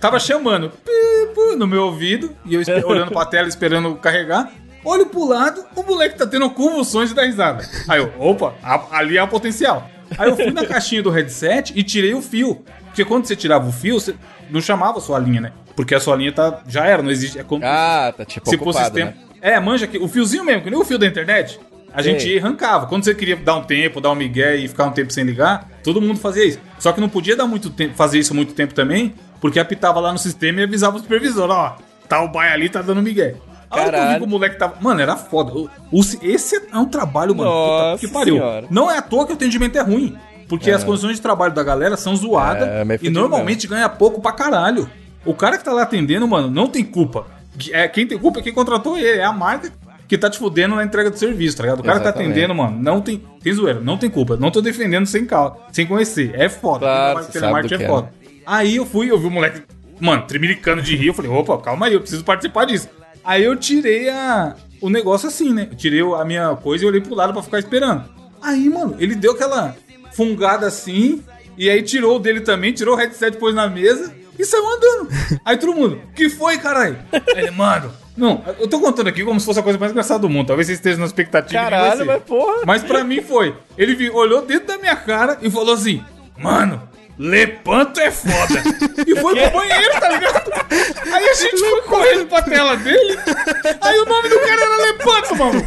tava 0.00 0.18
chamando 0.18 0.72
no 1.56 1.66
meu 1.66 1.84
ouvido, 1.84 2.30
e 2.44 2.54
eu 2.54 2.62
olhando 2.88 3.12
pra 3.12 3.24
tela, 3.24 3.48
esperando 3.48 3.94
carregar. 3.94 4.50
Olho 4.84 5.06
pro 5.06 5.24
lado, 5.26 5.64
o 5.74 5.82
moleque 5.82 6.18
tá 6.18 6.26
tendo 6.26 6.48
convulsões 6.50 7.08
de 7.08 7.14
dar 7.14 7.24
risada. 7.24 7.66
Aí 7.88 8.00
eu, 8.00 8.12
opa, 8.18 8.54
a- 8.62 8.98
ali 8.98 9.18
há 9.18 9.26
potencial. 9.26 9.88
Aí 10.18 10.28
eu 10.28 10.36
fui 10.36 10.50
na 10.50 10.66
caixinha 10.66 11.02
do 11.02 11.10
headset 11.10 11.72
e 11.74 11.82
tirei 11.82 12.14
o 12.14 12.20
fio. 12.20 12.62
Porque 12.86 13.04
quando 13.04 13.26
você 13.26 13.34
tirava 13.34 13.68
o 13.68 13.72
fio, 13.72 13.98
você 13.98 14.14
não 14.50 14.60
chamava 14.60 14.98
a 14.98 15.00
sua 15.00 15.18
linha, 15.18 15.40
né? 15.40 15.52
Porque 15.74 15.94
a 15.94 16.00
sua 16.00 16.14
linha 16.16 16.30
tá, 16.32 16.60
já 16.68 16.84
era, 16.86 17.02
não 17.02 17.10
existe. 17.10 17.38
É 17.38 17.42
como 17.42 17.64
Ah, 17.64 18.12
tá 18.16 18.24
tipo 18.24 18.48
se 18.48 18.54
ocupado, 18.56 18.84
sistema. 18.84 19.10
né? 19.10 19.16
É, 19.40 19.58
manja 19.58 19.86
que 19.86 19.98
o 19.98 20.06
fiozinho 20.06 20.44
mesmo, 20.44 20.62
que 20.62 20.70
nem 20.70 20.78
o 20.78 20.84
fio 20.84 20.98
da 20.98 21.06
internet. 21.06 21.58
A 21.92 22.02
gente 22.02 22.38
arrancava. 22.38 22.86
Quando 22.86 23.04
você 23.04 23.14
queria 23.14 23.36
dar 23.36 23.56
um 23.56 23.62
tempo, 23.62 24.00
dar 24.00 24.10
um 24.10 24.14
migué 24.14 24.56
e 24.56 24.66
ficar 24.68 24.84
um 24.84 24.90
tempo 24.90 25.12
sem 25.12 25.24
ligar, 25.24 25.68
todo 25.82 26.00
mundo 26.00 26.18
fazia 26.18 26.44
isso. 26.44 26.58
Só 26.78 26.92
que 26.92 27.00
não 27.00 27.08
podia 27.08 27.36
dar 27.36 27.46
muito 27.46 27.70
tempo, 27.70 27.94
fazer 27.94 28.18
isso 28.18 28.34
muito 28.34 28.52
tempo 28.52 28.74
também, 28.74 29.14
porque 29.40 29.58
apitava 29.60 30.00
lá 30.00 30.12
no 30.12 30.18
sistema 30.18 30.60
e 30.60 30.64
avisava 30.64 30.96
o 30.96 31.00
supervisor, 31.00 31.48
ó, 31.50 31.76
tá 32.08 32.20
o 32.22 32.28
baia 32.28 32.52
ali, 32.52 32.68
tá 32.68 32.82
dando 32.82 33.00
migué. 33.02 33.34
A 33.74 33.82
hora 33.82 33.90
que 33.90 33.96
eu 33.96 34.00
vi 34.00 34.04
Caralho. 34.06 34.18
que 34.20 34.24
o 34.26 34.30
moleque 34.30 34.58
tava. 34.58 34.74
Mano, 34.80 35.00
era 35.00 35.16
foda. 35.16 35.52
O- 35.52 35.68
o- 35.92 36.00
esse 36.22 36.56
é 36.72 36.78
um 36.78 36.86
trabalho, 36.86 37.34
mano. 37.34 37.50
Nossa 37.50 37.98
que 38.06 38.12
pariu. 38.12 38.34
senhora. 38.36 38.66
Não 38.70 38.90
é 38.90 38.98
à 38.98 39.02
toa 39.02 39.26
que 39.26 39.32
o 39.32 39.34
atendimento 39.34 39.76
é 39.76 39.82
ruim. 39.82 40.16
Porque 40.48 40.70
as 40.70 40.84
condições 40.84 41.16
de 41.16 41.22
trabalho 41.22 41.54
da 41.54 41.62
galera 41.62 41.96
são 41.96 42.14
zoadas 42.14 42.68
É, 42.68 42.84
e 43.02 43.08
normalmente 43.08 43.66
ganha 43.66 43.88
pouco 43.88 44.20
pra 44.20 44.30
caralho. 44.32 44.88
O 45.24 45.32
cara 45.34 45.56
que 45.56 45.64
tá 45.64 45.72
lá 45.72 45.82
atendendo, 45.82 46.28
mano, 46.28 46.50
não 46.50 46.66
tem 46.66 46.84
culpa. 46.84 47.26
É, 47.70 47.88
quem 47.88 48.06
tem 48.06 48.18
culpa 48.18 48.40
é 48.40 48.42
quem 48.42 48.52
contratou 48.52 48.98
ele, 48.98 49.20
é 49.20 49.24
a 49.24 49.32
marca 49.32 49.70
que 50.06 50.18
tá 50.18 50.28
te 50.28 50.38
fudendo 50.38 50.74
na 50.76 50.84
entrega 50.84 51.10
do 51.10 51.16
serviço, 51.18 51.56
tá 51.56 51.62
ligado? 51.62 51.80
O 51.80 51.82
cara 51.82 51.96
que 51.98 52.04
tá 52.04 52.10
Exatamente. 52.10 52.32
atendendo, 52.32 52.54
mano, 52.54 52.78
não 52.78 53.00
tem. 53.00 53.22
Tem 53.42 53.52
zoeira, 53.54 53.80
não 53.80 53.96
tem 53.96 54.10
culpa. 54.10 54.36
Não 54.36 54.50
tô 54.50 54.60
defendendo 54.60 55.06
sem 55.06 55.24
calma, 55.24 55.56
sem 55.72 55.86
conhecer. 55.86 56.32
É 56.34 56.48
foda. 56.50 56.80
Claro, 56.80 57.24
telemarketing 57.24 57.82
é 57.82 57.86
é, 57.86 57.88
foda. 57.88 58.10
Aí 58.46 58.76
eu 58.76 58.84
fui, 58.84 59.10
eu 59.10 59.18
vi 59.18 59.26
o 59.26 59.30
moleque, 59.30 59.62
mano, 59.98 60.22
tremilicando 60.28 60.82
de 60.82 60.94
rir. 60.94 61.06
Eu 61.06 61.14
falei, 61.14 61.30
opa, 61.30 61.56
calma 61.56 61.86
aí, 61.86 61.94
eu 61.94 62.00
preciso 62.00 62.22
participar 62.22 62.66
disso. 62.66 62.86
Aí 63.24 63.44
eu 63.44 63.56
tirei 63.56 64.08
a, 64.08 64.54
o 64.80 64.90
negócio 64.90 65.28
assim, 65.28 65.52
né? 65.52 65.68
Eu 65.70 65.76
tirei 65.76 66.00
a 66.00 66.24
minha 66.24 66.54
coisa 66.56 66.84
e 66.84 66.86
olhei 66.86 67.00
pro 67.00 67.14
lado 67.14 67.32
pra 67.32 67.42
ficar 67.42 67.58
esperando. 67.58 68.04
Aí, 68.42 68.68
mano, 68.68 68.96
ele 68.98 69.14
deu 69.14 69.32
aquela 69.32 69.74
fungada 70.12 70.66
assim, 70.66 71.22
e 71.56 71.70
aí 71.70 71.82
tirou 71.82 72.16
o 72.16 72.18
dele 72.18 72.40
também, 72.40 72.72
tirou 72.72 72.94
o 72.94 72.98
headset, 72.98 73.36
pôs 73.38 73.54
na 73.54 73.68
mesa 73.68 74.14
e 74.38 74.44
saiu 74.44 74.66
andando. 74.66 75.08
Aí 75.44 75.56
todo 75.56 75.74
mundo, 75.74 76.00
que 76.14 76.28
foi, 76.28 76.58
caralho? 76.58 76.98
Ele, 77.34 77.50
mano. 77.52 77.90
Não, 78.16 78.44
eu 78.60 78.68
tô 78.68 78.78
contando 78.78 79.08
aqui 79.08 79.24
como 79.24 79.40
se 79.40 79.46
fosse 79.46 79.58
a 79.58 79.62
coisa 79.62 79.78
mais 79.78 79.90
engraçada 79.90 80.20
do 80.20 80.28
mundo. 80.28 80.46
Talvez 80.46 80.66
vocês 80.66 80.78
estejam 80.78 81.00
na 81.00 81.06
expectativa. 81.06 81.60
Caralho, 81.60 82.06
mas 82.06 82.22
porra. 82.22 82.62
Mas 82.64 82.82
pra 82.82 83.02
mim 83.02 83.20
foi. 83.20 83.56
Ele 83.76 84.08
olhou 84.10 84.42
dentro 84.42 84.68
da 84.68 84.78
minha 84.78 84.94
cara 84.94 85.38
e 85.42 85.50
falou 85.50 85.74
assim: 85.74 86.02
Mano, 86.38 86.80
Lepanto 87.18 88.00
é 88.00 88.10
foda. 88.10 88.62
e 89.06 89.14
foi 89.20 89.34
pro 89.34 89.50
banheiro, 89.50 90.00
tá 90.00 90.08
ligado? 90.08 90.50
Aí 91.12 91.28
a 91.28 91.34
gente 91.34 91.58
foi 91.58 91.82
correndo 91.82 92.26
pra 92.26 92.42
tela 92.42 92.76
dele. 92.76 93.18
Aí 93.80 93.98
o 93.98 94.04
nome 94.04 94.28
do 94.28 94.38
cara 94.40 94.60
era 94.62 94.76
Lepanto, 94.76 95.36
mano. 95.36 95.62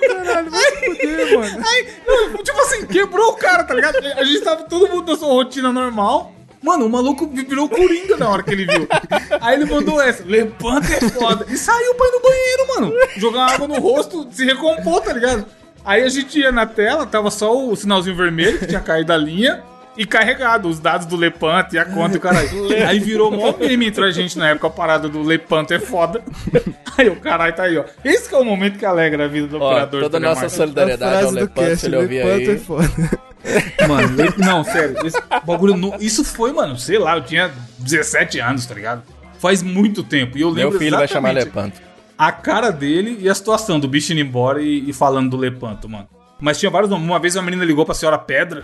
Caralho, 0.00 0.50
vai 0.50 0.72
fuder, 0.76 1.38
mano. 1.38 1.64
Aí, 1.66 1.94
não, 2.06 2.42
tipo 2.42 2.60
assim, 2.60 2.86
quebrou 2.86 3.30
o 3.30 3.36
cara, 3.36 3.64
tá 3.64 3.74
ligado? 3.74 3.96
A 3.96 4.24
gente 4.24 4.40
tava 4.40 4.64
todo 4.64 4.88
mundo 4.88 5.10
na 5.12 5.18
sua 5.18 5.28
rotina 5.28 5.72
normal. 5.72 6.32
Mano, 6.62 6.86
o 6.86 6.88
maluco 6.88 7.26
virou 7.26 7.68
coringa 7.68 8.16
na 8.16 8.28
hora 8.28 8.42
que 8.44 8.52
ele 8.52 8.64
viu. 8.66 8.86
Aí 9.40 9.56
ele 9.56 9.64
mandou 9.64 10.00
essa, 10.00 10.22
levanta 10.24 10.94
é 10.94 11.00
foda. 11.10 11.44
E 11.48 11.56
saiu 11.56 11.92
pra 11.96 12.06
ir 12.06 12.12
no 12.12 12.20
banheiro, 12.20 12.68
mano. 12.68 12.92
Jogar 13.16 13.54
água 13.54 13.66
no 13.66 13.80
rosto, 13.80 14.28
se 14.30 14.44
recompor, 14.44 15.00
tá 15.00 15.12
ligado? 15.12 15.44
Aí 15.84 16.02
a 16.02 16.08
gente 16.08 16.38
ia 16.38 16.52
na 16.52 16.64
tela, 16.66 17.04
tava 17.06 17.30
só 17.30 17.66
o 17.66 17.74
sinalzinho 17.74 18.14
vermelho, 18.16 18.58
que 18.58 18.66
tinha 18.66 18.80
caído 18.80 19.08
da 19.08 19.16
linha, 19.16 19.62
e 19.96 20.06
carregado 20.06 20.68
os 20.68 20.78
dados 20.78 21.06
do 21.06 21.16
Lepanto 21.16 21.74
e 21.74 21.78
a 21.78 21.84
conta 21.84 22.14
e 22.14 22.18
o 22.18 22.20
caralho. 22.20 22.48
Aí 22.88 22.98
virou 22.98 23.30
mó 23.30 23.52
meme 23.58 23.86
entre 23.88 24.04
a 24.04 24.10
gente 24.10 24.38
na 24.38 24.48
época, 24.50 24.68
a 24.68 24.70
parada 24.70 25.08
do 25.08 25.22
Lepanto 25.22 25.74
é 25.74 25.78
foda. 25.78 26.22
Aí 26.96 27.08
o 27.08 27.16
caralho 27.16 27.54
tá 27.54 27.64
aí, 27.64 27.76
ó. 27.78 27.84
Esse 28.04 28.28
que 28.28 28.34
é 28.34 28.38
o 28.38 28.44
momento 28.44 28.78
que 28.78 28.84
alegra 28.84 29.24
a 29.24 29.28
vida 29.28 29.46
do 29.46 29.58
Ó, 29.60 29.66
operador. 29.70 30.02
toda 30.02 30.16
a 30.18 30.20
de 30.20 30.26
nossa 30.26 30.48
solidariedade 30.48 31.24
ao 31.24 31.30
Lepanto, 31.30 31.76
se 31.76 31.86
ele 31.86 31.96
ouvir 31.96 32.22
Lepanto 32.24 32.50
é 32.50 32.52
aí. 32.52 32.58
foda. 32.58 32.90
Mano, 33.88 34.16
le- 34.16 34.34
não, 34.38 34.62
sério. 34.62 34.96
Esse 35.04 35.20
bagulho. 35.44 35.76
nu- 35.76 35.94
Isso 35.98 36.22
foi, 36.22 36.52
mano, 36.52 36.78
sei 36.78 36.98
lá, 36.98 37.16
eu 37.16 37.22
tinha 37.22 37.50
17 37.78 38.38
anos, 38.40 38.66
tá 38.66 38.74
ligado? 38.74 39.02
Faz 39.40 39.62
muito 39.62 40.04
tempo. 40.04 40.38
E 40.38 40.42
eu 40.42 40.52
Meu 40.52 40.66
lembro 40.66 40.78
filho 40.78 40.96
vai 40.96 41.08
chamar 41.08 41.30
exatamente 41.34 41.56
Lepanto. 41.72 41.91
A 42.26 42.32
cara 42.32 42.70
dele 42.70 43.18
e 43.20 43.28
a 43.28 43.34
situação 43.34 43.78
do 43.80 43.88
bicho 43.88 44.12
indo 44.12 44.20
embora 44.20 44.62
e, 44.62 44.88
e 44.88 44.92
falando 44.92 45.30
do 45.30 45.36
Lepanto, 45.36 45.88
mano. 45.88 46.06
Mas 46.40 46.58
tinha 46.58 46.70
vários 46.70 46.90
nomes. 46.90 47.06
Uma 47.06 47.18
vez 47.20 47.36
uma 47.36 47.42
menina 47.42 47.64
ligou 47.64 47.84
pra 47.84 47.94
senhora 47.94 48.18
Pedra. 48.18 48.62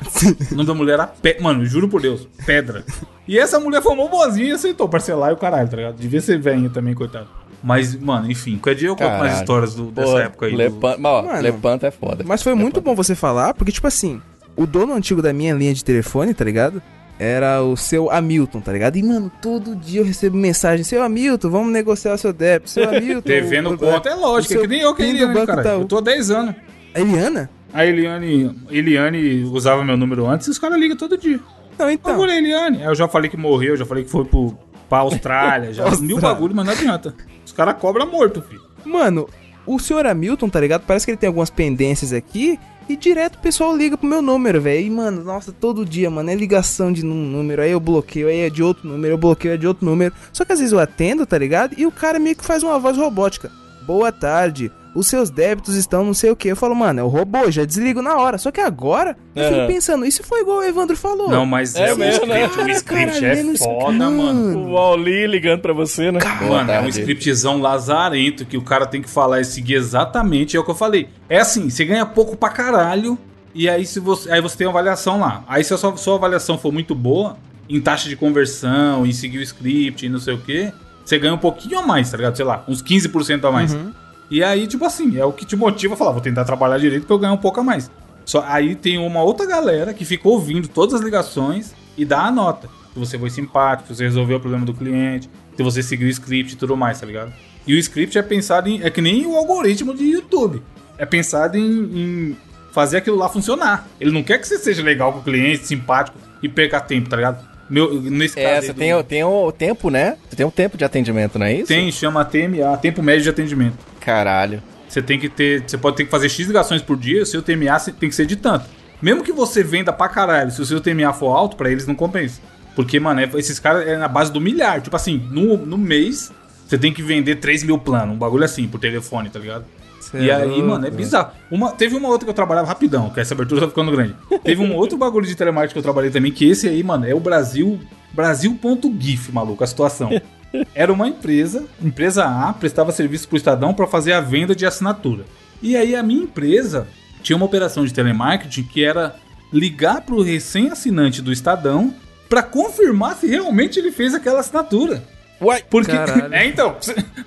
o 0.51 0.55
nome 0.55 0.67
da 0.67 0.75
mulher 0.75 0.95
era 0.95 1.07
Pe... 1.07 1.39
Mano, 1.41 1.65
juro 1.65 1.89
por 1.89 2.01
Deus, 2.03 2.27
Pedra. 2.45 2.85
E 3.27 3.39
essa 3.39 3.61
mulher 3.61 3.81
foi 3.83 3.95
mó 3.95 4.09
boazinha 4.09 4.49
e 4.49 4.53
aceitou 4.53 4.89
parcelar 4.89 5.31
e 5.31 5.35
o 5.35 5.37
caralho, 5.37 5.69
tá 5.69 5.77
ligado? 5.77 5.97
Devia 5.97 6.21
ser 6.21 6.39
velhinha 6.41 6.71
também, 6.71 6.93
coitado. 6.95 7.29
Mas, 7.63 7.95
mano, 7.95 8.31
enfim, 8.31 8.53
qualquer 8.57 8.75
dia 8.77 8.89
eu 8.89 8.97
conto 8.97 9.09
mais 9.11 9.19
Caralho. 9.21 9.41
histórias 9.41 9.75
do- 9.75 9.91
dessa 9.91 10.13
Pô, 10.13 10.19
época 10.19 10.47
aí. 10.47 10.53
do- 10.53 10.59
Lepanto, 10.59 11.01
mas, 11.01 11.13
ó, 11.13 11.23
Mano. 11.23 11.41
Lepanto 11.43 11.87
é 11.87 11.91
foda. 11.91 12.25
Mas 12.27 12.43
foi 12.43 12.55
muito 12.55 12.81
bom 12.81 12.95
você 12.95 13.15
falar, 13.15 13.55
porque, 13.55 13.73
tipo 13.73 13.87
assim, 13.87 14.21
o 14.57 14.67
dono 14.67 14.93
antigo 14.95 15.21
da 15.23 15.33
minha 15.33 15.55
linha 15.55 15.75
de 15.75 15.85
telefone, 15.85 16.33
tá 16.35 16.45
ligado? 16.45 16.81
Era 17.19 17.63
o 17.63 17.77
seu 17.77 18.11
Hamilton, 18.11 18.61
tá 18.61 18.73
ligado? 18.73 18.97
E, 18.97 19.03
mano, 19.03 19.31
todo 19.43 19.75
dia 19.75 20.01
eu 20.01 20.05
recebo 20.05 20.37
mensagem: 20.37 20.85
Seu 20.85 21.03
Hamilton, 21.03 21.51
vamos 21.51 21.73
negociar 21.73 22.15
o 22.15 22.19
seu 22.19 22.33
débito. 22.33 22.71
Seu 22.71 22.85
Hamilton. 22.89 23.29
Devendo 23.29 23.77
conta 23.77 24.09
é 24.11 24.15
lógico, 24.15 24.55
é 24.55 24.59
que 24.59 24.67
nem 24.69 24.81
eu 24.81 24.95
que 24.95 25.03
do 25.03 25.09
Eliane, 25.09 25.47
cara. 25.47 25.61
Itaú. 25.63 25.81
Eu 25.81 25.87
tô 25.87 25.99
há 25.99 26.01
10 26.01 26.31
anos. 26.31 26.55
A 26.95 27.01
Eliana? 27.01 27.51
A 27.73 27.85
Eliane, 27.85 28.57
Eliane 28.71 29.43
usava 29.45 29.85
meu 29.85 29.97
número 29.97 30.27
antes 30.27 30.47
e 30.47 30.51
os 30.51 30.59
caras 30.59 30.79
ligam 30.79 30.97
todo 30.97 31.19
dia. 31.19 31.41
Não, 31.79 31.91
então. 31.91 32.25
É 32.25 32.39
Eliane. 32.39 32.83
Eu 32.83 32.95
já 32.95 33.09
falei 33.09 33.29
que 33.29 33.37
morreu, 33.37 33.77
já 33.77 33.85
falei 33.85 34.05
que 34.05 34.11
foi 34.11 34.25
pro, 34.25 34.57
pra 34.89 34.99
Austrália, 34.99 35.73
já 35.73 35.85
Austrália. 35.85 36.07
mil 36.07 36.21
bagulho, 36.21 36.55
mas 36.55 36.67
não 36.67 36.73
adianta. 36.73 37.15
Os 37.45 37.53
caras 37.53 37.77
cobram 37.79 38.11
morto, 38.11 38.41
filho. 38.43 38.63
Mano, 38.85 39.29
o 39.67 39.79
senhor 39.79 40.07
Hamilton, 40.07 40.49
tá 40.49 40.61
ligado? 40.61 40.85
Parece 40.87 41.05
que 41.05 41.11
ele 41.11 41.19
tem 41.19 41.27
algumas 41.27 41.51
pendências 41.51 42.13
aqui. 42.13 42.59
E 42.89 42.97
direto 42.97 43.37
o 43.37 43.41
pessoal 43.41 43.77
liga 43.77 43.99
pro 43.99 44.09
meu 44.09 44.23
número, 44.23 44.63
velho. 44.63 44.87
E, 44.87 44.91
mano, 44.91 45.23
nossa, 45.23 45.53
todo 45.53 45.85
dia, 45.85 46.09
mano, 46.09 46.31
é 46.31 46.35
ligação 46.35 46.91
de 46.91 47.05
um 47.05 47.09
número. 47.09 47.61
Aí 47.61 47.71
eu 47.71 47.79
bloqueio, 47.79 48.29
aí 48.29 48.41
é 48.41 48.51
de 48.51 48.63
outro 48.63 48.89
número, 48.89 49.13
eu 49.13 49.19
bloqueio, 49.19 49.55
é 49.55 49.57
de 49.59 49.67
outro 49.67 49.85
número. 49.85 50.15
Só 50.33 50.43
que 50.45 50.53
às 50.53 50.59
vezes 50.59 50.73
eu 50.73 50.81
atendo, 50.81 51.27
tá 51.27 51.37
ligado? 51.37 51.75
E 51.77 51.85
o 51.85 51.93
cara 51.93 52.19
meio 52.19 52.35
que 52.35 52.45
faz 52.45 52.63
uma 52.63 52.79
voz 52.79 52.97
robótica. 52.97 53.53
Boa 53.83 54.11
tarde. 54.11 54.73
Os 54.95 55.07
seus 55.07 55.31
débitos 55.31 55.75
estão 55.77 56.05
não 56.05 56.15
sei 56.15 56.31
o 56.31 56.37
que. 56.37 56.49
Eu 56.49 56.57
falo, 56.57 56.75
mano, 56.75 57.01
é 57.01 57.03
o 57.03 57.09
robô, 57.09 57.51
já 57.51 57.65
desligo 57.65 58.03
na 58.03 58.17
hora. 58.17 58.39
Só 58.39 58.51
que 58.51 58.61
agora, 58.61 59.17
eu 59.35 59.45
fico 59.45 59.57
Aham. 59.57 59.67
pensando, 59.67 60.11
se 60.11 60.23
for 60.23 60.39
igual 60.39 60.59
o 60.59 60.63
Evandro 60.65 60.97
falou? 60.97 61.31
Não, 61.31 61.47
mas 61.47 61.75
É 61.75 61.91
é, 61.91 61.95
o 61.95 61.99
mesmo, 61.99 62.27
né? 62.27 62.45
script, 62.47 62.71
o 62.71 62.75
script 62.75 63.21
Caralho, 63.21 63.51
é 63.53 63.57
foda, 63.57 64.11
mano. 64.11 64.59
O 64.59 64.73
Wally 64.75 65.27
ligando 65.27 65.61
pra 65.61 65.73
você, 65.73 66.11
né? 66.11 66.19
Boa 66.39 66.59
Mano, 66.59 66.71
é 66.73 66.81
um 66.81 66.89
scriptzão 66.89 67.61
lazarento 67.61 68.45
que 68.45 68.57
o 68.57 68.63
cara 68.63 68.87
tem 68.87 69.01
que 69.03 69.09
falar 69.11 69.41
e 69.41 69.45
seguir 69.45 69.75
exatamente. 69.75 70.57
É 70.57 70.61
o 70.61 70.65
que 70.65 70.71
eu 70.71 70.75
falei. 70.75 71.09
É 71.29 71.39
assim, 71.39 71.69
você 71.71 71.85
ganha 71.85 72.05
pouco 72.07 72.37
pra 72.37 72.49
caralho. 72.49 73.17
E 73.55 73.69
aí, 73.69 73.85
se 73.87 73.99
você, 74.01 74.31
aí 74.31 74.41
você 74.41 74.57
tem 74.57 74.67
uma 74.67 74.73
avaliação 74.73 75.19
lá. 75.21 75.43
Aí, 75.49 75.65
se 75.65 75.73
a 75.75 75.77
sua, 75.77 75.97
sua 75.97 76.15
avaliação 76.17 76.59
for 76.59 76.73
muito 76.73 76.95
boa, 76.95 77.37
em 77.69 77.81
taxa 77.81 78.09
de 78.09 78.17
conversão, 78.17 79.05
em 79.07 79.13
seguir 79.13 79.39
o 79.39 79.43
script 79.43 80.05
e 80.07 80.09
não 80.09 80.19
sei 80.21 80.35
o 80.35 80.39
que, 80.39 80.73
você 81.05 81.19
ganha 81.19 81.35
um 81.35 81.39
pouquinho 81.39 81.79
a 81.79 81.83
mais, 81.87 82.11
tá 82.11 82.17
ligado? 82.17 82.37
Sei 82.37 82.45
lá, 82.45 82.65
uns 82.69 82.83
15% 82.83 83.45
a 83.45 83.51
mais. 83.51 83.77
E 84.31 84.43
aí, 84.43 84.67
tipo 84.67 84.85
assim, 84.85 85.19
é 85.19 85.25
o 85.25 85.33
que 85.33 85.47
te 85.47 85.57
motiva 85.57 85.95
a 85.95 85.97
falar, 85.97 86.13
vou 86.13 86.21
tentar 86.21 86.45
trabalhar 86.45 86.79
direito 86.79 87.07
pra 87.07 87.15
eu 87.15 87.19
ganhar 87.19 87.33
um 87.33 87.39
pouco 87.39 87.61
a 87.61 87.65
mais. 87.65 87.91
Só 88.25 88.45
aí 88.47 88.75
tem 88.75 88.99
uma 88.99 89.23
outra 89.23 89.47
galera 89.47 89.95
que 89.95 90.05
fica 90.05 90.29
ouvindo 90.29 90.69
todas 90.69 90.95
as 90.95 91.01
ligações 91.01 91.75
e 91.97 92.05
dá 92.05 92.25
a 92.25 92.31
nota. 92.31 92.69
Se 92.93 92.99
você 92.99 93.19
foi 93.19 93.31
simpático, 93.31 93.89
se 93.89 93.97
você 93.97 94.05
resolveu 94.05 94.37
o 94.37 94.41
problema 94.41 94.67
do 94.67 94.75
cliente, 94.75 95.31
se 95.57 95.63
você 95.63 95.83
seguiu 95.83 96.07
o 96.07 96.11
script 96.11 96.53
e 96.53 96.57
tudo 96.57 96.77
mais, 96.77 97.01
tá 97.01 97.07
ligado? 97.07 97.33
E 97.67 97.75
o 97.75 97.79
script 97.79 98.19
é 98.19 98.23
pensado 98.23 98.69
em. 98.69 98.83
É 98.83 98.91
que 98.91 99.01
nem 99.01 99.27
o 99.27 99.35
algoritmo 99.35 99.95
de 99.95 100.05
YouTube. 100.05 100.63
É 100.99 101.07
pensado 101.07 101.57
em, 101.57 101.63
em 101.63 102.37
fazer 102.71 102.99
aquilo 102.99 103.17
lá 103.17 103.29
funcionar. 103.29 103.89
Ele 103.99 104.11
não 104.11 104.23
quer 104.23 104.39
que 104.39 104.47
você 104.47 104.59
seja 104.59 104.83
legal 104.83 105.13
com 105.13 105.21
o 105.21 105.23
cliente, 105.23 105.67
simpático 105.67 106.19
e 106.43 106.49
perca 106.49 106.81
tempo, 106.81 107.09
tá 107.09 107.17
ligado? 107.17 107.48
Meu, 107.69 108.01
nesse 108.01 108.39
É, 108.39 108.45
caso. 108.55 108.61
você 108.67 108.67
aí 108.69 108.75
do- 108.75 108.79
tem, 108.79 108.95
o- 108.95 109.03
tem 109.03 109.25
o 109.25 109.53
tempo, 109.53 109.91
né? 109.91 110.17
Você 110.29 110.37
tem 110.37 110.47
um 110.47 110.51
tempo 110.51 110.77
de 110.79 110.85
atendimento, 110.85 111.39
não 111.39 111.47
é 111.47 111.53
isso? 111.55 111.67
Tem, 111.69 111.91
chama 111.93 112.25
TMA, 112.25 112.77
tempo 112.79 113.03
médio 113.03 113.23
de 113.25 113.31
atendimento. 113.31 113.77
Caralho. 114.01 114.63
Você 114.89 115.03
tem 115.03 115.19
que 115.19 115.29
ter. 115.29 115.63
Você 115.67 115.77
pode 115.77 115.97
ter 115.97 116.05
que 116.05 116.11
fazer 116.11 116.29
X 116.31 116.47
ligações 116.47 116.81
por 116.81 116.97
dia, 116.97 117.23
o 117.23 117.27
seu 117.27 117.43
TMA 117.43 117.79
tem 117.99 118.09
que 118.09 118.15
ser 118.15 118.25
de 118.27 118.37
tanto. 118.37 118.65
Mesmo 119.03 119.23
que 119.23 119.33
você 119.33 119.63
venda 119.63 119.93
pra 119.93 120.09
caralho, 120.09 120.51
se 120.51 120.61
o 120.63 120.65
seu 120.67 120.81
TMA 120.81 121.13
for 121.13 121.31
alto, 121.37 121.57
pra 121.57 121.71
eles 121.71 121.87
não 121.87 121.95
compensa. 121.95 122.41
Porque, 122.75 122.99
mano, 122.99 123.21
é- 123.21 123.31
esses 123.35 123.59
caras 123.59 123.87
é 123.87 123.97
na 123.97 124.09
base 124.09 124.33
do 124.33 124.41
milhar. 124.41 124.81
Tipo 124.81 124.97
assim, 124.97 125.23
no, 125.31 125.57
no 125.59 125.77
mês, 125.77 126.33
você 126.67 126.79
tem 126.79 126.93
que 126.93 127.03
vender 127.03 127.37
3 127.37 127.63
mil 127.63 127.79
planos, 127.79 128.15
um 128.15 128.19
bagulho 128.19 128.45
assim, 128.45 128.67
por 128.67 128.81
telefone, 128.81 129.29
tá 129.29 129.39
ligado? 129.39 129.65
Cê 130.11 130.19
E 130.19 130.31
é 130.31 130.35
aí, 130.35 130.49
louco, 130.49 130.67
mano, 130.67 130.87
é 130.87 130.91
velho. 130.91 130.97
bizarro. 130.97 131.33
Uma, 131.51 131.73
teve 131.73 131.97
uma 131.97 132.09
outra 132.09 132.25
que 132.25 132.31
eu 132.31 132.35
trabalhava 132.35 132.69
rapidão, 132.69 133.11
que 133.11 133.21
essa 133.21 133.35
abertura 133.35 133.63
tá 133.63 133.69
ficando 133.69 133.91
grande. 133.91 134.15
Teve 134.43 134.63
um 134.63 134.75
outro 134.75 134.97
bagulho 134.97 135.27
de 135.27 135.35
telemarketing 135.35 135.73
que 135.75 135.79
eu 135.79 135.83
trabalhei 135.83 136.11
também, 136.11 136.33
que 136.33 136.49
esse 136.49 136.69
aí, 136.69 136.83
mano, 136.83 137.07
é 137.07 137.15
o 137.15 137.21
Brasil. 137.21 137.79
Brasil.gif, 138.13 139.33
maluco, 139.33 139.63
a 139.63 139.67
situação. 139.67 140.11
Era 140.75 140.93
uma 140.93 141.07
empresa, 141.09 141.65
empresa 141.83 142.25
A, 142.25 142.53
prestava 142.53 142.93
serviço 142.93 143.29
pro 143.29 143.37
Estadão 143.37 143.75
pra 143.75 143.87
fazer 143.87 144.13
a 144.13 144.21
venda 144.21 144.55
de 144.55 144.65
assinatura. 144.65 145.25
E 145.63 145.77
aí 145.77 145.95
a 145.95 146.03
minha 146.03 146.23
empresa 146.23 146.87
tinha 147.23 147.37
uma 147.37 147.47
operação 147.47 147.85
de 147.85 147.93
telemarketing 147.93 148.63
que 148.63 148.85
era 148.85 149.17
ligar 149.53 150.01
pro 150.03 150.23
recém-assinante 150.23 151.21
do 151.21 151.33
Estadão 151.33 151.93
pra 152.29 152.43
confirmar 152.43 153.17
se 153.17 153.27
realmente 153.27 153.79
ele 153.79 153.91
fez 153.91 154.15
aquela 154.15 154.41
assinatura. 154.41 155.03
Uai! 155.41 155.63
Porque. 155.69 155.93
Caralho. 155.93 156.29
É, 156.35 156.47
então, 156.47 156.77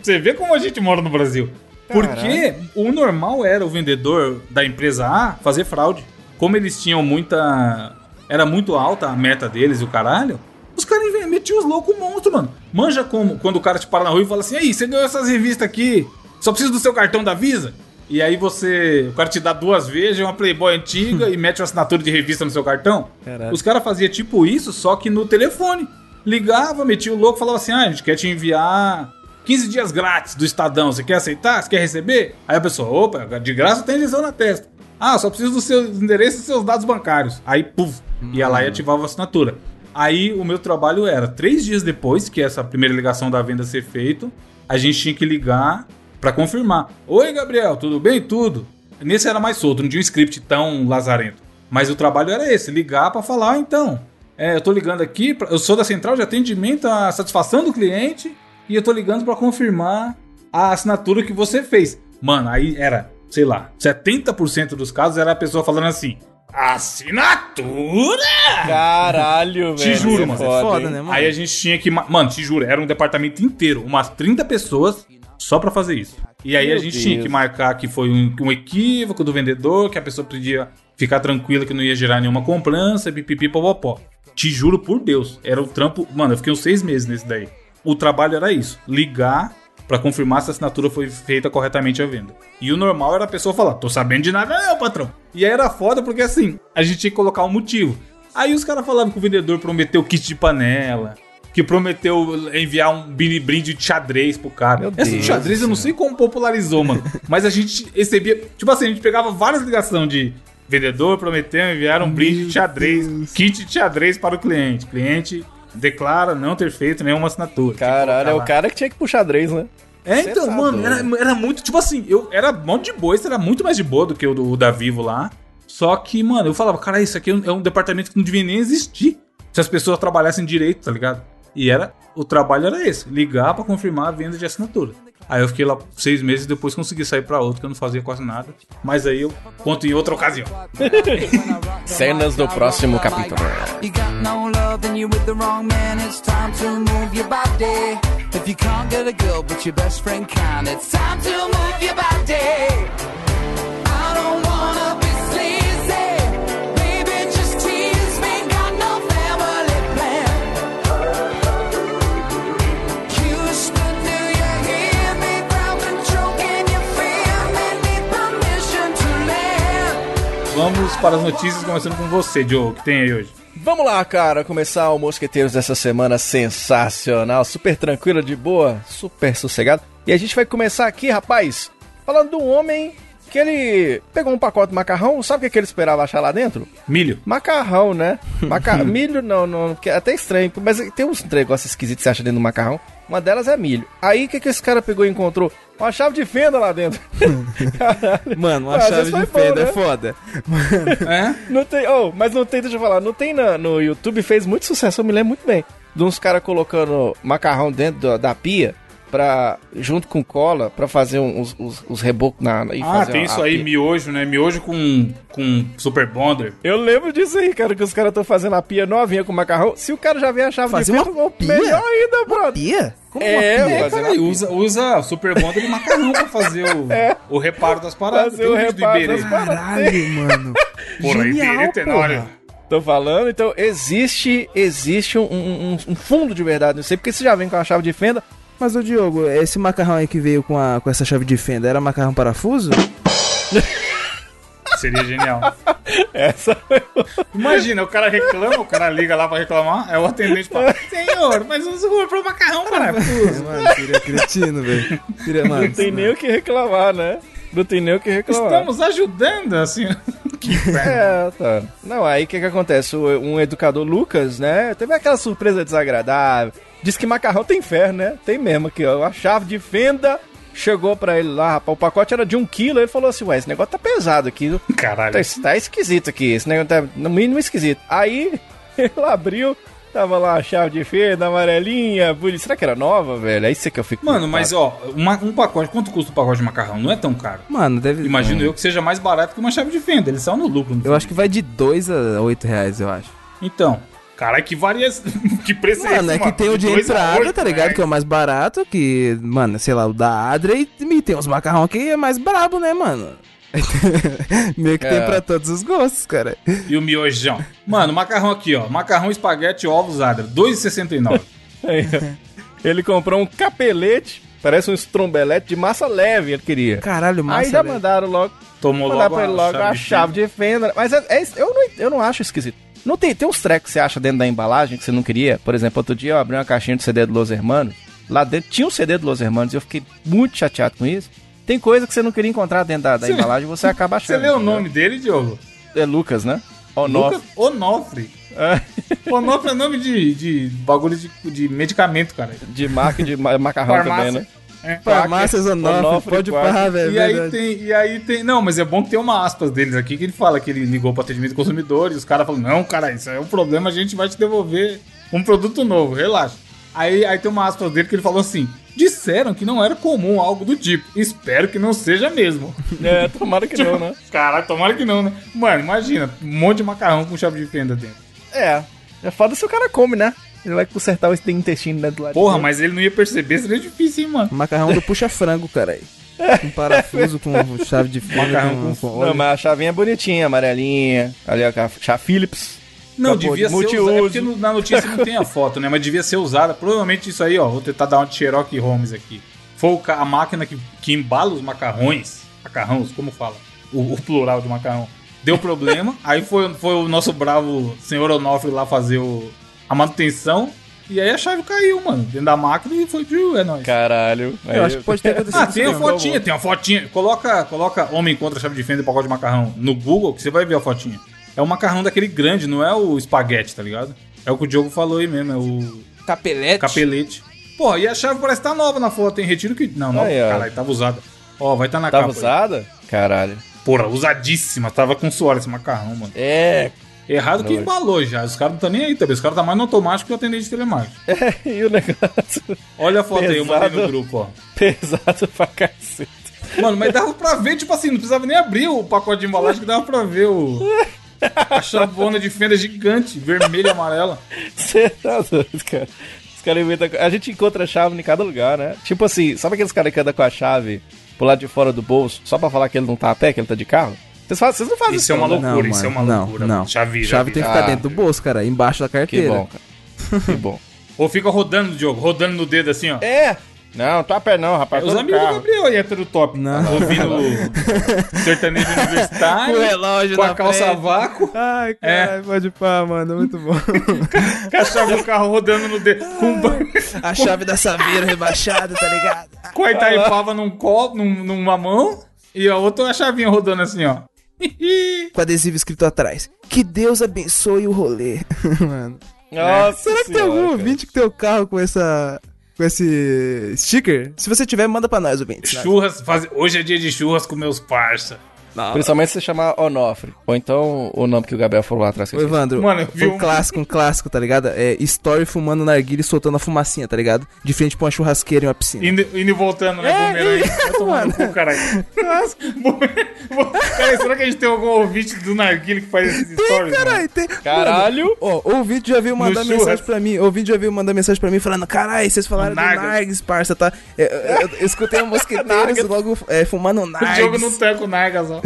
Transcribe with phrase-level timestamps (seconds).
[0.01, 1.49] você vê como a gente mora no Brasil.
[1.91, 6.05] Porque o normal era o vendedor da empresa A fazer fraude.
[6.37, 7.95] Como eles tinham muita.
[8.27, 10.39] Era muito alta a meta deles e o caralho.
[10.75, 12.51] Os caras metiam os loucos monstros, mano.
[12.73, 15.05] Manja como quando o cara te para na rua e fala assim: aí, você ganhou
[15.05, 16.07] essas revistas aqui,
[16.39, 17.73] só precisa do seu cartão da Visa?
[18.09, 19.07] E aí você.
[19.09, 22.43] O cara te dá duas vezes, uma Playboy antiga e mete uma assinatura de revista
[22.43, 23.07] no seu cartão.
[23.23, 23.53] Caralho.
[23.53, 25.87] Os caras faziam tipo isso, só que no telefone.
[26.25, 29.11] Ligava, metia o louco falava assim: ah, a gente quer te enviar
[29.45, 30.91] 15 dias grátis do Estadão.
[30.91, 31.61] Você quer aceitar?
[31.61, 32.35] Você quer receber?
[32.47, 34.67] Aí a pessoa, opa, de graça tem elisão na testa.
[34.99, 37.41] Ah, só preciso dos seus endereços e seus dados bancários.
[37.45, 38.01] Aí, puf,
[38.33, 39.55] ia lá e ativava a assinatura.
[39.93, 43.83] Aí o meu trabalho era, três dias depois que essa primeira ligação da venda ser
[43.83, 44.31] feito,
[44.69, 45.87] a gente tinha que ligar
[46.21, 46.89] pra confirmar.
[47.07, 48.21] Oi, Gabriel, tudo bem?
[48.21, 48.65] Tudo.
[49.01, 51.41] Nesse era mais solto, não tinha um script tão lazarento.
[51.69, 53.99] Mas o trabalho era esse, ligar pra falar, "Ah, então.
[54.37, 58.35] É, eu tô ligando aqui, eu sou da central de atendimento à satisfação do cliente
[58.71, 60.17] e eu tô ligando pra confirmar
[60.51, 61.99] a assinatura que você fez.
[62.21, 66.17] Mano, aí era, sei lá, 70% dos casos era a pessoa falando assim:
[66.53, 68.21] assinatura!
[68.67, 69.75] Caralho, velho.
[69.75, 70.39] Te juro, é mano.
[70.39, 71.11] foda, Foda, né, mano?
[71.11, 71.89] Aí a gente tinha que.
[71.89, 75.05] ma- Mano, te juro, era um departamento inteiro, umas 30 pessoas
[75.37, 76.15] só pra fazer isso.
[76.43, 77.25] E aí Meu a gente tinha Deus.
[77.25, 81.65] que marcar que foi um, um equívoco do vendedor, que a pessoa podia ficar tranquila
[81.65, 83.99] que não ia gerar nenhuma cobrança, pipipi, popopó.
[84.35, 86.07] Te juro por Deus, era o trampo.
[86.13, 87.47] Mano, eu fiquei uns seis meses nesse daí.
[87.83, 89.53] O trabalho era isso: ligar
[89.87, 92.33] pra confirmar se a assinatura foi feita corretamente à venda.
[92.61, 95.11] E o normal era a pessoa falar: tô sabendo de nada, não, patrão.
[95.33, 97.97] E aí era foda porque assim, a gente tinha que colocar um motivo.
[98.33, 101.15] Aí os caras falavam que o vendedor prometeu kit de panela,
[101.53, 104.79] que prometeu enviar um brinde de xadrez pro cara.
[104.79, 107.03] Meu Essa de Deus xadrez eu não sei como popularizou, mano.
[107.27, 108.41] Mas a gente recebia.
[108.57, 110.33] Tipo assim, a gente pegava várias ligações de
[110.69, 114.85] vendedor prometendo enviar um brinde de xadrez, kit de xadrez para o cliente.
[114.85, 117.77] Cliente declara não ter feito nenhuma assinatura.
[117.77, 119.65] Caralho, é o cara que tinha que puxar xadrez, né?
[120.03, 123.15] é, Cê então, tá mano, era, era muito, tipo assim, eu era mó de boa,
[123.15, 125.29] isso era muito mais de boa do que o, do, o da Vivo lá.
[125.67, 128.23] Só que, mano, eu falava, cara, isso aqui é um, é um departamento que não
[128.23, 129.17] devia nem existir
[129.51, 131.21] se as pessoas trabalhassem direito, tá ligado?
[131.55, 134.93] E era, o trabalho era esse, ligar pra confirmar a venda de assinatura.
[135.29, 137.75] Aí eu fiquei lá seis meses e depois consegui sair pra outro, que eu não
[137.75, 138.49] fazia quase nada.
[138.83, 140.45] Mas aí eu conto em outra ocasião.
[141.85, 143.39] Cenas do próximo capítulo.
[170.61, 173.29] Vamos para as notícias, começando com você, Diogo, que tem aí hoje.
[173.55, 179.81] Vamos lá, cara, começar o Mosqueteiros dessa semana sensacional, super tranquilo, de boa, super sossegado.
[180.05, 181.71] E a gente vai começar aqui, rapaz,
[182.05, 182.93] falando de um homem
[183.31, 186.31] que ele pegou um pacote de macarrão, sabe o que, que ele esperava achar lá
[186.31, 186.67] dentro?
[186.87, 187.19] Milho.
[187.25, 188.19] Macarrão, né?
[188.39, 188.77] Maca...
[188.85, 192.23] milho não, não, porque é até estranho, mas tem uns negócios esquisitos que você acha
[192.23, 192.79] dentro do macarrão.
[193.09, 193.87] Uma delas é milho.
[193.99, 195.51] Aí o que, que esse cara pegou e encontrou?
[195.81, 196.99] Uma chave de fenda lá dentro.
[197.77, 198.21] Caralho.
[198.39, 199.69] Mano, uma Ah, chave de foi bom, fenda né?
[199.69, 200.15] é foda.
[201.07, 201.35] É?
[201.51, 204.45] Não tem, oh, mas não tem, deixa eu falar, não tem na- no YouTube, fez
[204.45, 205.63] muito sucesso, eu me lembro muito bem.
[205.95, 208.73] De uns caras colocando macarrão dentro da, da pia,
[209.11, 212.65] pra, junto com cola, pra fazer um- os, os, os rebocos na.
[212.73, 213.63] E Ah, fazer tem isso aí, pia.
[213.65, 214.23] miojo, né?
[214.25, 216.53] Miojo com, com Super Bonder.
[216.63, 219.73] Eu lembro disso aí, cara, que os caras estão fazendo a pia novinha com macarrão.
[219.75, 221.47] Se o cara já vem a chave Fazer de uma fenda, pia?
[221.47, 222.53] melhor ainda, brother.
[222.53, 222.95] Pia?
[223.11, 223.75] Como É, uma pia?
[223.85, 227.17] É, cara, e usa, usa o Super Bonder de macarrão pra fazer o, É.
[227.29, 228.31] o reparo das paradas.
[228.37, 229.21] Fazer Tem o reparo Iberê.
[229.21, 229.55] das paradas.
[229.59, 230.53] Caralho, mano.
[231.01, 231.97] Porra, Genial, Iberê tem porra.
[231.97, 232.41] olha.
[232.69, 237.21] Tô falando, então existe, existe um, um- um fundo de verdade, não sei, porque você
[237.21, 238.23] já vem com a chave de fenda.
[238.61, 241.67] Mas, ô Diogo, esse macarrão aí que veio com, a, com essa chave de fenda,
[241.67, 242.69] era macarrão parafuso?
[244.77, 245.55] Seria genial.
[246.13, 246.55] Essa
[247.33, 251.43] Imagina, o cara reclama, o cara liga lá pra reclamar, é o atendente fala, senhor,
[251.45, 253.43] mas você comprou macarrão parafuso.
[253.43, 255.01] mano, seria cretino, velho.
[255.49, 255.63] Mano.
[255.63, 257.17] não tem nem o que reclamar, né?
[257.53, 258.45] Não tem nem o que reclamar.
[258.45, 259.87] Estamos ajudando, assim.
[260.39, 260.51] que.
[260.77, 261.61] É, tá.
[261.83, 262.95] Não, aí o que que acontece?
[262.95, 264.73] O- um educador, Lucas, né?
[264.75, 266.53] Teve aquela surpresa desagradável.
[266.83, 268.13] Diz que macarrão tem ferro, né?
[268.25, 269.03] Tem mesmo aqui, ó.
[269.03, 270.19] A chave de fenda
[270.53, 271.73] chegou pra ele lá, rapaz.
[271.75, 272.79] O pacote era de um quilo.
[272.79, 274.59] Ele falou assim: Ué, esse negócio tá pesado aqui.
[274.75, 275.13] Caralho.
[275.13, 276.31] Tá, tá esquisito aqui.
[276.33, 277.79] Esse negócio tá no mínimo esquisito.
[277.89, 278.39] Aí
[278.77, 279.55] ele abriu.
[279.93, 282.39] Tava lá a chave de fenda, amarelinha, bonita.
[282.43, 283.45] Será que era nova, velho?
[283.45, 284.05] É isso que eu fico.
[284.05, 286.79] Mano, mas ó, uma- um pacote, quanto custa um pacote de macarrão?
[286.79, 287.41] Não é tão caro.
[287.49, 288.05] Mano, deve.
[288.05, 290.09] Imagino eu que seja mais barato que uma chave de fenda.
[290.09, 290.73] Eles são no lucro.
[290.75, 293.09] no Eu acho que vai de 2 a 8 reais, eu acho.
[293.41, 293.81] Então,
[294.15, 294.89] caralho, que varia.
[295.45, 295.95] que preço é esse?
[295.97, 296.37] Mano, é que mano?
[296.37, 297.57] tem o de entrada, oito tá ligado?
[297.63, 297.75] reais.
[297.75, 301.17] Que é o mais barato, que, mano, sei lá, o da Adra e, e tem
[301.17, 303.09] uns macarrão que é mais brabo, né, mano?
[304.57, 304.89] Meio que É.
[304.89, 306.37] tem pra todos os gostos, cara.
[306.67, 307.43] E o miojão.
[307.65, 308.67] Mano, macarrão aqui, ó.
[308.67, 310.23] Macarrão, espaguete, ovos, adra.
[310.23, 311.19] 2,69.
[311.63, 312.67] Aí, ó.
[312.67, 316.77] ele comprou um capelete, parece um estrombelete de massa leve, ele queria.
[316.77, 317.73] Caralho, massa, Aí já velho.
[317.75, 320.71] mandaram logo, Tomou mandaram logo, pra ele logo a de chave de fenda.
[320.75, 322.55] Mas é- é- eu, não, eu não acho esquisito.
[322.85, 325.39] Não tem, tem uns trecos que você acha dentro da embalagem que você não queria.
[325.45, 327.75] Por exemplo, outro dia eu abri uma caixinha de CD do Los Hermanos.
[328.09, 331.09] Lá dentro tinha um CD do Los Hermanos e eu fiquei muito chateado com isso.
[331.51, 334.13] Tem coisa que você não queria encontrar dentro da, da Você- embalagem você acaba Você
[334.13, 334.21] achando.
[334.23, 334.53] leu o entendeu?
[334.55, 335.37] nome dele, Diogo?
[335.75, 336.41] É Lucas, né?
[336.73, 337.17] Onofre.
[337.17, 338.09] Lucas Onofre.
[338.37, 338.61] É,
[339.11, 342.33] Onofre é nome de, de bagulho de, de medicamento, cara.
[342.47, 344.05] de marca de ma- macarrão Farmácia.
[344.05, 344.27] também, né?
[344.63, 344.75] É.
[344.77, 346.93] Farmácias Onofre, Onofre pode parar, velho.
[346.93, 348.23] E aí tem, e aí tem.
[348.23, 350.63] Não, mas é bom que tem uma aspas deles aqui que ele fala que ele
[350.63, 353.69] ligou para atendimento do consumidor e os caras falam: Não, cara, isso é um problema,
[353.69, 354.79] a gente vai te devolver
[355.11, 356.35] um produto novo, relaxa.
[356.73, 360.19] Aí, aí tem uma aspas dele que ele falou assim: disseram que não era comum
[360.21, 360.83] algo do tipo.
[360.99, 362.53] Espero que não seja mesmo.
[362.83, 363.93] É, tomara que não, né?
[364.11, 365.13] Caralho, tomara que não, né?
[365.35, 367.97] Mano, imagina, um monte de macarrão com chave de fenda dentro.
[368.33, 368.63] É.
[369.03, 370.13] É foda se o cara come, né?
[370.45, 372.13] Ele vai consertar o intestino dentro do lado.
[372.13, 374.29] Porra, de mas ele não ia perceber, seria difícil, hein, mano.
[374.31, 375.81] Macarrão do puxa-frango, caralho.
[376.41, 377.33] Com parafuso, com
[377.65, 381.15] chave de fenda, Macarrão com, com- com Não, mas a chavinha é bonitinha, amarelinha.
[381.27, 382.60] Ali, ó, a chave Philips.
[383.01, 383.83] Não, devia ser multiuso.
[383.83, 383.97] usada.
[383.97, 385.67] É porque na notícia não tem a foto, né?
[385.67, 386.53] Mas devia ser usada.
[386.53, 387.47] Provavelmente isso aí, ó.
[387.47, 389.21] Vou tentar dar uma de Sherlock Holmes aqui.
[389.57, 392.21] Foi a máquina que, que embala os macarrões.
[392.43, 393.35] Macarrões, como fala?
[393.73, 394.87] O, o plural de macarrão.
[395.23, 395.95] Deu problema.
[396.03, 399.31] aí foi, foi o nosso bravo senhor Onofre lá fazer o,
[399.67, 400.51] a manutenção.
[400.89, 402.03] E aí a chave caiu, mano.
[402.03, 403.63] Dentro da máquina e foi de é nóis.
[403.63, 404.37] Caralho.
[404.45, 406.89] Eu acho que pode ter acontecido Ah, tem a fotinha, tem uma fotinha.
[406.89, 410.29] Coloca, coloca homem contra chave de fenda e pacote de macarrão no Google que você
[410.29, 410.99] vai ver a fotinha.
[411.35, 413.95] É um macarrão daquele grande, não é o espaguete, tá ligado?
[414.25, 416.59] É o que o Diogo falou aí mesmo, é o Capelete.
[416.59, 417.23] capelete.
[417.57, 419.27] Pô, e a chave parece que tá nova na foto, hein?
[419.27, 419.67] Retiro que.
[419.67, 420.97] Não, não, Aí, caralho, tava usada.
[421.39, 422.13] Ó, vai estar tá na Tava capa.
[422.13, 422.17] aí.
[422.19, 422.65] usada?
[422.89, 423.37] Caralho.
[423.63, 424.71] Porra, usadíssima.
[424.71, 426.11] Tava com suor esse macarrão, mano.
[426.15, 426.71] É.
[427.07, 428.23] Errado que embalou já.
[428.23, 429.13] Os caras não estão nem aí também.
[429.13, 430.95] Os caras tá mais no automático que o atendente de telemarketing.
[431.45, 432.41] e o negócio
[432.77, 433.87] Olha a foto aí, eu mandei no Pesado.
[433.91, 434.27] grupo, ó.
[434.55, 436.09] pesado pra cacete.
[436.61, 439.59] Mano, mas dava pra ver, tipo assim, não precisava nem abrir o pacote de embalagem
[439.59, 440.59] que dava pra ver o.
[441.49, 444.19] A chavona de fenda gigante, vermelha e amarela.
[444.55, 445.87] Você tá doido, cara.
[446.35, 446.89] Os caras inventam.
[446.99, 448.75] A gente encontra chave em cada lugar, né?
[448.83, 450.81] Tipo assim, sabe aqueles caras que andam com a chave
[451.17, 453.31] pro lado de fora do bolso, só pra falar que ele não tá a pé,
[453.31, 453.95] que ele tá de carro?
[454.27, 455.47] Vocês, fazem, vocês não fazem Isso é uma não, né?
[455.49, 456.47] loucura, isso é uma não, loucura.
[456.47, 456.69] Não, mano.
[456.69, 457.67] Chave, Chave tem que estar Ah.
[457.67, 459.29] dentro do bolso, cara, embaixo da Que carteira.
[459.29, 460.21] bom, cara.
[460.25, 460.59] Que bom.
[460.97, 462.97] Ou fica rodando, Diogo, rodando no dedo assim, ó.
[463.01, 463.35] É!
[463.73, 464.83] Não, tá a pé não, rapaz.
[464.83, 465.33] Os tô no amigos do.
[465.35, 466.37] Gabriel aí, hétero top.
[466.37, 466.73] Não.
[466.73, 467.19] Ouvindo
[468.23, 469.55] sertanejo universitário.
[469.55, 470.81] Com o relógio Com a calça frente.
[470.81, 471.31] vácuo.
[471.33, 472.05] Ai, É.
[472.05, 473.53] caralho, pode pá, mano, muito bom.
[474.51, 476.03] Com a chave do carro rodando no dedo.
[476.17, 476.41] Com,
[477.01, 479.29] a chave da saveira rebaixada, tá ligado?
[479.53, 482.03] com a Itaipava num copo, num- numa mão.
[482.35, 483.97] E a outra a chavinha rodando assim, ó.
[485.13, 486.29] Com adesivo escrito atrás.
[486.49, 488.19] Que Deus abençoe o rolê.
[488.59, 488.99] mano.
[489.31, 490.51] Nossa Será que tem senhora, algum cara.
[490.51, 492.19] ouvinte que tem o carro com essa.
[492.61, 494.13] Com esse sticker?
[494.15, 495.49] Se você tiver, manda pra nós, ouvintes.
[495.49, 496.27] Churras, faz...
[496.31, 498.19] hoje é dia de churras com meus parça.
[498.73, 500.13] Principalmente se você chamar Onofre.
[500.27, 502.09] Ou então o nome que o Gabriel falou lá atrás.
[502.09, 502.23] que eu Ô.
[502.23, 504.47] Evandro, Mano, eu vi um um- clássico, um clássico, tá ligado?
[504.49, 507.27] É Story fumando narguilha e soltando a fumacinha, tá ligado?
[507.43, 508.85] De frente pra uma churrasqueira e uma piscina.
[508.85, 509.91] Indo, indo e voltando, né?
[509.91, 510.49] É, Bumerangue.
[510.49, 511.13] é, no mano.
[511.13, 511.59] cu, caralho.
[511.95, 512.27] Cara,
[513.97, 516.71] será que a gente tem algum ouvinte do Narguilha que faz esses stories?
[516.73, 516.85] mano?
[516.85, 517.27] Caralho, tem.
[517.27, 518.17] Caralho!
[518.21, 519.59] Ó, o ouvinte já veio mandar churras.
[519.59, 520.17] mensagem pra mim.
[520.17, 522.83] O ouvinte já veio mandar mensagem pra mim falando: caralho, vocês falaram do Nargas.
[522.83, 523.71] Nargs, parça, tá?
[523.97, 527.17] Eu, eu- eu escutei a mosqueteiros logo é, fumando O Nargs.
[527.17, 528.40] jogo não tá com Nargas, ó.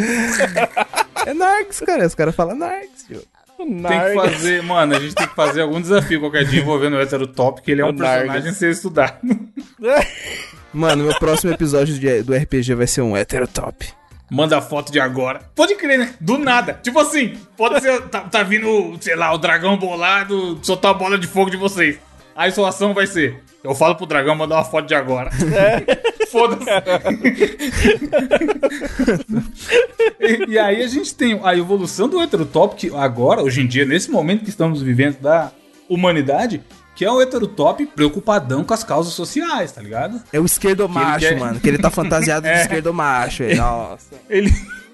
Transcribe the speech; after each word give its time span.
É 1.25 1.33
Nargs, 1.33 1.79
cara. 1.85 2.05
Os 2.05 2.15
caras 2.15 2.35
falam 2.35 2.55
Nargs, 2.55 3.05
tio. 3.07 3.21
Tem 3.57 3.81
que 3.81 4.13
fazer, 4.15 4.61
mano, 4.63 4.95
a 4.95 4.99
gente 4.99 5.15
tem 5.15 5.27
que 5.27 5.33
fazer 5.35 5.61
algum 5.61 5.79
desafio 5.79 6.19
qualquer 6.19 6.43
dia 6.45 6.59
envolvendo 6.59 6.97
o 6.97 6.99
hétero 7.01 7.25
top, 7.25 7.61
que 7.61 7.71
ele 7.71 7.81
é 7.81 7.85
um 7.85 7.95
personagem 7.95 8.53
sem 8.53 8.69
estudar. 8.69 9.19
Mano, 10.73 11.05
meu 11.05 11.17
próximo 11.17 11.53
episódio 11.53 11.97
de- 11.97 12.21
do 12.21 12.35
RPG 12.35 12.73
vai 12.75 12.85
ser 12.85 13.01
um 13.01 13.15
hétero 13.15 13.47
top. 13.47 13.87
Manda 14.29 14.57
a 14.57 14.61
foto 14.61 14.91
de 14.91 14.99
agora. 14.99 15.39
Pode 15.55 15.75
crer, 15.75 15.97
né? 15.99 16.13
Do 16.19 16.37
nada. 16.37 16.73
Tipo 16.83 16.99
assim, 16.99 17.37
pode 17.55 17.79
ser, 17.79 18.01
tá, 18.09 18.21
tá 18.21 18.43
vindo, 18.43 18.97
sei 18.99 19.15
lá, 19.15 19.31
o 19.33 19.37
dragão 19.37 19.77
bolado 19.77 20.59
soltar 20.63 20.91
a 20.91 20.93
bola 20.93 21.17
de 21.17 21.27
fogo 21.27 21.49
de 21.49 21.55
vocês. 21.57 21.97
Aí 22.35 22.51
sua 22.51 22.69
ação 22.69 22.93
vai 22.93 23.07
ser, 23.07 23.41
eu 23.63 23.73
falo 23.73 23.95
pro 23.95 24.05
dragão 24.05 24.35
mandar 24.35 24.55
uma 24.55 24.65
foto 24.65 24.85
de 24.87 24.95
agora. 24.95 25.29
Foda-se. 26.29 26.65
e, 30.19 30.51
e 30.51 30.59
aí 30.59 30.83
a 30.83 30.87
gente 30.87 31.13
tem 31.15 31.39
a 31.43 31.55
evolução 31.55 32.07
do 32.09 32.21
heterotop, 32.21 32.75
que 32.75 32.93
agora, 32.95 33.41
hoje 33.41 33.61
em 33.61 33.67
dia, 33.67 33.85
nesse 33.85 34.11
momento 34.11 34.43
que 34.43 34.49
estamos 34.49 34.81
vivendo 34.81 35.17
da 35.19 35.51
humanidade, 35.87 36.61
que 36.95 37.05
é 37.05 37.11
o 37.11 37.21
heterotop 37.21 37.85
preocupadão 37.87 38.63
com 38.63 38.73
as 38.73 38.83
causas 38.83 39.13
sociais, 39.13 39.71
tá 39.71 39.81
ligado? 39.81 40.21
É 40.31 40.39
o 40.39 40.45
esquerdo 40.45 40.87
macho, 40.89 41.19
quer- 41.27 41.39
mano. 41.39 41.59
Que 41.59 41.69
ele 41.69 41.77
tá 41.77 41.89
fantasiado 41.89 42.43
de 42.47 42.53
É. 42.53 42.61
esquerdo 42.61 42.93
macho. 42.93 43.43
velho. 43.43 43.57
Nossa. 43.57 44.15
Ele 44.29 44.51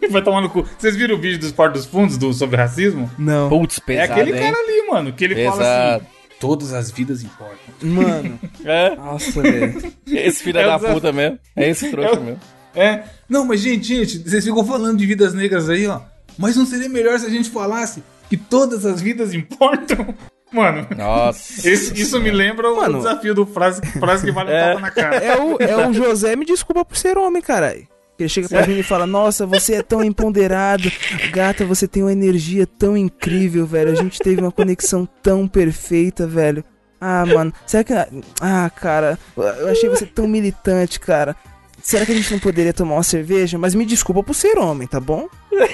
vai 0.09 0.21
tomar 0.21 0.41
no 0.41 0.49
cu. 0.49 0.65
Vocês 0.77 0.95
viram 0.95 1.15
o 1.15 1.19
vídeo 1.19 1.39
dos 1.39 1.51
Portos 1.51 1.83
dos 1.85 1.91
Fundos 1.91 2.17
do, 2.17 2.33
sobre 2.33 2.57
racismo? 2.57 3.09
Não. 3.17 3.49
Putz, 3.49 3.77
é 3.77 3.81
pesado, 3.81 4.11
aquele 4.13 4.35
hein? 4.37 4.43
cara 4.43 4.57
ali, 4.57 4.87
mano, 4.89 5.13
que 5.13 5.23
ele 5.23 5.45
fala 5.45 5.57
Pesado. 5.57 5.95
assim: 6.03 6.20
todas 6.41 6.73
as 6.73 6.91
vidas 6.91 7.23
importam. 7.23 7.55
Mano. 7.83 8.37
É, 8.65 8.95
Nossa, 8.95 9.41
velho. 9.41 9.93
esse 10.07 10.43
filho 10.43 10.59
É 10.59 10.65
o 10.65 10.79
da 10.79 10.93
puta 10.93 11.13
mesmo. 11.13 11.39
É 11.55 11.69
esse 11.69 11.89
trouxa 11.89 12.15
É 12.15 12.19
o- 12.19 12.23
mesmo. 12.23 12.39
É. 12.75 13.03
Não, 13.29 13.45
mas 13.45 13.59
gente, 13.61 13.85
gente, 13.87 14.17
vocês 14.29 14.43
ficam 14.43 14.65
falando 14.65 14.97
de 14.97 15.05
vidas 15.05 15.33
negras 15.33 15.69
aí, 15.69 15.85
ó. 15.87 16.01
Mas 16.37 16.55
não 16.57 16.65
seria 16.65 16.89
melhor 16.89 17.19
se 17.19 17.27
a 17.27 17.29
gente 17.29 17.49
falasse 17.49 18.01
que 18.29 18.35
todas 18.35 18.85
as 18.85 19.01
vidas 19.01 19.33
importam? 19.33 20.13
Mano, 20.51 20.85
Nossa. 20.97 21.67
esse- 21.69 21.93
isso 22.01 22.19
me 22.19 22.31
lembra 22.31 22.69
o 22.71 22.77
Mano. 22.77 22.97
desafio 22.97 23.33
do 23.35 23.45
frase, 23.45 23.81
frase 23.99 24.25
que 24.25 24.31
vale 24.33 24.49
um 24.49 24.53
É. 24.53 24.67
tapa 24.69 24.79
na 24.81 24.91
cara. 24.91 25.15
É 25.17 25.39
o, 25.39 25.57
é 25.61 25.87
o 25.87 25.93
José, 25.93 26.35
me 26.35 26.45
desculpa 26.45 26.83
por 26.83 26.97
ser 26.97 27.17
homem, 27.17 27.41
caralho. 27.41 27.87
Ele 28.23 28.29
chega 28.29 28.47
pra 28.49 28.65
mim 28.67 28.79
e 28.79 28.83
fala: 28.83 29.05
Nossa, 29.07 29.45
você 29.45 29.75
é 29.75 29.81
tão 29.83 30.03
empoderado. 30.03 30.91
Gata, 31.31 31.65
você 31.65 31.87
tem 31.87 32.03
uma 32.03 32.11
energia 32.11 32.65
tão 32.67 32.95
incrível, 32.97 33.65
velho. 33.65 33.91
A 33.91 33.95
gente 33.95 34.19
teve 34.19 34.41
uma 34.41 34.51
conexão 34.51 35.07
tão 35.21 35.47
perfeita, 35.47 36.25
velho. 36.27 36.63
Ah, 36.99 37.25
mano, 37.25 37.51
será 37.65 37.83
que. 37.83 37.93
Ah, 38.39 38.69
cara, 38.75 39.17
eu 39.35 39.69
achei 39.69 39.89
você 39.89 40.05
tão 40.05 40.27
militante, 40.27 40.99
cara. 40.99 41.35
Será 41.81 42.05
que 42.05 42.11
a 42.11 42.15
gente 42.15 42.31
não 42.31 42.39
poderia 42.39 42.71
tomar 42.73 42.93
uma 42.93 43.01
cerveja? 43.03 43.57
Mas 43.57 43.73
me 43.73 43.85
desculpa 43.85 44.21
por 44.21 44.35
ser 44.35 44.55
homem, 44.59 44.87
tá 44.87 44.99
bom? 44.99 45.27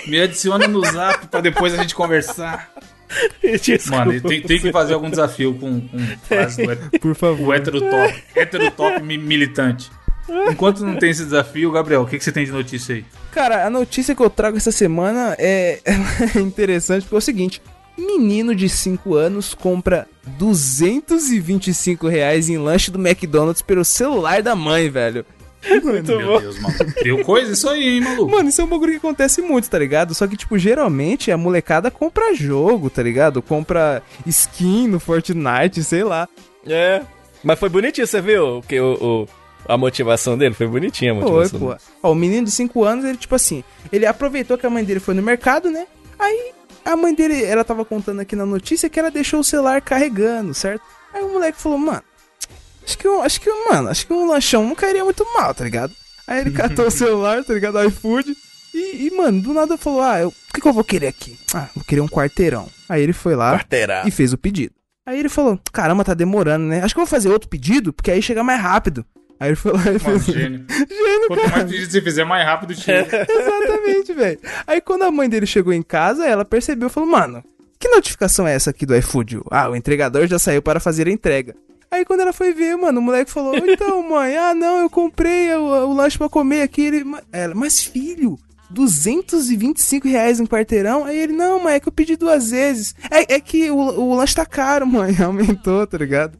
Me 0.07 0.21
adiciona 0.21 0.65
no 0.65 0.81
zap 0.85 1.27
pra 1.27 1.41
depois 1.41 1.73
a 1.73 1.77
gente 1.81 1.93
conversar. 1.93 2.71
Mano, 3.89 4.19
tem, 4.21 4.41
tem 4.41 4.59
que 4.59 4.71
fazer 4.71 4.93
algum 4.93 5.09
desafio 5.09 5.53
com, 5.55 5.81
com 5.81 5.97
frase 6.27 6.65
do 6.65 6.75
Por 6.99 7.15
favor. 7.15 7.47
o 7.49 7.53
heterotop. 7.53 8.23
Heterotop 8.35 9.01
mi- 9.03 9.17
militante. 9.17 9.89
Enquanto 10.49 10.85
não 10.85 10.95
tem 10.95 11.09
esse 11.09 11.23
desafio, 11.23 11.71
Gabriel, 11.71 12.01
o 12.01 12.05
que, 12.05 12.17
que 12.17 12.23
você 12.23 12.31
tem 12.31 12.45
de 12.45 12.51
notícia 12.51 12.95
aí? 12.95 13.05
Cara, 13.31 13.65
a 13.65 13.69
notícia 13.69 14.15
que 14.15 14.21
eu 14.21 14.29
trago 14.29 14.57
essa 14.57 14.71
semana 14.71 15.35
é 15.39 15.79
interessante 16.35 17.03
porque 17.03 17.15
é 17.15 17.17
o 17.17 17.21
seguinte: 17.21 17.61
menino 17.97 18.53
de 18.53 18.69
5 18.69 19.15
anos 19.15 19.53
compra 19.53 20.07
225 20.37 22.07
reais 22.07 22.49
em 22.49 22.57
lanche 22.57 22.91
do 22.91 22.99
McDonald's 22.99 23.61
pelo 23.61 23.85
celular 23.85 24.41
da 24.41 24.55
mãe, 24.55 24.89
velho. 24.89 25.25
Meu 25.83 26.01
Deus, 26.01 26.59
mano. 26.59 26.75
Deu 27.03 27.23
coisa 27.23 27.51
isso 27.51 27.67
aí, 27.67 27.95
hein, 27.95 28.01
maluco? 28.01 28.31
Mano, 28.31 28.47
isso 28.47 28.61
é 28.61 28.63
um 28.63 28.67
bagulho 28.67 28.91
que 28.91 28.97
acontece 28.97 29.41
muito, 29.41 29.69
tá 29.69 29.77
ligado? 29.77 30.13
Só 30.13 30.25
que, 30.27 30.37
tipo, 30.37 30.57
geralmente 30.57 31.31
a 31.31 31.37
molecada 31.37 31.91
compra 31.91 32.33
jogo, 32.33 32.89
tá 32.89 33.03
ligado? 33.03 33.41
Compra 33.41 34.01
skin 34.25 34.87
no 34.87 34.99
Fortnite, 34.99 35.83
sei 35.83 36.03
lá. 36.03 36.27
É. 36.65 37.01
Mas 37.43 37.59
foi 37.59 37.69
bonitinho, 37.69 38.07
você 38.07 38.21
viu? 38.21 38.61
Que 38.67 38.79
o, 38.79 38.93
o, 38.93 39.27
a 39.67 39.77
motivação 39.77 40.37
dele? 40.37 40.53
Foi 40.55 40.67
bonitinha 40.67 41.11
a 41.11 41.15
Foi, 41.15 41.23
motivação. 41.23 41.59
pô. 41.59 41.67
dele. 41.69 41.79
Ó, 42.03 42.11
o 42.11 42.15
menino 42.15 42.45
de 42.45 42.51
5 42.51 42.83
anos, 42.83 43.05
ele, 43.05 43.17
tipo 43.17 43.35
assim, 43.35 43.63
ele 43.91 44.05
aproveitou 44.05 44.57
que 44.57 44.65
a 44.65 44.69
mãe 44.69 44.83
dele 44.83 44.99
foi 44.99 45.13
no 45.13 45.21
mercado, 45.21 45.69
né? 45.69 45.85
Aí 46.17 46.51
a 46.85 46.95
mãe 46.95 47.13
dele, 47.13 47.43
ela 47.43 47.63
tava 47.63 47.83
contando 47.83 48.19
aqui 48.21 48.35
na 48.35 48.45
notícia 48.45 48.89
que 48.89 48.99
ela 48.99 49.11
deixou 49.11 49.39
o 49.39 49.43
celular 49.43 49.81
carregando, 49.81 50.53
certo? 50.53 50.81
Aí 51.13 51.21
o 51.23 51.33
moleque 51.33 51.59
falou, 51.61 51.77
mano, 51.77 52.03
acho 52.85 52.97
que, 52.97 53.07
eu, 53.07 53.21
acho 53.21 53.41
que, 53.41 53.49
mano, 53.69 53.89
acho 53.89 54.07
que 54.07 54.13
um 54.13 54.27
lanchão 54.27 54.63
não 54.65 54.75
cairia 54.75 55.03
muito 55.03 55.25
mal, 55.33 55.53
tá 55.53 55.63
ligado? 55.63 55.93
Aí 56.25 56.39
ele 56.41 56.51
catou 56.51 56.85
o 56.87 56.91
celular, 56.91 57.43
tá 57.43 57.53
ligado? 57.53 57.83
iFood. 57.87 58.35
E, 58.73 59.07
e, 59.07 59.11
mano, 59.17 59.41
do 59.41 59.53
nada 59.53 59.77
falou, 59.77 60.01
ah, 60.01 60.19
eu, 60.19 60.27
o 60.29 60.33
que, 60.53 60.61
que 60.61 60.67
eu 60.67 60.73
vou 60.73 60.83
querer 60.83 61.07
aqui? 61.07 61.37
Ah, 61.53 61.67
vou 61.73 61.83
querer 61.83 62.01
um 62.01 62.07
quarteirão. 62.07 62.69
Aí 62.87 63.01
ele 63.01 63.13
foi 63.13 63.35
lá 63.35 63.53
Quarteirão. 63.57 64.03
e 64.07 64.11
fez 64.11 64.31
o 64.33 64.37
pedido. 64.37 64.73
Aí 65.05 65.17
ele 65.19 65.29
falou, 65.29 65.57
caramba, 65.71 66.03
tá 66.03 66.13
demorando, 66.13 66.65
né? 66.65 66.81
Acho 66.83 66.93
que 66.93 66.99
eu 66.99 67.05
vou 67.05 67.09
fazer 67.09 67.29
outro 67.29 67.49
pedido, 67.49 67.91
porque 67.93 68.11
aí 68.11 68.21
chega 68.21 68.43
mais 68.43 68.61
rápido. 68.61 69.05
Aí 69.39 69.49
ele 69.49 69.55
foi 69.55 69.71
lá 69.73 69.81
e 69.81 69.85
Mano, 69.85 69.99
fez. 69.99 70.25
gênio. 70.25 70.65
Gênio, 70.69 71.27
Quanto 71.27 71.49
mais 71.51 71.63
pedido 71.71 71.91
você 71.91 72.01
fizer, 72.01 72.23
mais 72.25 72.45
rápido 72.45 72.73
chega. 72.79 73.27
Exatamente, 73.29 74.13
velho. 74.13 74.39
Aí 74.65 74.81
quando 74.81 75.03
a 75.03 75.11
mãe 75.11 75.29
dele 75.29 75.45
chegou 75.45 75.71
em 75.73 75.81
casa, 75.83 76.25
ela 76.25 76.43
percebeu 76.45 76.87
e 76.87 76.91
falou, 76.91 77.09
mano, 77.09 77.43
que 77.79 77.87
notificação 77.89 78.47
é 78.47 78.53
essa 78.55 78.71
aqui 78.71 78.85
do 78.85 78.95
iFood? 78.95 79.41
Ah, 79.51 79.69
o 79.69 79.75
entregador 79.75 80.25
já 80.27 80.39
saiu 80.39 80.61
para 80.61 80.79
fazer 80.79 81.07
a 81.07 81.11
entrega. 81.11 81.55
Aí 81.91 82.03
quando 82.03 82.19
ela 82.21 82.33
foi 82.33 82.51
ver, 82.53 82.75
mano, 82.75 82.99
o 82.99 83.01
moleque 83.03 83.31
falou, 83.31 83.55
então, 83.57 84.01
mãe, 84.09 84.35
ah, 84.35 84.53
não, 84.55 84.79
eu 84.81 84.89
comprei 84.89 85.53
o, 85.55 85.61
o 85.87 85.93
lanche 85.93 86.17
pra 86.17 86.27
comer 86.27 86.61
aqui. 86.63 86.81
Ele, 86.81 87.03
"Ma- 87.03 87.21
ela, 87.31 87.53
mas 87.55 87.79
filho, 87.81 88.37
225 88.71 90.07
reais 90.07 90.39
em 90.39 90.45
quarteirão? 90.45 91.05
Aí 91.05 91.17
ele, 91.17 91.33
não, 91.33 91.61
mãe, 91.63 91.75
é 91.75 91.79
que 91.79 91.87
eu 91.87 91.91
pedi 91.93 92.15
duas 92.15 92.51
vezes. 92.51 92.93
É, 93.11 93.35
é 93.35 93.39
que 93.39 93.69
o, 93.71 93.75
o 93.77 94.15
lanche 94.15 94.35
tá 94.35 94.45
caro, 94.45 94.85
mãe, 94.87 95.15
aumentou, 95.21 95.85
tá 95.87 95.97
ligado? 95.97 96.37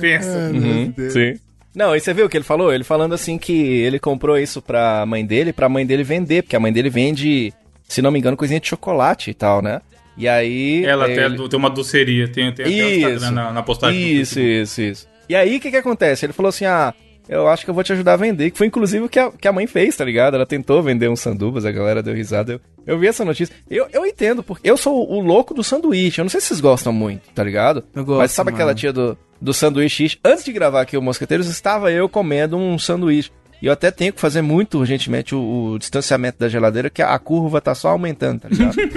Pensa. 0.00 0.50
Uhum, 0.52 0.92
sim. 1.10 1.38
Não, 1.78 1.94
e 1.94 2.00
você 2.00 2.12
viu 2.12 2.26
o 2.26 2.28
que 2.28 2.36
ele 2.36 2.44
falou? 2.44 2.74
Ele 2.74 2.82
falando 2.82 3.14
assim 3.14 3.38
que 3.38 3.52
ele 3.52 4.00
comprou 4.00 4.36
isso 4.36 4.60
pra 4.60 5.06
mãe 5.06 5.24
dele, 5.24 5.52
pra 5.52 5.68
mãe 5.68 5.86
dele 5.86 6.02
vender, 6.02 6.42
porque 6.42 6.56
a 6.56 6.60
mãe 6.60 6.72
dele 6.72 6.90
vende, 6.90 7.52
se 7.86 8.02
não 8.02 8.10
me 8.10 8.18
engano, 8.18 8.36
coisinha 8.36 8.58
de 8.58 8.66
chocolate 8.66 9.30
e 9.30 9.34
tal, 9.34 9.62
né? 9.62 9.80
E 10.16 10.26
aí. 10.26 10.84
Ela 10.84 11.04
até 11.04 11.26
ele... 11.26 11.48
tem 11.48 11.56
uma 11.56 11.70
doceria, 11.70 12.26
tem, 12.26 12.52
tem 12.52 12.64
até 12.64 12.68
Isso. 12.68 13.08
Instagram 13.08 13.30
na, 13.30 13.52
na 13.52 13.62
postagem. 13.62 13.96
Isso, 13.96 14.40
isso, 14.40 14.80
isso. 14.82 15.08
E 15.28 15.36
aí, 15.36 15.56
o 15.56 15.60
que 15.60 15.70
que 15.70 15.76
acontece? 15.76 16.26
Ele 16.26 16.32
falou 16.32 16.48
assim, 16.48 16.64
ah, 16.64 16.92
eu 17.28 17.46
acho 17.46 17.64
que 17.64 17.70
eu 17.70 17.74
vou 17.74 17.84
te 17.84 17.92
ajudar 17.92 18.14
a 18.14 18.16
vender. 18.16 18.50
Que 18.50 18.58
foi 18.58 18.66
inclusive 18.66 19.04
o 19.04 19.08
que 19.08 19.20
a, 19.20 19.30
que 19.30 19.46
a 19.46 19.52
mãe 19.52 19.68
fez, 19.68 19.94
tá 19.94 20.04
ligado? 20.04 20.34
Ela 20.34 20.46
tentou 20.46 20.82
vender 20.82 21.08
uns 21.08 21.20
sandubas, 21.20 21.64
a 21.64 21.70
galera 21.70 22.02
deu 22.02 22.12
risada. 22.12 22.54
Eu, 22.54 22.60
eu 22.84 22.98
vi 22.98 23.06
essa 23.06 23.24
notícia. 23.24 23.54
Eu, 23.70 23.86
eu 23.92 24.04
entendo, 24.04 24.42
porque 24.42 24.68
eu 24.68 24.76
sou 24.76 25.08
o 25.08 25.20
louco 25.20 25.54
do 25.54 25.62
sanduíche. 25.62 26.20
Eu 26.20 26.24
não 26.24 26.30
sei 26.30 26.40
se 26.40 26.48
vocês 26.48 26.60
gostam 26.60 26.92
muito, 26.92 27.22
tá 27.32 27.44
ligado? 27.44 27.84
Eu 27.94 28.04
gosto, 28.04 28.18
Mas 28.18 28.32
sabe 28.32 28.50
aquela 28.50 28.70
mano. 28.70 28.78
tia 28.80 28.92
do, 28.92 29.16
do 29.40 29.52
sanduíche? 29.52 30.18
Antes 30.24 30.44
de 30.44 30.52
gravar 30.52 30.82
aqui 30.82 30.96
o 30.96 31.02
Mosqueteiros, 31.02 31.48
estava 31.48 31.90
eu 31.90 32.08
comendo 32.08 32.56
um 32.56 32.78
sanduíche. 32.78 33.30
E 33.60 33.66
eu 33.66 33.72
até 33.72 33.90
tenho 33.90 34.12
que 34.12 34.20
fazer 34.20 34.40
muito 34.40 34.78
urgentemente 34.78 35.34
o, 35.34 35.72
o 35.72 35.78
distanciamento 35.78 36.38
da 36.38 36.48
geladeira, 36.48 36.88
que 36.88 37.02
a 37.02 37.18
curva 37.18 37.60
tá 37.60 37.74
só 37.74 37.88
aumentando, 37.88 38.42
tá 38.42 38.48
ligado? 38.48 38.76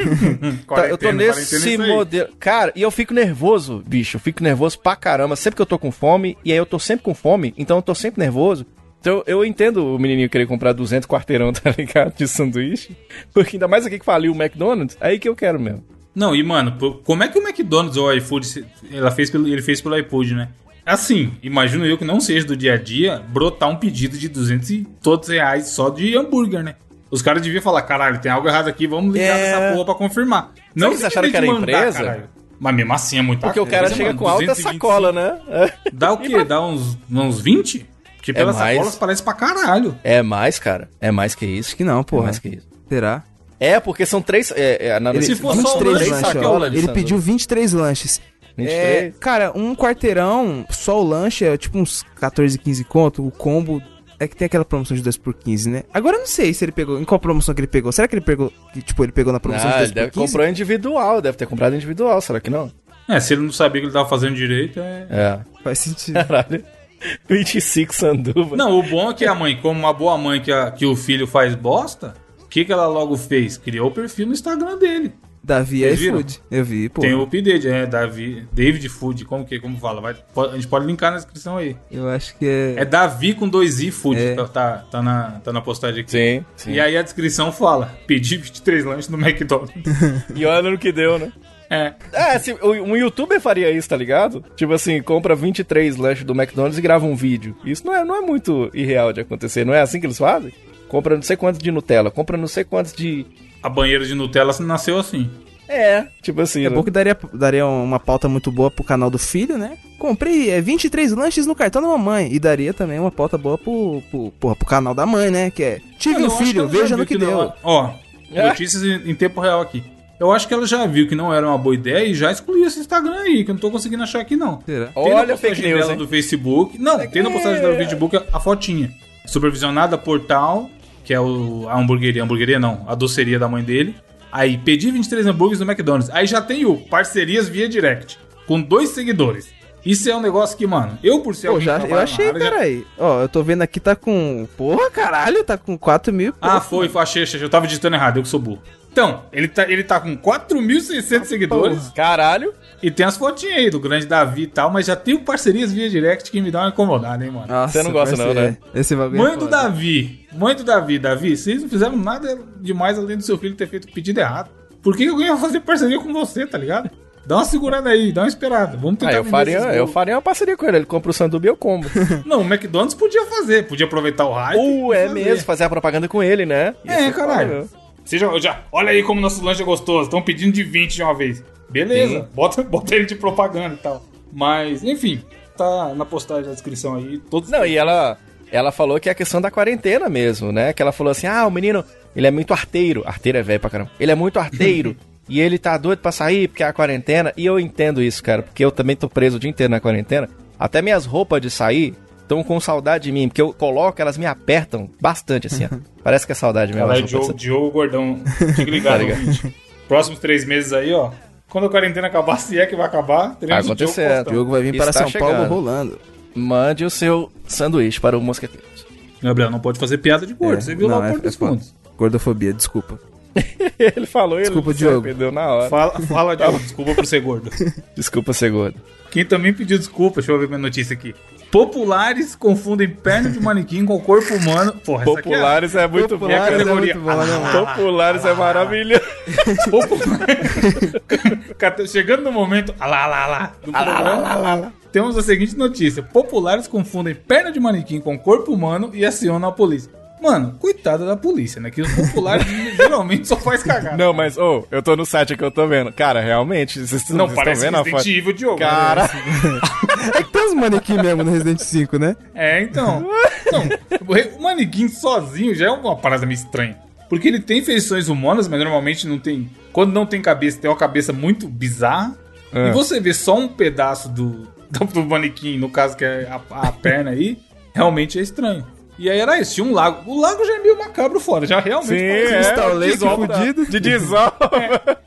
Tá, 0.67 0.87
eu 0.87 0.97
tô 0.97 1.11
nesse 1.11 1.73
é 1.73 1.77
modelo. 1.77 2.29
Cara, 2.39 2.71
e 2.75 2.81
eu 2.81 2.91
fico 2.91 3.13
nervoso, 3.13 3.83
bicho. 3.85 4.17
Eu 4.17 4.21
fico 4.21 4.43
nervoso 4.43 4.79
pra 4.79 4.95
caramba. 4.95 5.35
Sempre 5.35 5.55
que 5.55 5.61
eu 5.61 5.65
tô 5.65 5.77
com 5.77 5.91
fome, 5.91 6.37
e 6.45 6.51
aí 6.51 6.57
eu 6.57 6.65
tô 6.65 6.79
sempre 6.79 7.03
com 7.03 7.13
fome, 7.13 7.53
então 7.57 7.77
eu 7.77 7.81
tô 7.81 7.93
sempre 7.93 8.21
nervoso. 8.21 8.65
Então 8.99 9.23
eu 9.25 9.43
entendo 9.43 9.95
o 9.95 9.99
menininho 9.99 10.29
querer 10.29 10.45
comprar 10.45 10.73
200 10.73 11.07
quarteirão, 11.07 11.51
tá 11.53 11.73
ligado? 11.75 12.15
De 12.15 12.27
sanduíche. 12.27 12.95
Porque 13.33 13.55
ainda 13.55 13.67
mais 13.67 13.85
aqui 13.85 13.99
que 13.99 14.05
faliu 14.05 14.31
o 14.31 14.35
McDonald's, 14.35 14.95
aí 15.01 15.19
que 15.19 15.27
eu 15.27 15.35
quero 15.35 15.59
mesmo. 15.59 15.83
Não, 16.13 16.35
e 16.35 16.43
mano, 16.43 16.75
como 17.03 17.23
é 17.23 17.27
que 17.27 17.39
o 17.39 17.41
McDonald's 17.47 17.97
ou 17.97 18.07
o 18.07 18.13
iFood, 18.13 18.65
ela 18.91 19.11
fez 19.11 19.29
pelo, 19.29 19.47
ele 19.47 19.61
fez 19.61 19.79
pelo 19.81 19.97
iFood, 19.97 20.35
né? 20.35 20.49
Assim, 20.85 21.31
imagino 21.43 21.85
eu 21.85 21.97
que 21.97 22.03
não 22.03 22.19
seja 22.19 22.45
do 22.45 22.57
dia 22.57 22.73
a 22.73 22.77
dia 22.77 23.21
brotar 23.29 23.69
um 23.69 23.75
pedido 23.75 24.17
de 24.17 24.27
200 24.27 24.69
e 24.71 24.87
todos 25.01 25.29
reais 25.29 25.67
só 25.67 25.89
de 25.89 26.17
hambúrguer, 26.17 26.63
né? 26.63 26.75
Os 27.09 27.21
caras 27.21 27.41
deviam 27.41 27.61
falar, 27.61 27.81
caralho, 27.83 28.19
tem 28.19 28.31
algo 28.31 28.47
errado 28.47 28.67
aqui, 28.67 28.87
vamos 28.87 29.13
ligar 29.13 29.37
É. 29.37 29.41
nessa 29.53 29.71
porra 29.73 29.85
pra 29.85 29.95
confirmar. 29.95 30.51
Não 30.73 30.87
que 30.89 30.93
eles 30.95 31.03
acharam 31.05 31.29
que 31.29 31.37
era 31.37 31.45
mandar, 31.45 31.61
empresa? 31.61 31.97
caralho. 31.99 32.23
Mas 32.59 32.75
mesmo 32.75 32.93
assim 32.93 33.17
é 33.17 33.21
muito 33.21 33.39
Porque 33.41 33.59
o 33.59 33.65
cara 33.65 33.89
chega 33.89 34.13
com 34.13 34.27
alta 34.27 34.53
sacola, 34.55 35.11
né? 35.11 35.39
Dá 35.93 36.11
o 36.13 36.17
quê? 36.17 36.43
Dá 36.43 36.61
uns, 36.61 36.97
uns 37.11 37.39
20? 37.39 37.85
Porque 38.17 38.33
pelas 38.33 38.55
mais. 38.55 38.75
sacolas 38.75 38.95
parece 38.95 39.23
pra 39.23 39.33
caralho. 39.33 39.97
É 40.03 40.21
mais, 40.21 40.59
cara. 40.59 40.89
É 40.99 41.09
mais 41.11 41.33
que 41.35 41.45
isso. 41.45 41.75
Que 41.75 41.83
não, 41.83 42.01
É 42.01 42.03
porra. 42.03 42.23
mais 42.25 42.37
que 42.39 42.49
isso. 42.49 42.67
Será? 42.87 43.23
É, 43.61 43.79
porque 43.79 44.05
são 44.07 44.21
três. 44.21 44.51
É, 44.55 44.87
é, 44.87 44.99
na 44.99 45.11
Ele, 45.11 45.21
Se 45.21 45.35
for 45.35 45.55
só 45.55 45.77
o 45.77 45.79
23 45.79 45.93
lanche, 45.93 46.09
lanches, 46.11 46.23
ó. 46.29 46.33
sacola 46.33 46.69
de 46.69 46.77
Ele 46.79 46.87
pediu 46.89 47.17
23 47.19 47.73
lanches. 47.73 48.19
23? 48.57 48.67
É, 48.67 49.13
cara, 49.19 49.51
um 49.55 49.75
quarteirão, 49.75 50.65
só 50.71 50.99
o 50.99 51.03
lanche 51.07 51.45
é 51.45 51.55
tipo 51.55 51.77
uns 51.77 52.03
14, 52.19 52.57
15 52.57 52.83
conto. 52.85 53.25
O 53.25 53.29
combo 53.31 53.81
é 54.19 54.27
que 54.27 54.35
tem 54.35 54.47
aquela 54.47 54.65
promoção 54.65 54.97
de 54.97 55.03
2 55.03 55.15
por 55.17 55.33
15, 55.35 55.69
né? 55.69 55.83
Agora 55.93 56.15
eu 56.17 56.21
não 56.21 56.27
sei 56.27 56.53
se 56.53 56.65
ele 56.65 56.71
pegou. 56.71 56.99
Em 56.99 57.05
qual 57.05 57.19
promoção 57.19 57.53
que 57.53 57.61
ele 57.61 57.67
pegou? 57.67 57.91
Será 57.91 58.07
que 58.07 58.15
ele 58.15 58.21
pegou. 58.25 58.51
que, 58.73 58.81
Tipo, 58.81 59.03
ele 59.05 59.11
pegou 59.11 59.31
na 59.31 59.39
promoção 59.39 59.67
Ah, 59.69 59.73
de 59.73 59.77
ele 59.77 59.85
2 59.85 59.91
deve 59.91 60.07
por 60.11 60.21
15? 60.21 60.31
comprou 60.33 60.49
individual, 60.49 61.21
deve 61.21 61.37
ter 61.37 61.45
comprado 61.45 61.75
individual, 61.75 62.19
será 62.19 62.39
que 62.41 62.49
não? 62.49 62.71
É, 63.07 63.19
se 63.19 63.33
ele 63.33 63.43
não 63.43 63.51
sabia 63.51 63.79
que 63.81 63.87
ele 63.87 63.93
tava 63.93 64.09
fazendo 64.09 64.35
direito, 64.35 64.79
é. 64.79 65.05
É. 65.09 65.39
Faz 65.63 65.77
sentido. 65.79 66.15
Caralho. 66.15 66.63
25 67.27 67.95
sanduba. 67.95 68.55
Não, 68.55 68.77
o 68.77 68.83
bom 68.83 69.09
é 69.09 69.13
que 69.13 69.25
a 69.25 69.33
mãe, 69.33 69.57
como 69.61 69.79
uma 69.79 69.93
boa 69.93 70.17
mãe 70.17 70.39
que, 70.41 70.51
a- 70.51 70.69
que 70.71 70.85
o 70.85 70.95
filho 70.95 71.25
faz 71.25 71.55
bosta, 71.55 72.13
que, 72.51 72.65
que 72.65 72.71
ela 72.71 72.85
logo 72.87 73.17
fez? 73.17 73.57
Criou 73.57 73.87
o 73.87 73.91
perfil 73.91 74.27
no 74.27 74.33
Instagram 74.33 74.77
dele. 74.77 75.11
Davi 75.43 75.79
viram? 75.95 76.19
iFood. 76.19 76.39
Eu 76.51 76.63
vi, 76.63 76.87
pô. 76.87 77.01
Tem 77.01 77.15
o 77.15 77.23
update, 77.23 77.67
é, 77.67 77.87
Davi, 77.87 78.45
David 78.53 78.87
Food, 78.89 79.25
como 79.25 79.43
que, 79.43 79.59
como 79.59 79.75
fala? 79.79 79.99
Vai, 79.99 80.15
pode- 80.35 80.51
a 80.51 80.55
gente 80.55 80.67
pode 80.67 80.85
linkar 80.85 81.09
na 81.09 81.17
descrição 81.17 81.57
aí. 81.57 81.75
Eu 81.91 82.07
acho 82.09 82.37
que 82.37 82.45
é. 82.45 82.75
É 82.77 82.85
Davi 82.85 83.33
com 83.33 83.49
dois 83.49 83.79
i 83.81 83.89
Food, 83.89 84.21
É. 84.21 84.35
tá, 84.35 84.45
tá, 84.47 84.77
tá 84.91 85.01
na, 85.01 85.31
tá 85.43 85.51
na 85.51 85.59
postagem 85.59 86.01
aqui. 86.01 86.11
Sim, 86.11 86.45
sim. 86.55 86.73
E 86.73 86.79
aí 86.79 86.95
a 86.95 87.01
descrição 87.01 87.51
fala, 87.51 87.97
pedi 88.05 88.37
23 88.37 88.85
lanches 88.85 89.09
no 89.09 89.17
McDonald's. 89.19 89.73
E 90.35 90.45
olha 90.45 90.69
no 90.69 90.77
que 90.77 90.91
deu, 90.91 91.17
né? 91.17 91.31
é, 91.71 91.93
É, 92.13 92.37
se, 92.37 92.51
o- 92.53 92.73
um 92.83 92.95
youtuber 92.95 93.41
faria 93.41 93.71
isso, 93.71 93.89
tá 93.89 93.97
ligado? 93.97 94.45
Tipo 94.55 94.73
assim, 94.73 95.01
compra 95.01 95.33
23 95.33 95.97
lanches 95.97 96.23
do 96.23 96.33
McDonald's 96.33 96.77
e 96.77 96.81
grava 96.81 97.07
um 97.07 97.15
vídeo. 97.15 97.55
Isso 97.65 97.83
não 97.83 97.95
é, 97.95 98.03
não 98.05 98.15
é 98.15 98.21
muito 98.21 98.69
irreal 98.75 99.11
de 99.11 99.21
acontecer, 99.21 99.65
não 99.65 99.73
é 99.73 99.81
assim 99.81 99.99
que 99.99 100.05
eles 100.05 100.19
fazem? 100.19 100.53
Compra 100.91 101.15
não 101.15 101.21
sei 101.21 101.37
quantos 101.37 101.61
de 101.61 101.71
Nutella, 101.71 102.11
compra 102.11 102.35
não 102.35 102.47
sei 102.47 102.65
quantos 102.65 102.91
de. 102.91 103.25
a 103.63 103.69
banheira 103.69 104.03
de 104.05 104.13
Nutella 104.13 104.53
nasceu 104.59 104.99
assim. 104.99 105.29
É, 105.69 106.05
tipo 106.21 106.41
assim. 106.41 106.65
É 106.65 106.69
né? 106.69 106.75
bom 106.75 106.83
que 106.83 106.91
daria, 106.91 107.17
daria 107.33 107.65
uma 107.65 107.97
pauta 107.97 108.27
muito 108.27 108.51
boa 108.51 108.69
pro 108.69 108.83
canal 108.83 109.09
do 109.09 109.17
filho, 109.17 109.57
né? 109.57 109.77
Comprei 109.97 110.49
é, 110.49 110.59
23 110.59 111.13
lanches 111.13 111.45
no 111.47 111.55
cartão 111.55 111.81
da 111.81 111.87
mamãe. 111.87 112.27
E 112.33 112.37
daria 112.37 112.73
também 112.73 112.99
uma 112.99 113.09
pauta 113.09 113.37
boa 113.37 113.57
pro, 113.57 114.03
pro, 114.11 114.31
porra, 114.37 114.53
pro 114.57 114.67
canal 114.67 114.93
da 114.93 115.05
mãe, 115.05 115.31
né? 115.31 115.49
Que 115.49 115.63
é 115.63 115.81
Tive 115.97 116.21
um 116.23 116.29
filho, 116.29 116.67
veja 116.67 116.97
no 116.97 117.05
que, 117.05 117.17
não- 117.17 117.25
deu. 117.25 117.53
Ó, 117.63 117.91
É. 118.33 118.49
notícias 118.49 118.83
em, 118.83 119.11
em 119.11 119.15
tempo 119.15 119.39
real 119.39 119.61
aqui. 119.61 119.81
Eu 120.19 120.29
acho 120.33 120.45
que 120.45 120.53
ela 120.53 120.65
já 120.67 120.85
viu 120.85 121.07
que 121.07 121.15
não 121.15 121.33
era 121.33 121.47
uma 121.47 121.57
boa 121.57 121.73
ideia 121.73 122.05
e 122.05 122.13
já 122.13 122.29
excluiu 122.33 122.65
esse 122.67 122.79
Instagram 122.81 123.15
aí, 123.21 123.45
que 123.45 123.51
eu 123.51 123.53
não 123.53 123.61
tô 123.61 123.71
conseguindo 123.71 124.03
achar 124.03 124.19
aqui 124.19 124.35
não. 124.35 124.59
Será? 124.65 124.87
Tem 124.87 125.03
na 125.09 125.09
Olha 125.15 125.23
a 125.23 125.27
postagem 125.37 125.55
fake 125.55 125.67
news, 125.69 125.79
dela 125.79 125.91
hein? 125.93 125.97
do 125.97 126.07
Facebook. 126.07 126.77
Não, 126.77 127.07
tem 127.07 127.23
na 127.23 127.31
postagem 127.31 127.61
dela 127.61 127.73
do 127.73 127.77
Facebook 127.77 128.17
a, 128.17 128.23
a 128.33 128.39
fotinha. 128.41 128.91
Supervisionada 129.25 129.97
Portal, 129.97 130.69
que 131.11 131.15
é 131.15 131.19
o, 131.19 131.67
a 131.67 131.77
hamburgueria. 131.77 132.23
Hamburgueria 132.23 132.57
não, 132.57 132.85
a 132.87 132.95
doceria 132.95 133.37
da 133.37 133.45
mãe 133.45 133.61
dele. 133.61 133.93
Aí, 134.31 134.57
pedi 134.57 134.89
23 134.91 135.27
hambúrgueres 135.27 135.59
no 135.59 135.69
McDonald's. 135.69 136.09
Aí 136.09 136.25
já 136.25 136.41
tem 136.41 136.65
o 136.65 136.77
parcerias 136.77 137.49
via 137.49 137.67
direct, 137.67 138.17
com 138.47 138.61
dois 138.61 138.91
seguidores. 138.91 139.49
Isso 139.85 140.09
é 140.09 140.15
um 140.15 140.21
negócio 140.21 140.57
que, 140.57 140.65
mano, 140.65 140.97
eu 141.03 141.19
por 141.19 141.35
ser 141.35 141.49
Pô, 141.49 141.59
já, 141.59 141.79
eu 141.79 141.99
achei, 141.99 142.29
área, 142.29 142.39
já- 142.39 142.49
peraí. 142.49 142.85
Ó, 142.97 143.23
eu 143.23 143.27
tô 143.27 143.43
vendo 143.43 143.61
aqui, 143.61 143.81
tá 143.81 143.93
com. 143.93 144.47
Porra, 144.55 144.89
caralho, 144.89 145.43
tá 145.43 145.57
com 145.57 145.77
4 145.77 146.13
mil. 146.13 146.33
Ah, 146.39 146.61
foi, 146.61 146.87
foi, 146.87 147.01
achei, 147.01 147.23
achei. 147.23 147.43
Eu 147.43 147.49
tava 147.49 147.67
digitando 147.67 147.97
errado, 147.97 148.15
eu 148.17 148.23
que 148.23 148.29
sou 148.29 148.39
burro. 148.39 148.61
Então, 148.91 149.23
ele 149.31 149.47
tá, 149.47 149.63
ele 149.69 149.83
tá 149.85 149.99
com 150.01 150.17
4.600 150.17 151.23
seguidores 151.23 151.89
Caralho. 151.95 152.53
e 152.83 152.91
tem 152.91 153.05
as 153.05 153.15
fotinhas 153.15 153.55
aí 153.57 153.69
do 153.69 153.79
grande 153.79 154.05
Davi 154.05 154.43
e 154.43 154.47
tal, 154.47 154.69
mas 154.69 154.85
já 154.85 154.95
tem 154.97 155.13
o 155.13 155.21
parcerias 155.21 155.71
via 155.71 155.89
direct 155.89 156.29
que 156.29 156.41
me 156.41 156.51
dá 156.51 156.59
uma 156.61 156.69
incomodada, 156.69 157.23
hein, 157.23 157.31
mano. 157.31 157.47
Nossa, 157.47 157.71
Você 157.73 157.83
não 157.83 157.91
gosta 157.91 158.17
não, 158.17 158.33
né? 158.33 158.57
Esse 158.75 158.93
bagulho. 158.95 159.17
Mãe 159.21 159.31
é 159.33 159.35
do 159.37 159.45
foda. 159.45 159.57
Davi, 159.63 160.27
mãe 160.33 160.53
do 160.55 160.63
Davi, 160.65 160.99
Davi, 160.99 161.37
vocês 161.37 161.61
não 161.61 161.69
fizeram 161.69 161.95
nada 161.95 162.37
demais 162.59 162.97
além 162.99 163.15
do 163.15 163.23
seu 163.23 163.37
filho 163.37 163.55
ter 163.55 163.67
feito 163.67 163.87
o 163.87 163.91
pedido 163.93 164.19
errado. 164.19 164.49
Por 164.83 164.97
que 164.97 165.07
alguém 165.07 165.29
vai 165.29 165.37
fazer 165.39 165.61
parceria 165.61 165.99
com 165.99 166.11
você, 166.11 166.45
tá 166.45 166.57
ligado? 166.57 166.89
Dá 167.25 167.35
uma 167.37 167.45
segurada 167.45 167.89
aí, 167.91 168.11
dá 168.11 168.23
uma 168.23 168.27
esperada. 168.27 168.75
Vamos 168.77 168.97
tentar 168.99 169.11
Ah, 169.13 169.15
eu 169.17 169.23
faria, 169.23 169.57
esses 169.59 169.75
eu 169.75 169.87
faria 169.87 170.15
uma 170.15 170.21
parceria 170.23 170.57
com 170.57 170.65
ele. 170.65 170.77
Ele 170.77 170.85
compra 170.85 171.11
o 171.11 171.13
sanduba 171.13 171.45
e 171.45 171.49
eu 171.49 171.55
como. 171.55 171.85
Não, 172.25 172.41
o 172.41 172.43
McDonald's 172.43 172.95
podia 172.95 173.25
fazer, 173.27 173.67
podia 173.67 173.85
aproveitar 173.85 174.25
o 174.25 174.33
hype. 174.33 174.57
uh, 174.59 174.91
é 174.91 175.07
fazer. 175.07 175.13
mesmo, 175.23 175.45
fazer 175.45 175.63
a 175.65 175.69
propaganda 175.69 176.07
com 176.07 176.21
ele, 176.23 176.45
né? 176.47 176.73
Ia 176.83 176.91
É, 176.93 176.97
ser 177.05 177.13
caralho. 177.13 177.69
Você 178.03 178.17
já, 178.17 178.63
olha 178.71 178.89
aí 178.89 179.03
como 179.03 179.21
nosso 179.21 179.43
lanche 179.43 179.61
é 179.61 179.65
gostoso. 179.65 180.03
Estão 180.03 180.21
pedindo 180.21 180.53
de 180.53 180.63
20 180.63 180.95
de 180.95 181.03
uma 181.03 181.13
vez. 181.13 181.43
Beleza, 181.69 182.21
Sim. 182.21 182.27
bota, 182.33 182.63
bota 182.63 182.95
ele 182.95 183.05
de 183.05 183.15
propaganda 183.15 183.75
e 183.75 183.77
tal. 183.77 184.03
Mas, 184.31 184.83
enfim, 184.83 185.21
tá 185.57 185.93
na 185.93 186.05
postagem 186.05 186.45
da 186.45 186.51
descrição 186.51 186.95
aí. 186.95 187.19
Todos 187.29 187.49
Não, 187.49 187.65
e 187.65 187.77
ela, 187.77 188.17
ela 188.51 188.71
falou 188.71 188.99
que 188.99 189.09
é 189.09 189.11
a 189.11 189.15
questão 189.15 189.41
da 189.41 189.51
quarentena 189.51 190.09
mesmo, 190.09 190.51
né? 190.51 190.73
Que 190.73 190.81
ela 190.81 190.91
falou 190.91 191.11
assim: 191.11 191.27
ah, 191.27 191.45
o 191.45 191.51
menino, 191.51 191.83
ele 192.15 192.27
é 192.27 192.31
muito 192.31 192.53
arteiro. 192.53 193.03
Arteiro 193.05 193.37
é 193.37 193.43
velho 193.43 193.59
pra 193.59 193.69
caramba. 193.69 193.91
Ele 193.99 194.11
é 194.11 194.15
muito 194.15 194.39
arteiro. 194.39 194.95
e 195.29 195.39
ele 195.39 195.57
tá 195.57 195.77
doido 195.77 195.99
pra 195.99 196.11
sair 196.11 196.47
porque 196.47 196.63
é 196.63 196.67
a 196.67 196.73
quarentena. 196.73 197.33
E 197.37 197.45
eu 197.45 197.59
entendo 197.59 198.01
isso, 198.01 198.21
cara, 198.21 198.41
porque 198.41 198.63
eu 198.63 198.71
também 198.71 198.95
tô 198.95 199.09
preso 199.09 199.37
o 199.37 199.39
dia 199.39 199.49
inteiro 199.49 199.71
na 199.71 199.79
quarentena. 199.79 200.29
Até 200.59 200.81
minhas 200.81 201.05
roupas 201.05 201.41
de 201.41 201.49
sair 201.49 201.95
estão 202.31 202.43
com 202.43 202.59
saudade 202.59 203.05
de 203.05 203.11
mim, 203.11 203.27
porque 203.27 203.41
eu 203.41 203.53
coloco, 203.53 204.01
elas 204.01 204.17
me 204.17 204.25
apertam 204.25 204.89
bastante, 204.99 205.47
assim, 205.47 205.65
ó. 205.65 205.75
Parece 206.03 206.25
que 206.25 206.31
é 206.31 206.35
saudade 206.35 206.73
mesmo. 206.73 206.87
Ela 206.87 206.97
é 206.97 207.01
Diogo. 207.01 207.33
Diogo 207.33 207.71
Gordão. 207.71 208.21
Fique 208.55 208.69
ligado, 208.71 208.99
Tá 208.99 209.15
ligado. 209.15 209.53
Próximos 209.87 210.19
três 210.19 210.45
meses 210.45 210.71
aí, 210.73 210.93
ó. 210.93 211.11
Quando 211.49 211.67
a 211.67 211.69
quarentena 211.69 212.07
acabar, 212.07 212.37
se 212.37 212.57
é 212.57 212.65
que 212.65 212.75
vai 212.75 212.85
acabar, 212.85 213.27
Vai 213.27 213.35
teremos 213.35 213.67
o 213.67 213.73
acontecer, 213.73 214.07
Diogo 214.23 214.29
O 214.31 214.33
jogo 214.33 214.51
vai 214.51 214.61
vir 214.61 214.77
para 214.77 214.89
Está 214.89 215.03
São 215.03 215.11
Paulo 215.11 215.35
chegando. 215.35 215.49
rolando. 215.49 215.99
Mande 216.33 216.85
o 216.85 216.89
seu 216.89 217.29
sanduíche 217.45 217.99
para 217.99 218.17
o 218.17 218.21
mosqueteiro. 218.21 218.65
Gabriel, 219.21 219.51
não 219.51 219.59
pode 219.59 219.77
fazer 219.77 219.97
piada 219.97 220.25
de 220.25 220.33
gordo. 220.33 220.57
É, 220.57 220.61
Você 220.61 220.73
viu 220.73 220.87
não, 220.87 220.97
lá 220.99 221.03
o 221.03 221.07
é- 221.07 221.11
Porto 221.11 221.23
é 221.25 221.27
dos. 221.27 221.35
Fundos. 221.35 221.75
Gordofobia, 221.97 222.53
desculpa. 222.53 222.97
ele 223.77 224.05
falou, 224.05 224.37
ele 224.39 224.45
Desculpa, 224.45 224.71
se 224.73 224.79
Diogo. 224.79 224.99
arrependeu 225.05 225.31
na 225.31 225.47
hora. 225.47 225.69
Fala, 225.69 225.99
fala 226.01 226.35
Diogo. 226.37 226.57
Desculpa 226.63 226.95
por 226.95 227.05
ser 227.05 227.21
gordo. 227.21 227.51
Desculpa 227.95 228.33
ser 228.33 228.49
gordo. 228.49 228.79
Quem 229.11 229.25
também 229.25 229.53
pediu 229.53 229.77
desculpa, 229.77 230.15
deixa 230.21 230.31
eu 230.31 230.39
ver 230.39 230.47
minha 230.47 230.57
notícia 230.57 230.93
aqui. 230.93 231.13
Populares 231.51 232.33
confundem 232.33 232.87
perna 232.89 233.29
de 233.29 233.39
manequim 233.39 233.85
com 233.85 233.99
corpo 233.99 234.33
humano. 234.35 234.73
Porra, 234.85 235.03
essa 235.03 235.11
aqui 235.19 235.19
é- 235.19 235.31
Populares 235.33 235.75
é 235.75 235.87
muito 235.87 236.17
bom. 236.17 236.29
é 236.29 236.35
a 236.35 236.39
Populares 236.39 236.55
é 236.55 236.63
categoria. 236.63 236.95
muito 236.95 237.05
bom, 237.05 237.23
né, 237.25 237.37
mano? 237.37 237.65
Populares 237.67 238.25
é 238.25 238.33
maravilhoso. 238.33 239.01
Popular- 239.69 240.27
Chegando 241.87 242.23
no 242.23 242.31
momento. 242.31 242.73
Ah 242.79 242.87
lá, 242.87 243.05
lá, 243.05 243.25
lá, 243.27 243.51
do 243.63 243.71
programa, 243.71 244.73
temos 244.91 245.17
a 245.17 245.21
seguinte 245.21 245.57
notícia: 245.57 246.01
Populares 246.01 246.67
confundem 246.67 247.13
perna 247.15 247.51
de 247.51 247.59
manequim 247.59 247.99
com 247.99 248.17
corpo 248.17 248.53
humano 248.53 248.89
e 248.93 249.05
acionam 249.05 249.49
a 249.49 249.51
polícia. 249.51 249.91
Mano, 250.21 250.53
coitada 250.59 251.03
da 251.03 251.17
polícia, 251.17 251.59
né? 251.59 251.71
Que 251.71 251.81
os 251.81 251.91
populares 251.95 252.45
geralmente 252.77 253.27
só 253.27 253.35
faz 253.35 253.63
cagada. 253.63 253.97
Não, 253.97 254.13
mas, 254.13 254.37
ô, 254.37 254.67
eu 254.69 254.79
tô 254.83 254.95
no 254.95 255.03
site 255.03 255.33
aqui, 255.33 255.43
eu 255.43 255.49
tô 255.49 255.65
vendo. 255.65 255.91
Cara, 255.91 256.21
realmente, 256.21 256.79
vocês 256.79 257.09
Não, 257.09 257.25
vocês 257.25 257.35
parece 257.35 257.65
estão 257.65 257.83
vendo 257.83 257.95
a 257.95 257.97
foto? 257.99 258.33
Diogo. 258.35 258.59
Cara, 258.59 259.09
É 260.15 260.21
que 260.21 260.31
tem 260.31 260.40
uns 260.40 260.40
manequim 260.61 260.93
mesmo 260.93 261.23
no 261.23 261.31
Resident 261.31 261.59
5, 261.59 261.99
né? 261.99 262.15
É, 262.33 262.61
então. 262.61 263.05
Não, 263.51 264.37
o 264.37 264.41
manequim 264.41 264.87
sozinho 264.87 265.53
já 265.53 265.67
é 265.67 265.71
uma 265.71 265.95
parada 265.95 266.25
meio 266.25 266.37
estranha. 266.37 266.77
Porque 267.09 267.27
ele 267.27 267.41
tem 267.41 267.61
feições 267.61 268.07
humanas, 268.07 268.47
mas 268.47 268.57
normalmente 268.59 269.05
não 269.05 269.19
tem. 269.19 269.49
Quando 269.73 269.91
não 269.91 270.05
tem 270.05 270.21
cabeça, 270.21 270.59
tem 270.59 270.69
uma 270.69 270.77
cabeça 270.77 271.11
muito 271.11 271.47
bizarra. 271.47 272.15
É. 272.53 272.69
E 272.69 272.71
você 272.71 273.01
vê 273.01 273.13
só 273.13 273.37
um 273.37 273.49
pedaço 273.49 274.07
do, 274.07 274.47
do, 274.69 274.85
do 274.93 275.03
manequim, 275.03 275.57
no 275.57 275.69
caso 275.69 275.97
que 275.97 276.05
é 276.05 276.29
a, 276.29 276.67
a 276.67 276.71
perna 276.71 277.11
aí, 277.11 277.37
realmente 277.73 278.17
é 278.17 278.21
estranho. 278.21 278.65
E 279.01 279.09
aí 279.09 279.19
era 279.19 279.39
isso, 279.39 279.55
tinha 279.55 279.65
um 279.65 279.73
lago. 279.73 280.11
O 280.11 280.21
lago 280.21 280.45
já 280.45 280.57
é 280.57 280.59
meio 280.59 280.77
macabro 280.77 281.19
fora, 281.19 281.47
já 281.47 281.59
realmente 281.59 281.87
sim, 281.87 281.95
um 281.95 282.35
é. 282.37 282.43
Star 282.43 282.73
Lake 282.75 282.91
desova- 282.91 283.33
fudido. 283.33 283.65
De 283.65 283.79
desova. 283.79 284.33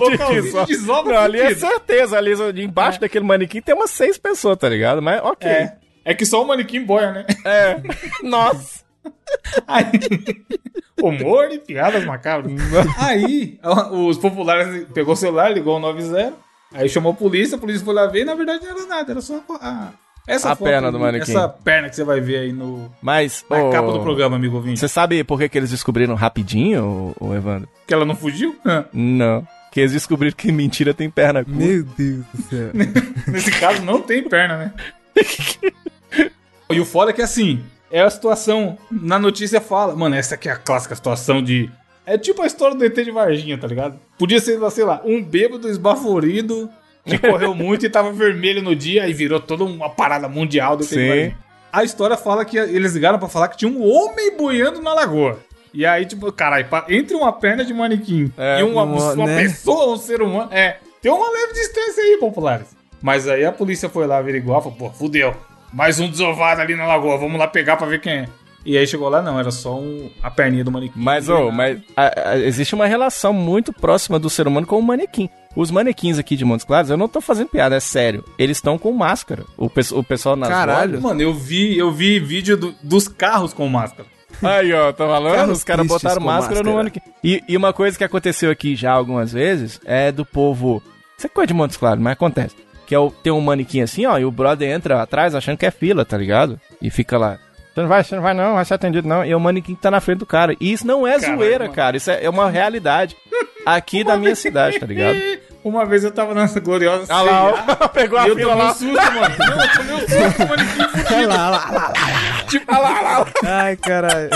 Localzinho 0.00 0.42
desova. 0.42 0.66
de 0.66 0.72
desova 0.72 1.12
Não, 1.12 1.18
ali 1.18 1.40
é 1.40 1.54
certeza. 1.56 2.16
Ali 2.16 2.62
embaixo 2.62 3.00
daquele 3.00 3.24
manequim 3.24 3.60
tem 3.60 3.74
umas 3.74 3.90
seis 3.90 4.16
pessoas, 4.16 4.56
tá 4.56 4.68
ligado? 4.68 5.02
Mas 5.02 5.20
ok. 5.20 5.50
É. 5.50 5.76
É 6.04 6.14
que 6.14 6.24
só 6.24 6.40
o 6.42 6.46
manequim 6.46 6.84
boia, 6.84 7.10
né? 7.10 7.26
É. 7.44 7.76
Nossa. 8.22 8.84
Aí, 9.66 9.84
humor 11.02 11.50
e 11.50 11.58
piadas 11.58 12.04
macabras. 12.04 12.52
Aí, 12.98 13.58
os 13.90 14.16
populares 14.16 14.86
pegou 14.94 15.14
o 15.14 15.16
celular, 15.16 15.52
ligou 15.52 15.76
o 15.76 15.80
90, 15.80 16.34
aí 16.72 16.88
chamou 16.88 17.12
a 17.12 17.16
polícia, 17.16 17.56
a 17.56 17.60
polícia 17.60 17.84
foi 17.84 17.94
lá 17.94 18.06
ver 18.06 18.20
e 18.20 18.24
na 18.24 18.34
verdade 18.34 18.64
não 18.64 18.70
era 18.76 18.86
nada, 18.86 19.12
era 19.12 19.20
só 19.20 19.42
a, 19.60 19.88
essa 20.26 20.52
A 20.52 20.56
perna 20.56 20.92
do 20.92 20.98
manequim. 20.98 21.30
Essa 21.30 21.48
perna 21.48 21.88
que 21.88 21.96
você 21.96 22.04
vai 22.04 22.20
ver 22.20 22.38
aí 22.38 22.52
no, 22.52 22.90
Mas, 23.02 23.44
na 23.48 23.64
ô, 23.64 23.70
capa 23.70 23.92
do 23.92 24.00
programa, 24.00 24.36
amigo 24.36 24.56
ouvinte. 24.56 24.78
Você 24.78 24.88
sabe 24.88 25.24
por 25.24 25.38
que, 25.38 25.48
que 25.48 25.58
eles 25.58 25.70
descobriram 25.70 26.14
rapidinho, 26.14 27.14
o, 27.18 27.34
Evandro? 27.34 27.68
Que 27.86 27.94
ela 27.94 28.04
não 28.04 28.14
fugiu? 28.14 28.56
Não. 28.92 29.46
Que 29.72 29.80
eles 29.80 29.92
descobriram 29.92 30.36
que 30.36 30.50
mentira 30.52 30.92
tem 30.92 31.10
perna 31.10 31.44
curta. 31.44 31.58
Meu 31.58 31.84
Deus 31.84 32.24
do 32.32 32.42
céu. 32.42 32.70
Nesse 33.28 33.50
caso 33.52 33.82
não 33.82 34.02
tem 34.02 34.22
perna, 34.28 34.56
né? 34.56 34.72
e 36.70 36.80
o 36.80 36.84
foda 36.84 37.10
é 37.10 37.14
que 37.14 37.22
assim, 37.22 37.62
é 37.90 38.00
a 38.00 38.10
situação, 38.10 38.78
na 38.90 39.18
notícia 39.18 39.60
fala, 39.60 39.94
mano, 39.96 40.14
essa 40.14 40.34
aqui 40.34 40.48
é 40.48 40.52
a 40.52 40.56
clássica 40.56 40.94
situação 40.94 41.42
de... 41.42 41.70
É 42.06 42.18
tipo 42.18 42.42
a 42.42 42.46
história 42.46 42.76
do 42.76 42.84
ET 42.84 42.94
de 42.94 43.10
Varginha, 43.10 43.58
tá 43.58 43.66
ligado? 43.66 43.98
Podia 44.18 44.40
ser, 44.40 44.58
sei 44.70 44.84
lá, 44.84 45.00
um 45.04 45.22
bêbado 45.22 45.68
esbaforido 45.68 46.68
que 47.04 47.18
correu 47.18 47.54
muito 47.54 47.84
e 47.86 47.90
tava 47.90 48.12
vermelho 48.12 48.62
no 48.62 48.74
dia 48.74 49.06
e 49.08 49.12
virou 49.12 49.40
toda 49.40 49.64
uma 49.64 49.88
parada 49.90 50.28
mundial 50.28 50.76
do 50.76 50.84
Sim. 50.84 51.32
A 51.72 51.84
história 51.84 52.16
fala 52.16 52.44
que 52.44 52.56
eles 52.58 52.94
ligaram 52.94 53.18
pra 53.18 53.28
falar 53.28 53.48
que 53.48 53.56
tinha 53.56 53.70
um 53.70 53.82
homem 53.88 54.36
boiando 54.36 54.82
na 54.82 54.92
lagoa. 54.92 55.38
E 55.72 55.86
aí, 55.86 56.04
tipo, 56.04 56.30
caralho, 56.32 56.66
entre 56.88 57.14
uma 57.14 57.32
perna 57.32 57.64
de 57.64 57.72
manequim 57.72 58.32
É, 58.36 58.58
e 58.58 58.62
uma, 58.64 58.82
uma- 58.82 59.12
uma 59.12 59.26
né? 59.26 59.42
pessoa, 59.42 59.92
um 59.94 59.96
ser 59.96 60.20
humano, 60.20 60.48
é, 60.52 60.78
tem 61.00 61.12
uma 61.12 61.30
leve 61.30 61.52
distância 61.52 62.02
aí, 62.02 62.16
populares. 62.18 62.66
Mas 63.00 63.28
aí 63.28 63.44
a 63.44 63.52
polícia 63.52 63.88
foi 63.88 64.04
lá 64.06 64.18
averiguar, 64.18 64.60
falou, 64.62 64.76
pô, 64.76 64.90
fudeu. 64.90 65.32
Mais 65.72 66.00
um 66.00 66.08
desovado 66.10 66.60
ali 66.60 66.74
na 66.74 66.86
lagoa, 66.86 67.16
vamos 67.16 67.38
lá 67.38 67.46
pegar 67.46 67.76
pra 67.76 67.86
ver 67.86 68.00
quem 68.00 68.12
é. 68.12 68.28
E 68.66 68.76
aí 68.76 68.84
chegou 68.86 69.08
lá, 69.08 69.22
não, 69.22 69.38
era 69.38 69.50
só 69.52 69.76
um, 69.78 70.10
a 70.22 70.30
perninha 70.30 70.64
do 70.64 70.72
manequim. 70.72 70.92
Mas, 71.00 71.28
ô, 71.28 71.36
era 71.36 71.52
mas 71.52 71.78
a- 71.96 72.30
a- 72.32 72.38
existe 72.38 72.74
uma 72.74 72.86
relação 72.86 73.32
muito 73.32 73.72
próxima 73.72 74.18
do 74.18 74.28
ser 74.28 74.48
humano 74.48 74.66
com 74.66 74.76
o 74.78 74.82
manequim. 74.82 75.30
Os 75.56 75.70
manequins 75.70 76.18
aqui 76.18 76.36
de 76.36 76.44
Montes 76.44 76.64
Claros, 76.64 76.90
eu 76.90 76.96
não 76.96 77.08
tô 77.08 77.20
fazendo 77.20 77.48
piada, 77.48 77.74
é 77.76 77.80
sério. 77.80 78.24
Eles 78.38 78.56
estão 78.58 78.78
com 78.78 78.92
máscara. 78.92 79.44
O, 79.56 79.68
pe- 79.68 79.92
o 79.92 80.02
pessoal 80.04 80.36
nas 80.36 80.48
Caralho. 80.48 80.90
lojas- 80.92 81.02
Mano, 81.02 81.20
eu 81.22 81.34
vi, 81.34 81.76
eu 81.76 81.90
vi 81.90 82.20
vídeo 82.20 82.56
do- 82.56 82.74
dos 82.82 83.08
carros 83.08 83.52
com 83.52 83.68
máscara. 83.68 84.08
Aí, 84.42 84.72
ó, 84.72 84.92
tá 84.92 85.06
falando? 85.06 85.34
Carros 85.34 85.58
Os 85.58 85.64
caras 85.64 85.86
botaram 85.86 86.20
com 86.20 86.26
máscara, 86.26 86.62
no 86.62 86.72
máscara. 86.72 86.76
manequim. 86.76 87.00
E, 87.22 87.42
e 87.48 87.56
uma 87.56 87.72
coisa 87.72 87.98
que 87.98 88.04
aconteceu 88.04 88.50
aqui 88.50 88.76
já 88.76 88.92
algumas 88.92 89.32
vezes 89.32 89.80
é 89.84 90.12
do 90.12 90.24
povo. 90.24 90.80
Isso 91.18 91.26
é 91.26 91.30
coisa 91.30 91.48
de 91.48 91.54
Montes 91.54 91.76
Claros, 91.76 92.02
mas 92.02 92.12
acontece. 92.12 92.54
Que 92.86 92.94
é 92.94 92.98
o, 92.98 93.10
tem 93.10 93.32
um 93.32 93.40
manequim 93.40 93.80
assim, 93.82 94.06
ó, 94.06 94.18
e 94.18 94.24
o 94.24 94.30
brother 94.30 94.70
entra 94.70 95.02
atrás 95.02 95.34
achando 95.34 95.58
que 95.58 95.66
é 95.66 95.70
fila, 95.70 96.04
tá 96.04 96.16
ligado? 96.16 96.60
E 96.80 96.90
fica 96.90 97.18
lá. 97.18 97.38
Você 97.74 97.80
não 97.82 97.88
vai, 97.88 98.02
você 98.04 98.14
não 98.16 98.22
vai 98.22 98.34
não, 98.34 98.54
vai 98.54 98.64
ser 98.64 98.74
atendido 98.74 99.06
não. 99.08 99.24
E 99.24 99.30
é 99.30 99.36
o 99.36 99.40
manequim 99.40 99.74
que 99.74 99.80
tá 99.80 99.90
na 99.90 100.00
frente 100.00 100.18
do 100.18 100.26
cara. 100.26 100.54
E 100.60 100.72
isso 100.72 100.86
não 100.86 101.06
é 101.06 101.18
Caralho, 101.18 101.38
zoeira, 101.38 101.68
cara. 101.68 101.96
Isso 101.96 102.10
é, 102.10 102.24
é 102.24 102.28
uma 102.30 102.50
realidade 102.50 103.16
aqui 103.64 104.02
da 104.04 104.16
minha 104.16 104.34
cidade, 104.34 104.78
tá 104.80 104.86
ligado? 104.86 105.16
Uma 105.62 105.84
vez 105.84 106.02
eu 106.04 106.10
tava 106.10 106.32
nessa 106.34 106.58
gloriosa 106.58 107.04
Ah 107.12 107.20
lá, 107.20 107.88
pegou 107.92 108.18
a 108.18 108.24
e 108.26 108.30
eu 108.30 108.34
fila 108.34 108.52
tomei 108.52 108.64
um 108.64 108.66
lá. 108.66 108.72
susto, 108.74 109.12
mano. 109.12 109.34
Não, 109.38 109.62
eu 109.62 109.72
tomei 109.76 109.94
um 109.94 109.98
susto, 109.98 110.48
manequim 110.48 110.82
fudido. 110.88 111.28
lá, 111.28 111.50
lá, 111.50 111.70
lá. 111.70 111.92
Tipo, 112.48 112.72
lá, 112.72 112.78
lá, 113.02 113.18
lá. 113.18 113.26
Ai, 113.44 113.76
caralho. 113.76 114.30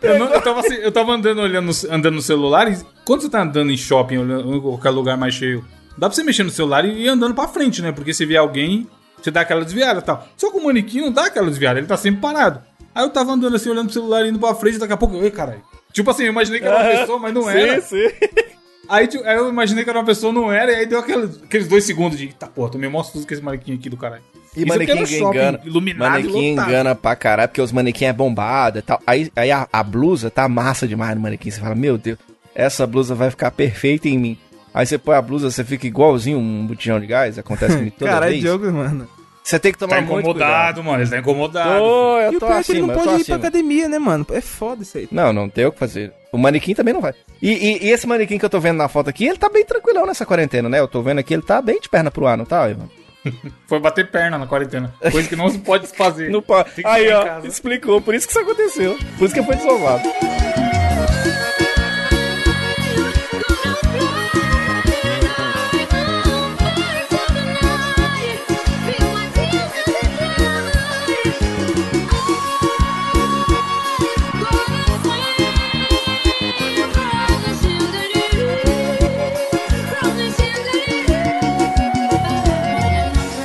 Eu, 0.00 0.18
não- 0.18 0.32
eu 0.32 0.40
tava, 0.40 0.60
assim, 0.60 0.74
eu 0.76 0.90
tava 0.90 1.12
andando, 1.12 1.42
olhando, 1.42 1.66
no- 1.66 1.94
andando 1.94 2.14
no 2.14 2.22
celular 2.22 2.66
e 2.72 2.78
quando 3.04 3.20
você 3.20 3.28
tá 3.28 3.42
andando 3.42 3.70
em 3.70 3.76
shopping, 3.76 4.16
olhando 4.16 4.54
em 4.56 4.60
qualquer 4.62 4.88
lugar 4.88 5.18
mais 5.18 5.34
cheio, 5.34 5.62
dá 5.98 6.08
pra 6.08 6.16
você 6.16 6.24
mexer 6.24 6.44
no 6.44 6.50
celular 6.50 6.82
e 6.86 7.02
ir 7.04 7.08
andando 7.08 7.34
pra 7.34 7.46
frente, 7.46 7.82
né? 7.82 7.92
Porque 7.92 8.14
se 8.14 8.24
vier 8.24 8.40
alguém, 8.40 8.88
você 9.22 9.30
dá 9.30 9.40
aquela 9.42 9.64
desviada 9.64 10.00
e 10.00 10.02
tal. 10.02 10.26
Só 10.36 10.50
que 10.50 10.58
o 10.58 10.64
manequim 10.64 11.00
não 11.00 11.12
dá 11.12 11.26
aquela 11.26 11.48
desviada, 11.48 11.78
ele 11.78 11.86
tá 11.86 11.96
sempre 11.96 12.20
parado. 12.20 12.62
Aí 12.94 13.04
eu 13.04 13.10
tava 13.10 13.32
andando 13.32 13.56
assim, 13.56 13.70
olhando 13.70 13.86
pro 13.86 13.94
celular, 13.94 14.26
indo 14.26 14.38
pra 14.38 14.54
frente, 14.54 14.76
e 14.76 14.78
daqui 14.78 14.92
a 14.92 14.96
pouco, 14.96 15.16
ei, 15.16 15.30
caralho. 15.30 15.62
Tipo 15.92 16.10
assim, 16.10 16.24
eu 16.24 16.30
imaginei 16.30 16.60
que 16.60 16.66
era 16.66 16.76
uma 16.76 17.00
pessoa, 17.00 17.18
mas 17.18 17.34
não 17.34 17.48
era. 17.48 17.80
Sim, 17.80 18.08
sim. 18.08 18.14
Aí, 18.88 19.06
tipo, 19.06 19.22
aí 19.24 19.36
eu 19.36 19.50
imaginei 19.50 19.84
que 19.84 19.90
era 19.90 19.98
uma 19.98 20.04
pessoa, 20.04 20.32
não 20.32 20.50
era, 20.50 20.72
e 20.72 20.76
aí 20.76 20.86
deu 20.86 20.98
aqueles, 21.00 21.42
aqueles 21.42 21.68
dois 21.68 21.84
segundos 21.84 22.16
de, 22.18 22.28
tá, 22.28 22.46
porra, 22.46 22.70
tu 22.70 22.78
me 22.78 22.88
mostra 22.88 23.12
tudo 23.12 23.28
com 23.28 23.34
esse 23.34 23.42
manequim 23.42 23.74
aqui 23.74 23.90
do 23.90 23.98
caralho. 23.98 24.22
E 24.56 24.60
Isso 24.60 24.66
manequim 24.66 25.04
shopping, 25.04 25.36
engana. 25.38 25.60
iluminado 25.62 26.10
manequim 26.12 26.46
engana 26.52 26.94
pra 26.94 27.14
caralho, 27.14 27.48
porque 27.50 27.60
os 27.60 27.70
manequim 27.70 28.06
é 28.06 28.14
bombada 28.14 28.78
e 28.78 28.82
tal. 28.82 28.98
Aí, 29.06 29.30
aí 29.36 29.50
a, 29.50 29.68
a 29.70 29.82
blusa 29.82 30.30
tá 30.30 30.48
massa 30.48 30.88
demais 30.88 31.14
no 31.14 31.20
manequim. 31.20 31.50
Você 31.50 31.60
fala, 31.60 31.74
meu 31.74 31.98
Deus, 31.98 32.18
essa 32.54 32.86
blusa 32.86 33.14
vai 33.14 33.30
ficar 33.30 33.50
perfeita 33.50 34.08
em 34.08 34.16
mim. 34.18 34.38
Aí 34.72 34.86
você 34.86 34.98
põe 34.98 35.16
a 35.16 35.22
blusa, 35.22 35.50
você 35.50 35.64
fica 35.64 35.86
igualzinho 35.86 36.38
um 36.38 36.66
botijão 36.66 37.00
de 37.00 37.06
gás. 37.06 37.38
Acontece 37.38 37.76
comigo 37.76 37.96
toda 37.98 38.10
Caralho, 38.10 38.30
vez. 38.32 38.42
Diogo, 38.42 38.70
mano. 38.72 39.08
Você 39.42 39.58
tem 39.58 39.72
que 39.72 39.78
tomar 39.78 39.96
Tá 39.96 40.02
muito 40.02 40.18
incomodado, 40.20 40.52
cuidado. 40.52 40.84
mano, 40.84 41.02
ele 41.02 41.10
tá 41.10 41.18
incomodado. 41.18 41.78
Tô, 41.78 42.20
E 42.20 42.24
eu 42.24 42.28
o 42.28 42.32
tô 42.34 42.46
pior 42.46 42.60
é 42.60 42.62
que 42.62 42.72
ele 42.72 42.80
não 42.82 42.88
pode 42.88 43.00
ir 43.00 43.04
pra 43.06 43.14
acima. 43.16 43.36
academia, 43.38 43.88
né, 43.88 43.98
mano? 43.98 44.26
É 44.30 44.40
foda 44.42 44.82
isso 44.82 44.98
aí. 44.98 45.08
Não, 45.10 45.32
não 45.32 45.48
tem 45.48 45.64
o 45.64 45.72
que 45.72 45.78
fazer. 45.78 46.12
O 46.30 46.36
manequim 46.36 46.74
também 46.74 46.92
não 46.92 47.00
vai. 47.00 47.14
E, 47.40 47.50
e- 47.52 47.86
e 47.86 47.90
esse 47.90 48.06
manequim 48.06 48.36
que 48.38 48.44
eu 48.44 48.50
tô 48.50 48.60
vendo 48.60 48.76
na 48.76 48.88
foto 48.88 49.08
aqui, 49.08 49.26
ele 49.26 49.38
tá 49.38 49.48
bem 49.48 49.64
tranquilão 49.64 50.04
nessa 50.06 50.26
quarentena, 50.26 50.68
né? 50.68 50.78
Eu 50.78 50.86
tô 50.86 51.00
vendo 51.00 51.18
aqui, 51.20 51.32
ele 51.32 51.42
tá 51.42 51.62
bem 51.62 51.80
de 51.80 51.88
perna 51.88 52.10
pro 52.10 52.26
ar, 52.26 52.36
não 52.36 52.44
tá, 52.44 52.68
Ivan? 52.68 52.90
Foi 53.66 53.80
bater 53.80 54.10
perna 54.10 54.36
na 54.36 54.46
quarentena. 54.46 54.92
Coisa 55.10 55.26
que 55.26 55.34
não 55.36 55.48
se 55.48 55.58
pode 55.60 55.86
fazer. 55.86 56.28
Não 56.30 56.42
pode. 56.42 56.68
Aí, 56.84 57.10
ó, 57.10 57.40
explicou. 57.42 58.02
Por 58.02 58.14
isso 58.14 58.26
que 58.26 58.32
isso 58.34 58.40
aconteceu. 58.42 58.98
Por 59.18 59.24
isso 59.24 59.34
que 59.34 59.42
foi 59.42 59.56
desovado. 59.56 60.08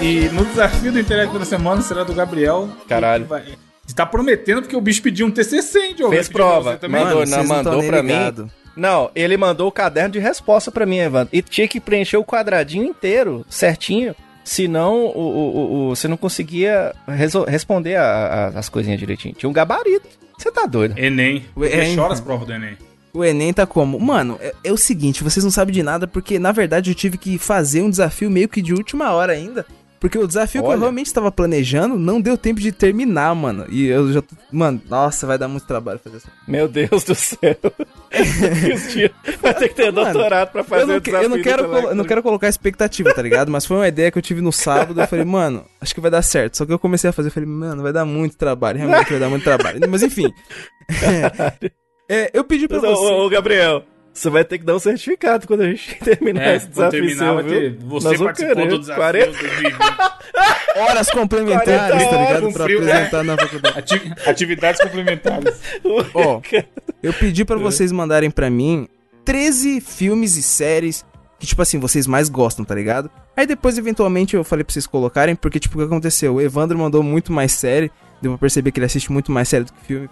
E 0.03 0.27
no 0.33 0.43
desafio 0.45 0.91
do 0.91 0.99
intelecto 0.99 1.39
da 1.39 1.45
semana 1.45 1.81
será 1.81 2.03
do 2.03 2.13
Gabriel. 2.13 2.67
Caralho. 2.89 3.25
vai- 3.25 3.43
Você 3.85 3.95
tá 3.95 4.05
prometendo 4.05 4.61
porque 4.61 4.75
o 4.75 4.81
bicho 4.81 5.01
pediu 5.01 5.25
um 5.27 5.31
TCC, 5.31 5.79
hein, 5.79 5.95
Diogo? 5.95 6.13
Fez 6.13 6.27
prova. 6.29 6.71
você 6.73 6.77
também? 6.77 7.03
Mandou, 7.03 7.19
Mano, 7.19 7.31
não, 7.31 7.43
mandou 7.45 7.83
pra 7.83 8.01
mim. 8.03 8.11
ligado. 8.13 8.51
Não, 8.75 9.11
ele 9.15 9.37
mandou 9.37 9.67
o 9.67 9.71
caderno 9.71 10.09
de 10.11 10.19
resposta 10.19 10.71
pra 10.71 10.85
mim, 10.85 10.97
Evandro. 10.97 11.29
E 11.31 11.41
tinha 11.41 11.67
que 11.67 11.79
preencher 11.79 12.17
o 12.17 12.23
quadradinho 12.23 12.83
inteiro, 12.85 13.45
certinho. 13.49 14.15
senão 14.45 15.05
o, 15.05 15.19
o, 15.19 15.21
o- 15.21 15.73
o- 15.91 15.95
você 15.95 16.05
não 16.05 16.17
conseguia 16.17 16.93
responder 17.07 17.95
a- 17.95 18.03
a- 18.53 18.59
as 18.59 18.67
coisinhas 18.67 18.99
direitinho. 18.99 19.33
Tinha 19.33 19.49
um 19.49 19.53
gabarito. 19.53 20.05
Você 20.37 20.51
tá 20.51 20.65
doido. 20.65 20.97
Enem. 20.99 21.45
O 21.55 21.63
Enem. 21.63 21.91
Você 21.91 21.95
chora 21.95 22.11
as 22.13 22.19
provas 22.19 22.45
do 22.47 22.51
Enem. 22.53 22.77
O 23.13 23.23
Enem 23.23 23.53
tá 23.53 23.65
como? 23.65 23.97
Mano, 23.99 24.37
é, 24.41 24.53
é 24.65 24.71
o 24.71 24.75
seguinte, 24.77 25.23
vocês 25.23 25.43
não 25.45 25.51
sabem 25.51 25.73
de 25.73 25.81
nada, 25.83 26.07
porque 26.07 26.39
na 26.39 26.51
verdade 26.51 26.91
eu 26.91 26.95
tive 26.95 27.17
que 27.17 27.37
fazer 27.37 27.81
um 27.83 27.89
desafio 27.89 28.29
meio 28.29 28.49
que 28.49 28.61
de 28.61 28.73
última 28.73 29.11
hora 29.13 29.31
ainda. 29.31 29.65
Porque 30.03 30.17
o 30.19 30.27
desafio 30.27 30.61
que 30.61 30.67
eu 30.67 30.71
Olha. 30.71 30.79
realmente 30.81 31.05
estava 31.07 31.31
planejando 31.31 31.97
não 31.97 32.19
deu 32.19 32.37
tempo 32.37 32.59
de 32.59 32.73
terminar, 32.73 33.33
mano. 33.33 33.65
E 33.69 33.87
eu 33.87 34.11
já. 34.11 34.21
tô- 34.21 34.35
Mano, 34.51 34.81
nossa, 34.89 35.25
vai 35.25 35.37
dar 35.37 35.47
muito 35.47 35.65
trabalho 35.65 35.97
fazer 36.03 36.17
isso. 36.17 36.27
Meu 36.45 36.67
Deus 36.67 37.05
do 37.05 37.15
céu. 37.15 37.55
Vai 39.41 39.53
ter 39.55 39.69
que 39.69 39.75
ter 39.75 39.91
Mano, 39.91 40.03
doutorado 40.13 40.51
pra 40.51 40.63
fazer 40.63 40.83
eu 40.83 40.87
não, 40.87 40.97
o 40.97 41.01
que- 41.01 41.09
eu 41.09 41.29
não 41.29 41.41
quero, 41.41 41.69
colo- 41.69 41.87
eu 41.89 41.95
não 41.95 42.03
quero 42.03 42.21
colocar 42.21 42.49
expectativa, 42.49 43.13
tá 43.13 43.21
ligado? 43.21 43.49
Mas 43.49 43.65
foi 43.65 43.77
uma 43.77 43.87
ideia 43.87 44.11
que 44.11 44.17
eu 44.17 44.21
tive 44.21 44.41
no 44.41 44.51
sábado. 44.51 44.99
Eu 44.99 45.07
falei, 45.07 45.23
mano, 45.25 45.65
acho 45.79 45.95
que 45.95 46.01
vai 46.01 46.11
dar 46.11 46.21
certo. 46.21 46.57
Só 46.57 46.65
que 46.65 46.73
eu 46.73 46.77
comecei 46.79 47.09
a 47.09 47.13
fazer, 47.13 47.29
eu 47.29 47.31
falei, 47.33 47.47
mano, 47.49 47.81
vai 47.81 47.93
dar 47.93 48.03
muito 48.05 48.35
trabalho. 48.37 48.77
Realmente 48.79 49.09
vai 49.09 49.19
dar 49.19 49.29
muito 49.29 49.43
trabalho. 49.43 49.79
Mas 49.89 50.03
enfim. 50.03 50.29
É, 52.09 52.29
eu 52.33 52.43
pedi 52.43 52.67
pra 52.67 52.81
Mas, 52.81 52.91
você. 52.91 53.01
ô, 53.13 53.25
ô, 53.25 53.29
Gabriel, 53.29 53.81
você 54.13 54.29
vai 54.29 54.45
ter 54.45 54.59
que 54.59 54.63
dar 54.65 54.75
um 54.75 54.79
certificado 54.79 55.47
quando 55.47 55.61
a 55.61 55.69
gente 55.69 55.95
terminar 56.03 56.41
É, 56.43 56.55
esse 56.57 56.67
desafio 56.67 56.91
terminar, 57.01 57.39
seu, 57.39 57.47
ter. 57.49 57.77
Você 57.79 58.07
Nós 58.07 58.17
participou 58.21 58.55
querer. 58.55 58.69
do 58.69 58.79
desafio 58.79 59.01
40 59.03 59.25
2020. 59.31 59.75
Horas 60.75 61.09
complementares, 61.11 61.89
40 61.91 62.09
tá 62.09 62.17
ligado? 62.17 62.43
horas, 62.43 62.53
Pra 62.53 62.63
frio, 62.65 62.79
apresentar 62.79 63.23
na 63.23 63.37
faculdade. 63.37 63.77
Ati- 63.79 64.29
Atividades 64.29 64.81
complementares. 64.81 65.59
Ó, 66.13 66.41
eu 67.01 67.13
pedi 67.13 67.45
pra 67.45 67.57
vocês 67.57 67.91
mandarem 67.91 68.31
pra 68.31 68.49
mim 68.49 68.87
13 69.25 69.79
filmes 69.81 70.35
e 70.35 70.41
séries 70.43 71.05
que, 71.39 71.45
tipo 71.45 71.61
assim, 71.61 71.77
vocês 71.79 72.07
mais 72.07 72.29
gostam, 72.29 72.63
tá 72.65 72.73
ligado? 72.73 73.09
Aí 73.37 73.45
depois, 73.45 73.77
eventualmente, 73.77 74.35
eu 74.35 74.43
falei 74.43 74.63
pra 74.63 74.73
vocês 74.73 74.87
colocarem, 74.87 75.35
porque, 75.35 75.59
tipo, 75.59 75.77
o 75.77 75.81
que 75.81 75.85
aconteceu? 75.85 76.35
O 76.35 76.41
Evandro 76.41 76.77
mandou 76.77 77.03
muito 77.03 77.31
mais 77.31 77.51
série, 77.51 77.91
deu 78.21 78.31
pra 78.31 78.37
perceber 78.39 78.71
que 78.71 78.79
ele 78.79 78.85
assiste 78.85 79.11
muito 79.11 79.31
mais 79.31 79.49
série 79.49 79.65
do 79.65 79.73
que 79.73 79.85
filme, 79.85 80.09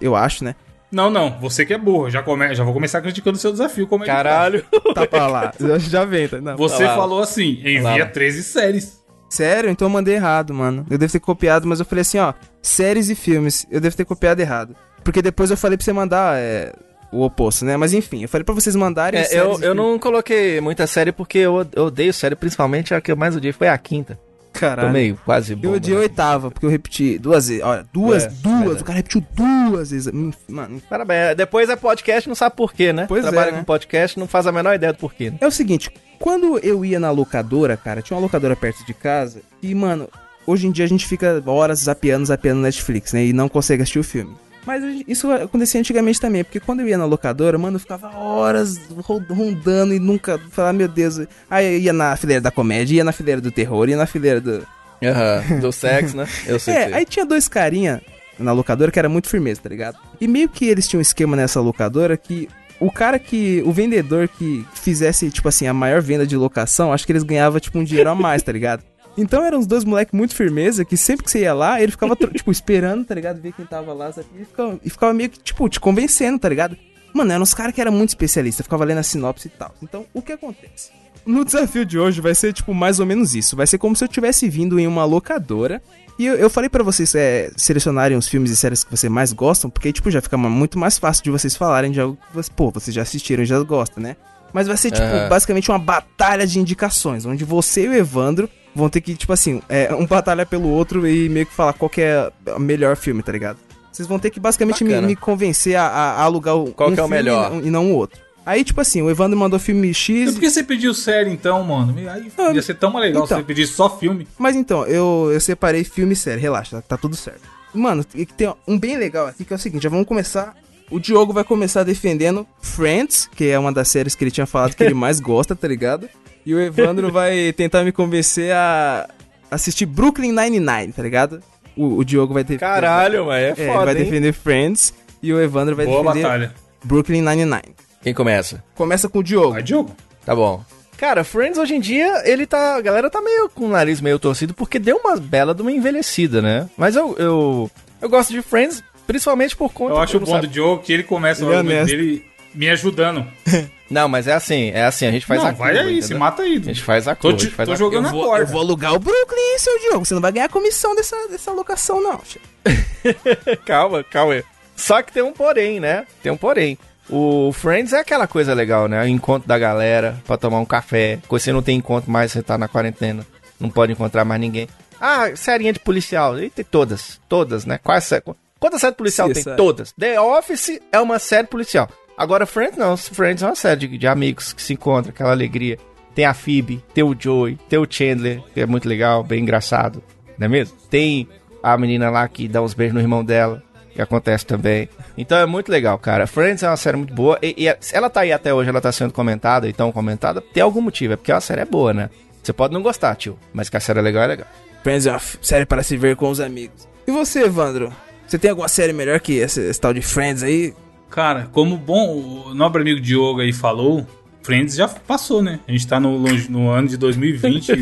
eu 0.00 0.14
acho, 0.14 0.44
né? 0.44 0.54
Não, 0.90 1.10
não, 1.10 1.38
você 1.40 1.66
que 1.66 1.74
é 1.74 1.78
burro. 1.78 2.08
Já, 2.10 2.22
come... 2.22 2.54
já 2.54 2.64
vou 2.64 2.72
começar 2.72 3.00
criticando 3.00 3.36
o 3.36 3.40
seu 3.40 3.52
desafio. 3.52 3.86
Como 3.86 4.04
é 4.04 4.06
que 4.06 4.12
Caralho. 4.12 4.64
Tá 4.94 5.06
pra 5.06 5.26
lá, 5.26 5.52
já 5.78 6.04
vem, 6.04 6.28
tá? 6.28 6.40
Não. 6.40 6.52
tá? 6.52 6.56
Você 6.56 6.84
lá. 6.84 6.94
falou 6.94 7.20
assim, 7.20 7.58
Olha 7.60 7.70
envia 7.70 8.04
lá. 8.04 8.06
13 8.06 8.42
séries. 8.42 9.04
Sério? 9.28 9.68
Então 9.68 9.86
eu 9.86 9.92
mandei 9.92 10.14
errado, 10.14 10.54
mano. 10.54 10.86
Eu 10.88 10.96
devo 10.96 11.12
ter 11.12 11.20
copiado, 11.20 11.66
mas 11.66 11.80
eu 11.80 11.84
falei 11.84 12.02
assim, 12.02 12.18
ó, 12.18 12.32
séries 12.62 13.10
e 13.10 13.14
filmes, 13.14 13.66
eu 13.70 13.80
devo 13.80 13.96
ter 13.96 14.04
copiado 14.04 14.40
errado. 14.40 14.76
Porque 15.02 15.20
depois 15.20 15.50
eu 15.50 15.56
falei 15.56 15.76
pra 15.76 15.84
você 15.84 15.92
mandar 15.92 16.38
é, 16.38 16.72
o 17.12 17.22
oposto, 17.22 17.64
né? 17.64 17.76
Mas 17.76 17.92
enfim, 17.92 18.22
eu 18.22 18.28
falei 18.28 18.44
pra 18.44 18.54
vocês 18.54 18.74
mandarem 18.76 19.20
É, 19.20 19.24
séries 19.24 19.60
eu, 19.60 19.60
e 19.60 19.64
eu 19.64 19.74
não 19.74 19.98
coloquei 19.98 20.60
muita 20.60 20.86
série 20.86 21.12
porque 21.12 21.38
eu, 21.38 21.66
eu 21.74 21.86
odeio 21.86 22.12
série, 22.12 22.36
principalmente 22.36 22.94
a 22.94 23.00
que 23.00 23.10
eu 23.10 23.16
mais 23.16 23.36
odiei 23.36 23.52
foi 23.52 23.68
a 23.68 23.76
quinta. 23.76 24.18
Caralho. 24.58 24.88
Tomei 24.88 25.16
quase 25.24 25.52
Eu 25.52 25.56
bomba. 25.58 25.76
odiei 25.76 25.96
a 25.96 26.00
oitava, 26.00 26.50
porque 26.50 26.66
eu 26.66 26.70
repeti 26.70 27.18
duas 27.18 27.48
vezes. 27.48 27.62
Olha, 27.62 27.86
duas, 27.92 28.24
É, 28.24 28.28
duas. 28.28 28.58
verdade. 28.60 28.82
O 28.82 28.84
cara 28.84 28.96
repetiu 28.96 29.24
duas 29.34 29.90
vezes. 29.90 30.06
Hum, 30.12 30.32
Mano, 30.48 30.80
Parabéns. 30.88 31.36
Depois 31.36 31.68
é 31.68 31.76
podcast, 31.76 32.28
não 32.28 32.34
sabe 32.34 32.56
por 32.56 32.72
quê, 32.72 32.92
né? 32.92 33.06
Pois 33.08 33.24
é, 33.24 33.28
Trabalha 33.30 33.52
né? 33.52 33.58
com 33.58 33.64
podcast, 33.64 34.18
não 34.18 34.26
faz 34.26 34.46
a 34.46 34.52
menor 34.52 34.74
ideia 34.74 34.92
do 34.92 34.98
porquê. 34.98 35.30
Né? 35.30 35.38
é 35.40 35.46
o 35.46 35.50
seguinte, 35.50 35.90
quando 36.18 36.58
eu 36.60 36.84
ia 36.84 36.98
na 36.98 37.10
locadora, 37.10 37.76
cara, 37.76 38.00
tinha 38.02 38.16
uma 38.16 38.22
locadora 38.22 38.56
perto 38.56 38.84
de 38.86 38.94
casa, 38.94 39.40
e, 39.62 39.74
mano, 39.74 40.08
hoje 40.46 40.66
em 40.66 40.70
dia 40.70 40.84
a 40.84 40.88
gente 40.88 41.06
fica 41.06 41.42
horas 41.46 41.80
zapeando, 41.80 42.24
zapeando 42.26 42.60
Netflix, 42.62 43.12
né? 43.12 43.24
E 43.26 43.32
não 43.32 43.48
consegue 43.48 43.82
assistir 43.82 43.98
o 43.98 44.04
filme. 44.04 44.34
Mas 44.66 44.82
isso 45.06 45.30
acontecia 45.30 45.78
antigamente 45.80 46.20
também, 46.20 46.42
porque 46.42 46.58
quando 46.58 46.80
eu 46.80 46.88
ia 46.88 46.98
na 46.98 47.04
locadora, 47.04 47.56
mano, 47.56 47.76
eu 47.76 47.80
ficava 47.80 48.08
horas 48.16 48.76
ro- 48.96 49.22
rondando 49.30 49.94
e 49.94 49.98
nunca 50.00 50.38
falava, 50.50 50.72
meu 50.72 50.88
Deus. 50.88 51.20
Aí 51.48 51.74
eu 51.76 51.78
ia 51.80 51.92
na 51.92 52.16
fileira 52.16 52.40
da 52.40 52.50
comédia, 52.50 52.96
ia 52.96 53.04
na 53.04 53.12
fileira 53.12 53.40
do 53.40 53.50
terror, 53.52 53.88
ia 53.88 53.96
na 53.96 54.06
fileira 54.06 54.40
do. 54.40 54.66
Aham. 55.02 55.60
Do 55.60 55.70
sexo, 55.72 56.16
né? 56.16 56.26
Eu 56.46 56.58
sei. 56.58 56.74
É, 56.74 56.94
aí 56.94 57.04
tinha 57.04 57.24
dois 57.24 57.46
carinha 57.48 58.02
na 58.38 58.50
locadora 58.52 58.90
que 58.90 58.98
era 58.98 59.08
muito 59.08 59.28
firmeza, 59.28 59.60
tá 59.62 59.68
ligado? 59.68 59.96
E 60.20 60.26
meio 60.26 60.48
que 60.48 60.66
eles 60.66 60.88
tinham 60.88 60.98
um 60.98 61.02
esquema 61.02 61.36
nessa 61.36 61.60
locadora 61.60 62.16
que 62.16 62.48
o 62.80 62.90
cara 62.90 63.18
que. 63.18 63.62
O 63.64 63.72
vendedor 63.72 64.26
que 64.28 64.64
fizesse, 64.74 65.30
tipo 65.30 65.48
assim, 65.48 65.66
a 65.66 65.72
maior 65.74 66.02
venda 66.02 66.26
de 66.26 66.36
locação, 66.36 66.92
acho 66.92 67.06
que 67.06 67.12
eles 67.12 67.22
ganhavam, 67.22 67.60
tipo, 67.60 67.78
um 67.78 67.84
dinheiro 67.84 68.10
a 68.10 68.14
mais, 68.14 68.42
tá 68.42 68.50
ligado? 68.52 68.82
Então 69.16 69.42
eram 69.44 69.58
os 69.58 69.66
dois 69.66 69.84
moleques 69.84 70.12
muito 70.12 70.34
firmeza 70.34 70.84
que 70.84 70.96
sempre 70.96 71.24
que 71.24 71.30
você 71.30 71.40
ia 71.40 71.54
lá, 71.54 71.80
ele 71.80 71.92
ficava, 71.92 72.14
tipo, 72.34 72.50
esperando, 72.50 73.04
tá 73.04 73.14
ligado? 73.14 73.40
Ver 73.40 73.52
quem 73.52 73.64
tava 73.64 73.92
lá, 73.92 74.12
sabe? 74.12 74.28
E 74.38 74.44
ficava, 74.44 74.80
e 74.84 74.90
ficava 74.90 75.14
meio 75.14 75.30
que, 75.30 75.38
tipo, 75.38 75.68
te 75.68 75.80
convencendo, 75.80 76.38
tá 76.38 76.48
ligado? 76.48 76.76
Mano, 77.14 77.32
eram 77.32 77.42
uns 77.42 77.54
caras 77.54 77.74
que 77.74 77.80
eram 77.80 77.92
muito 77.92 78.10
especialistas, 78.10 78.64
ficava 78.64 78.84
lendo 78.84 78.98
a 78.98 79.02
sinopse 79.02 79.48
e 79.48 79.50
tal. 79.50 79.74
Então, 79.82 80.04
o 80.12 80.20
que 80.20 80.32
acontece? 80.32 80.90
No 81.24 81.44
desafio 81.44 81.84
de 81.84 81.98
hoje 81.98 82.20
vai 82.20 82.34
ser, 82.34 82.52
tipo, 82.52 82.74
mais 82.74 83.00
ou 83.00 83.06
menos 83.06 83.34
isso. 83.34 83.56
Vai 83.56 83.66
ser 83.66 83.78
como 83.78 83.96
se 83.96 84.04
eu 84.04 84.08
tivesse 84.08 84.48
vindo 84.48 84.78
em 84.78 84.86
uma 84.86 85.04
locadora. 85.04 85.82
E 86.18 86.26
eu, 86.26 86.34
eu 86.34 86.50
falei 86.50 86.68
pra 86.68 86.84
vocês 86.84 87.14
é, 87.14 87.50
selecionarem 87.56 88.16
os 88.16 88.28
filmes 88.28 88.50
e 88.50 88.56
séries 88.56 88.84
que 88.84 88.90
vocês 88.90 89.10
mais 89.10 89.32
gostam, 89.32 89.68
porque, 89.68 89.92
tipo, 89.92 90.10
já 90.10 90.20
fica 90.20 90.36
muito 90.36 90.78
mais 90.78 90.98
fácil 90.98 91.24
de 91.24 91.30
vocês 91.30 91.56
falarem 91.56 91.90
de 91.90 92.00
algo 92.00 92.16
que 92.16 92.34
vocês, 92.34 92.48
pô, 92.48 92.70
vocês 92.70 92.94
já 92.94 93.02
assistiram 93.02 93.42
e 93.42 93.46
já 93.46 93.58
gostam, 93.62 94.02
né? 94.02 94.14
Mas 94.52 94.68
vai 94.68 94.76
ser, 94.76 94.90
tipo, 94.90 95.06
basicamente 95.28 95.70
uma 95.70 95.78
batalha 95.78 96.46
de 96.46 96.58
indicações, 96.60 97.26
onde 97.26 97.44
você 97.44 97.86
e 97.86 97.88
o 97.88 97.94
Evandro 97.94 98.48
vão 98.76 98.88
ter 98.88 99.00
que, 99.00 99.14
tipo 99.14 99.32
assim, 99.32 99.60
é, 99.68 99.92
um 99.94 100.06
batalha 100.06 100.44
pelo 100.46 100.68
outro 100.68 101.06
e 101.08 101.28
meio 101.28 101.46
que 101.46 101.52
falar 101.54 101.72
qual 101.72 101.88
que 101.88 102.00
é 102.02 102.30
o 102.54 102.60
melhor 102.60 102.96
filme, 102.96 103.22
tá 103.22 103.32
ligado? 103.32 103.58
Vocês 103.90 104.06
vão 104.06 104.18
ter 104.18 104.30
que 104.30 104.38
basicamente 104.38 104.84
me, 104.84 105.00
me 105.00 105.16
convencer 105.16 105.74
a, 105.74 105.86
a- 105.86 106.22
alugar 106.22 106.54
o, 106.56 106.70
Qual 106.72 106.90
um 106.90 106.94
que 106.94 107.00
é 107.00 107.02
o 107.02 107.06
filme 107.08 107.22
melhor? 107.22 107.52
E 107.64 107.70
não, 107.70 107.90
o 107.90 107.94
outro. 107.94 108.20
Aí, 108.44 108.62
tipo 108.62 108.80
assim, 108.80 109.02
o 109.02 109.10
Evandro 109.10 109.36
mandou 109.36 109.58
filme 109.58 109.92
X. 109.92 110.32
por 110.34 110.40
que 110.40 110.50
você 110.50 110.62
pediu 110.62 110.94
série 110.94 111.30
então, 111.30 111.64
mano? 111.64 111.94
Aí 112.08 112.30
Ah, 112.38 112.52
ia 112.52 112.62
ser 112.62 112.74
tão 112.74 112.92
mais 112.92 113.06
legal 113.06 113.24
então. 113.24 113.36
se 113.38 113.42
você 113.42 113.46
pedisse 113.46 113.72
só 113.72 113.88
filme. 113.98 114.28
Mas 114.38 114.54
então, 114.54 114.86
eu, 114.86 115.30
eu 115.32 115.40
separei 115.40 115.82
filme 115.82 116.12
e 116.12 116.16
série, 116.16 116.40
relaxa, 116.40 116.80
tá 116.86 116.96
tudo 116.96 117.16
certo. 117.16 117.40
Mano, 117.74 118.04
que 118.04 118.24
tem 118.26 118.52
um 118.68 118.78
bem 118.78 118.96
legal 118.96 119.26
aqui 119.26 119.44
que 119.44 119.52
é 119.52 119.56
o 119.56 119.58
seguinte, 119.58 119.82
já 119.82 119.88
vamos 119.88 120.06
começar. 120.06 120.54
O 120.90 121.00
Diogo 121.00 121.32
vai 121.32 121.42
começar 121.42 121.82
defendendo 121.82 122.46
Friends, 122.60 123.28
que 123.34 123.48
é 123.48 123.58
uma 123.58 123.72
das 123.72 123.88
séries 123.88 124.14
que 124.14 124.22
ele 124.22 124.30
tinha 124.30 124.46
falado 124.46 124.76
que 124.76 124.82
ele 124.84 124.94
mais 124.94 125.18
gosta, 125.18 125.56
tá 125.56 125.66
ligado? 125.66 126.08
E 126.46 126.54
o 126.54 126.60
Evandro 126.60 127.10
vai 127.10 127.52
tentar 127.52 127.82
me 127.82 127.90
convencer 127.92 128.52
a 128.52 129.08
assistir 129.50 129.84
Brooklyn 129.84 130.30
Nine-Nine, 130.32 130.92
tá 130.92 131.02
ligado? 131.02 131.42
O, 131.76 131.96
o 131.98 132.04
Diogo 132.04 132.32
vai 132.32 132.44
ter. 132.44 132.58
Caralho, 132.58 133.26
mas 133.26 133.42
é 133.42 133.48
É, 133.48 133.64
ele 133.64 133.72
foda, 133.72 133.84
vai 133.86 133.96
hein? 133.98 134.04
defender 134.04 134.32
Friends 134.32 134.94
e 135.22 135.32
o 135.32 135.40
Evandro 135.40 135.74
vai 135.74 135.84
Boa 135.86 136.02
defender 136.02 136.22
batalha. 136.22 136.54
Brooklyn 136.84 137.20
Nine-Nine. 137.22 137.74
Quem 138.02 138.14
começa? 138.14 138.62
Começa 138.76 139.08
com 139.08 139.18
o 139.18 139.22
Diogo. 139.24 139.52
Vai, 139.54 139.62
Diogo. 139.62 139.94
Tá 140.24 140.34
bom. 140.36 140.64
Cara, 140.96 141.24
Friends 141.24 141.58
hoje 141.58 141.74
em 141.74 141.80
dia, 141.80 142.22
ele 142.24 142.46
tá. 142.46 142.76
A 142.76 142.80
galera 142.80 143.10
tá 143.10 143.20
meio 143.20 143.48
com 143.50 143.64
o 143.66 143.68
nariz 143.68 144.00
meio 144.00 144.18
torcido 144.18 144.54
porque 144.54 144.78
deu 144.78 144.96
uma 144.96 145.16
bela 145.16 145.52
de 145.54 145.60
uma 145.60 145.72
envelhecida, 145.72 146.40
né? 146.40 146.70
Mas 146.78 146.94
eu. 146.96 147.14
Eu, 147.18 147.70
eu 148.00 148.08
gosto 148.08 148.32
de 148.32 148.40
Friends, 148.40 148.82
principalmente 149.06 149.54
por 149.56 149.72
conta 149.72 149.92
Eu 149.92 149.98
acho 149.98 150.18
bom 150.20 150.24
do 150.24 150.30
sabe- 150.30 150.46
Diogo 150.46 150.82
que 150.82 150.92
ele 150.92 151.02
começa 151.02 151.44
o 151.44 151.48
Ele 151.48 151.54
é 151.54 151.58
argumento 151.58 151.78
honesto. 151.82 151.96
dele 151.96 152.24
me 152.56 152.68
ajudando. 152.70 153.26
Não, 153.88 154.08
mas 154.08 154.26
é 154.26 154.32
assim, 154.32 154.70
é 154.74 154.82
assim, 154.84 155.06
a 155.06 155.12
gente 155.12 155.24
faz 155.24 155.40
não, 155.40 155.50
a 155.50 155.52
vai 155.52 155.72
curva, 155.74 155.88
aí, 155.88 155.94
se 156.02 156.06
entendeu? 156.06 156.18
mata 156.18 156.42
aí. 156.42 156.56
A 156.56 156.60
gente 156.60 156.82
faz 156.82 157.06
a 157.06 157.14
Tô, 157.14 157.28
curva, 157.28 157.36
te- 157.38 157.42
a 157.42 157.44
gente 157.46 157.54
faz 157.54 157.68
tô 157.68 157.72
a 157.72 157.76
jogando 157.76 157.98
Eu 157.98 158.02
na 158.02 158.10
vou, 158.10 158.24
corda. 158.24 158.42
eu 158.42 158.46
vou 158.48 158.60
alugar 158.60 158.92
o 158.94 158.98
Brooklyn, 158.98 159.58
seu 159.58 159.78
Diogo. 159.78 160.04
Você 160.04 160.12
não 160.12 160.20
vai 160.20 160.32
ganhar 160.32 160.48
comissão 160.48 160.92
dessa, 160.96 161.16
dessa 161.28 161.52
locação, 161.52 162.02
não. 162.02 162.20
calma, 163.64 164.02
calma 164.02 164.34
aí. 164.34 164.44
Só 164.74 165.00
que 165.02 165.12
tem 165.12 165.22
um 165.22 165.32
porém, 165.32 165.78
né? 165.80 166.04
Tem 166.22 166.32
um 166.32 166.36
porém. 166.36 166.76
O 167.08 167.52
Friends 167.52 167.92
é 167.92 168.00
aquela 168.00 168.26
coisa 168.26 168.52
legal, 168.54 168.88
né? 168.88 169.00
O 169.04 169.06
encontro 169.06 169.46
da 169.46 169.56
galera 169.58 170.20
pra 170.26 170.36
tomar 170.36 170.58
um 170.58 170.64
café. 170.64 171.20
Quando 171.28 171.40
você 171.40 171.52
não 171.52 171.62
tem 171.62 171.76
encontro 171.78 172.10
mais, 172.10 172.32
você 172.32 172.42
tá 172.42 172.58
na 172.58 172.66
quarentena. 172.66 173.24
Não 173.60 173.70
pode 173.70 173.92
encontrar 173.92 174.24
mais 174.24 174.40
ninguém. 174.40 174.68
Ah, 175.00 175.30
serinha 175.36 175.72
de 175.72 175.78
policial. 175.78 176.36
E 176.40 176.50
tem 176.50 176.64
todas. 176.64 177.20
Todas, 177.28 177.64
né? 177.64 177.78
Quais 177.82 178.02
sé- 178.04 178.20
Quantas 178.58 178.80
séries 178.80 178.96
policial 178.96 179.28
tem? 179.32 179.44
CSI. 179.44 179.56
Todas. 179.56 179.92
The 179.92 180.20
Office 180.20 180.80
é 180.90 180.98
uma 180.98 181.18
série 181.20 181.46
policial. 181.46 181.88
Agora, 182.16 182.46
Friends 182.46 182.76
não. 182.76 182.96
Friends 182.96 183.42
é 183.42 183.46
uma 183.46 183.54
série 183.54 183.80
de, 183.88 183.98
de 183.98 184.06
amigos 184.06 184.52
que 184.52 184.62
se 184.62 184.72
encontram, 184.72 185.10
aquela 185.10 185.32
alegria. 185.32 185.78
Tem 186.14 186.24
a 186.24 186.32
Phoebe, 186.32 186.82
tem 186.94 187.04
o 187.04 187.14
Joey, 187.18 187.58
tem 187.68 187.78
o 187.78 187.86
Chandler, 187.88 188.42
que 188.54 188.60
é 188.60 188.66
muito 188.66 188.88
legal, 188.88 189.22
bem 189.22 189.42
engraçado. 189.42 190.02
Não 190.38 190.46
é 190.46 190.48
mesmo? 190.48 190.76
Tem 190.88 191.28
a 191.62 191.76
menina 191.76 192.08
lá 192.08 192.26
que 192.26 192.48
dá 192.48 192.62
uns 192.62 192.72
beijos 192.72 192.94
no 192.94 193.00
irmão 193.00 193.22
dela, 193.22 193.62
que 193.92 194.00
acontece 194.00 194.46
também. 194.46 194.88
Então 195.16 195.36
é 195.36 195.44
muito 195.44 195.70
legal, 195.70 195.98
cara. 195.98 196.26
Friends 196.26 196.62
é 196.62 196.68
uma 196.68 196.76
série 196.76 196.96
muito 196.96 197.12
boa. 197.12 197.38
E, 197.42 197.66
e 197.66 197.76
se 197.80 197.94
ela 197.94 198.08
tá 198.08 198.20
aí 198.20 198.32
até 198.32 198.54
hoje, 198.54 198.70
ela 198.70 198.80
tá 198.80 198.90
sendo 198.92 199.12
comentada 199.12 199.68
e 199.68 199.72
tão 199.74 199.92
comentada, 199.92 200.40
tem 200.40 200.62
algum 200.62 200.80
motivo. 200.80 201.12
É 201.12 201.16
porque 201.16 201.32
a 201.32 201.40
série 201.40 201.60
é 201.60 201.66
boa, 201.66 201.92
né? 201.92 202.08
Você 202.42 202.52
pode 202.52 202.72
não 202.72 202.82
gostar, 202.82 203.14
tio, 203.16 203.38
mas 203.52 203.68
que 203.68 203.76
a 203.76 203.80
série 203.80 203.98
é 203.98 204.02
legal, 204.02 204.22
é 204.22 204.26
legal. 204.28 204.46
Friends 204.82 205.06
é 205.06 205.10
uma 205.10 205.20
série 205.42 205.66
para 205.66 205.82
se 205.82 205.96
ver 205.96 206.16
com 206.16 206.30
os 206.30 206.40
amigos. 206.40 206.88
E 207.06 207.10
você, 207.10 207.44
Evandro? 207.44 207.92
Você 208.26 208.38
tem 208.38 208.50
alguma 208.50 208.68
série 208.68 208.92
melhor 208.92 209.20
que 209.20 209.34
esse, 209.34 209.60
esse 209.60 209.80
tal 209.80 209.92
de 209.92 210.00
Friends 210.00 210.42
aí? 210.42 210.72
Cara, 211.10 211.48
como 211.52 211.76
bom 211.76 212.44
o 212.48 212.54
nobre 212.54 212.82
amigo 212.82 213.00
Diogo 213.00 213.40
aí 213.40 213.52
falou, 213.52 214.06
Friends 214.42 214.74
já 214.76 214.86
passou, 214.88 215.42
né? 215.42 215.60
A 215.66 215.72
gente 215.72 215.86
tá 215.86 215.98
no, 215.98 216.16
longe- 216.16 216.50
no 216.50 216.68
ano 216.70 216.88
de 216.88 216.96
2020. 216.96 217.72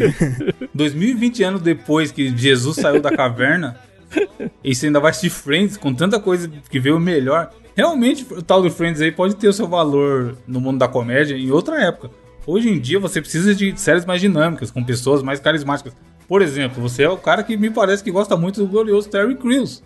2020 0.75 1.43
anos 1.45 1.61
depois 1.61 2.13
que 2.13 2.37
Jesus 2.37 2.77
saiu 2.77 3.01
da 3.01 3.11
caverna. 3.15 3.77
E 4.63 4.75
você 4.75 4.87
ainda 4.87 5.01
vai 5.01 5.11
assistir 5.11 5.31
Friends 5.31 5.77
com 5.77 5.93
tanta 5.93 6.21
coisa 6.21 6.49
que 6.71 6.79
veio 6.79 7.01
melhor. 7.01 7.51
Realmente, 7.77 8.25
o 8.31 8.41
tal 8.41 8.63
do 8.63 8.71
Friends 8.71 9.01
aí 9.01 9.11
pode 9.11 9.35
ter 9.37 9.49
o 9.49 9.53
seu 9.53 9.67
valor 9.67 10.37
no 10.47 10.61
mundo 10.61 10.79
da 10.79 10.87
comédia 10.87 11.37
em 11.37 11.51
outra 11.51 11.81
época. 11.83 12.11
Hoje 12.47 12.69
em 12.69 12.79
dia 12.79 13.01
você 13.01 13.21
precisa 13.21 13.55
de 13.55 13.79
séries 13.81 14.05
mais 14.05 14.21
dinâmicas, 14.21 14.71
com 14.71 14.85
pessoas 14.85 15.23
mais 15.23 15.41
carismáticas. 15.41 15.93
Por 16.29 16.41
exemplo, 16.41 16.81
você 16.81 17.03
é 17.03 17.09
o 17.11 17.17
cara 17.17 17.43
que 17.43 17.57
me 17.57 17.71
parece 17.71 18.05
que 18.05 18.11
gosta 18.11 18.37
muito 18.37 18.61
do 18.61 18.67
glorioso 18.69 19.09
Terry 19.09 19.35
Crews. 19.35 19.83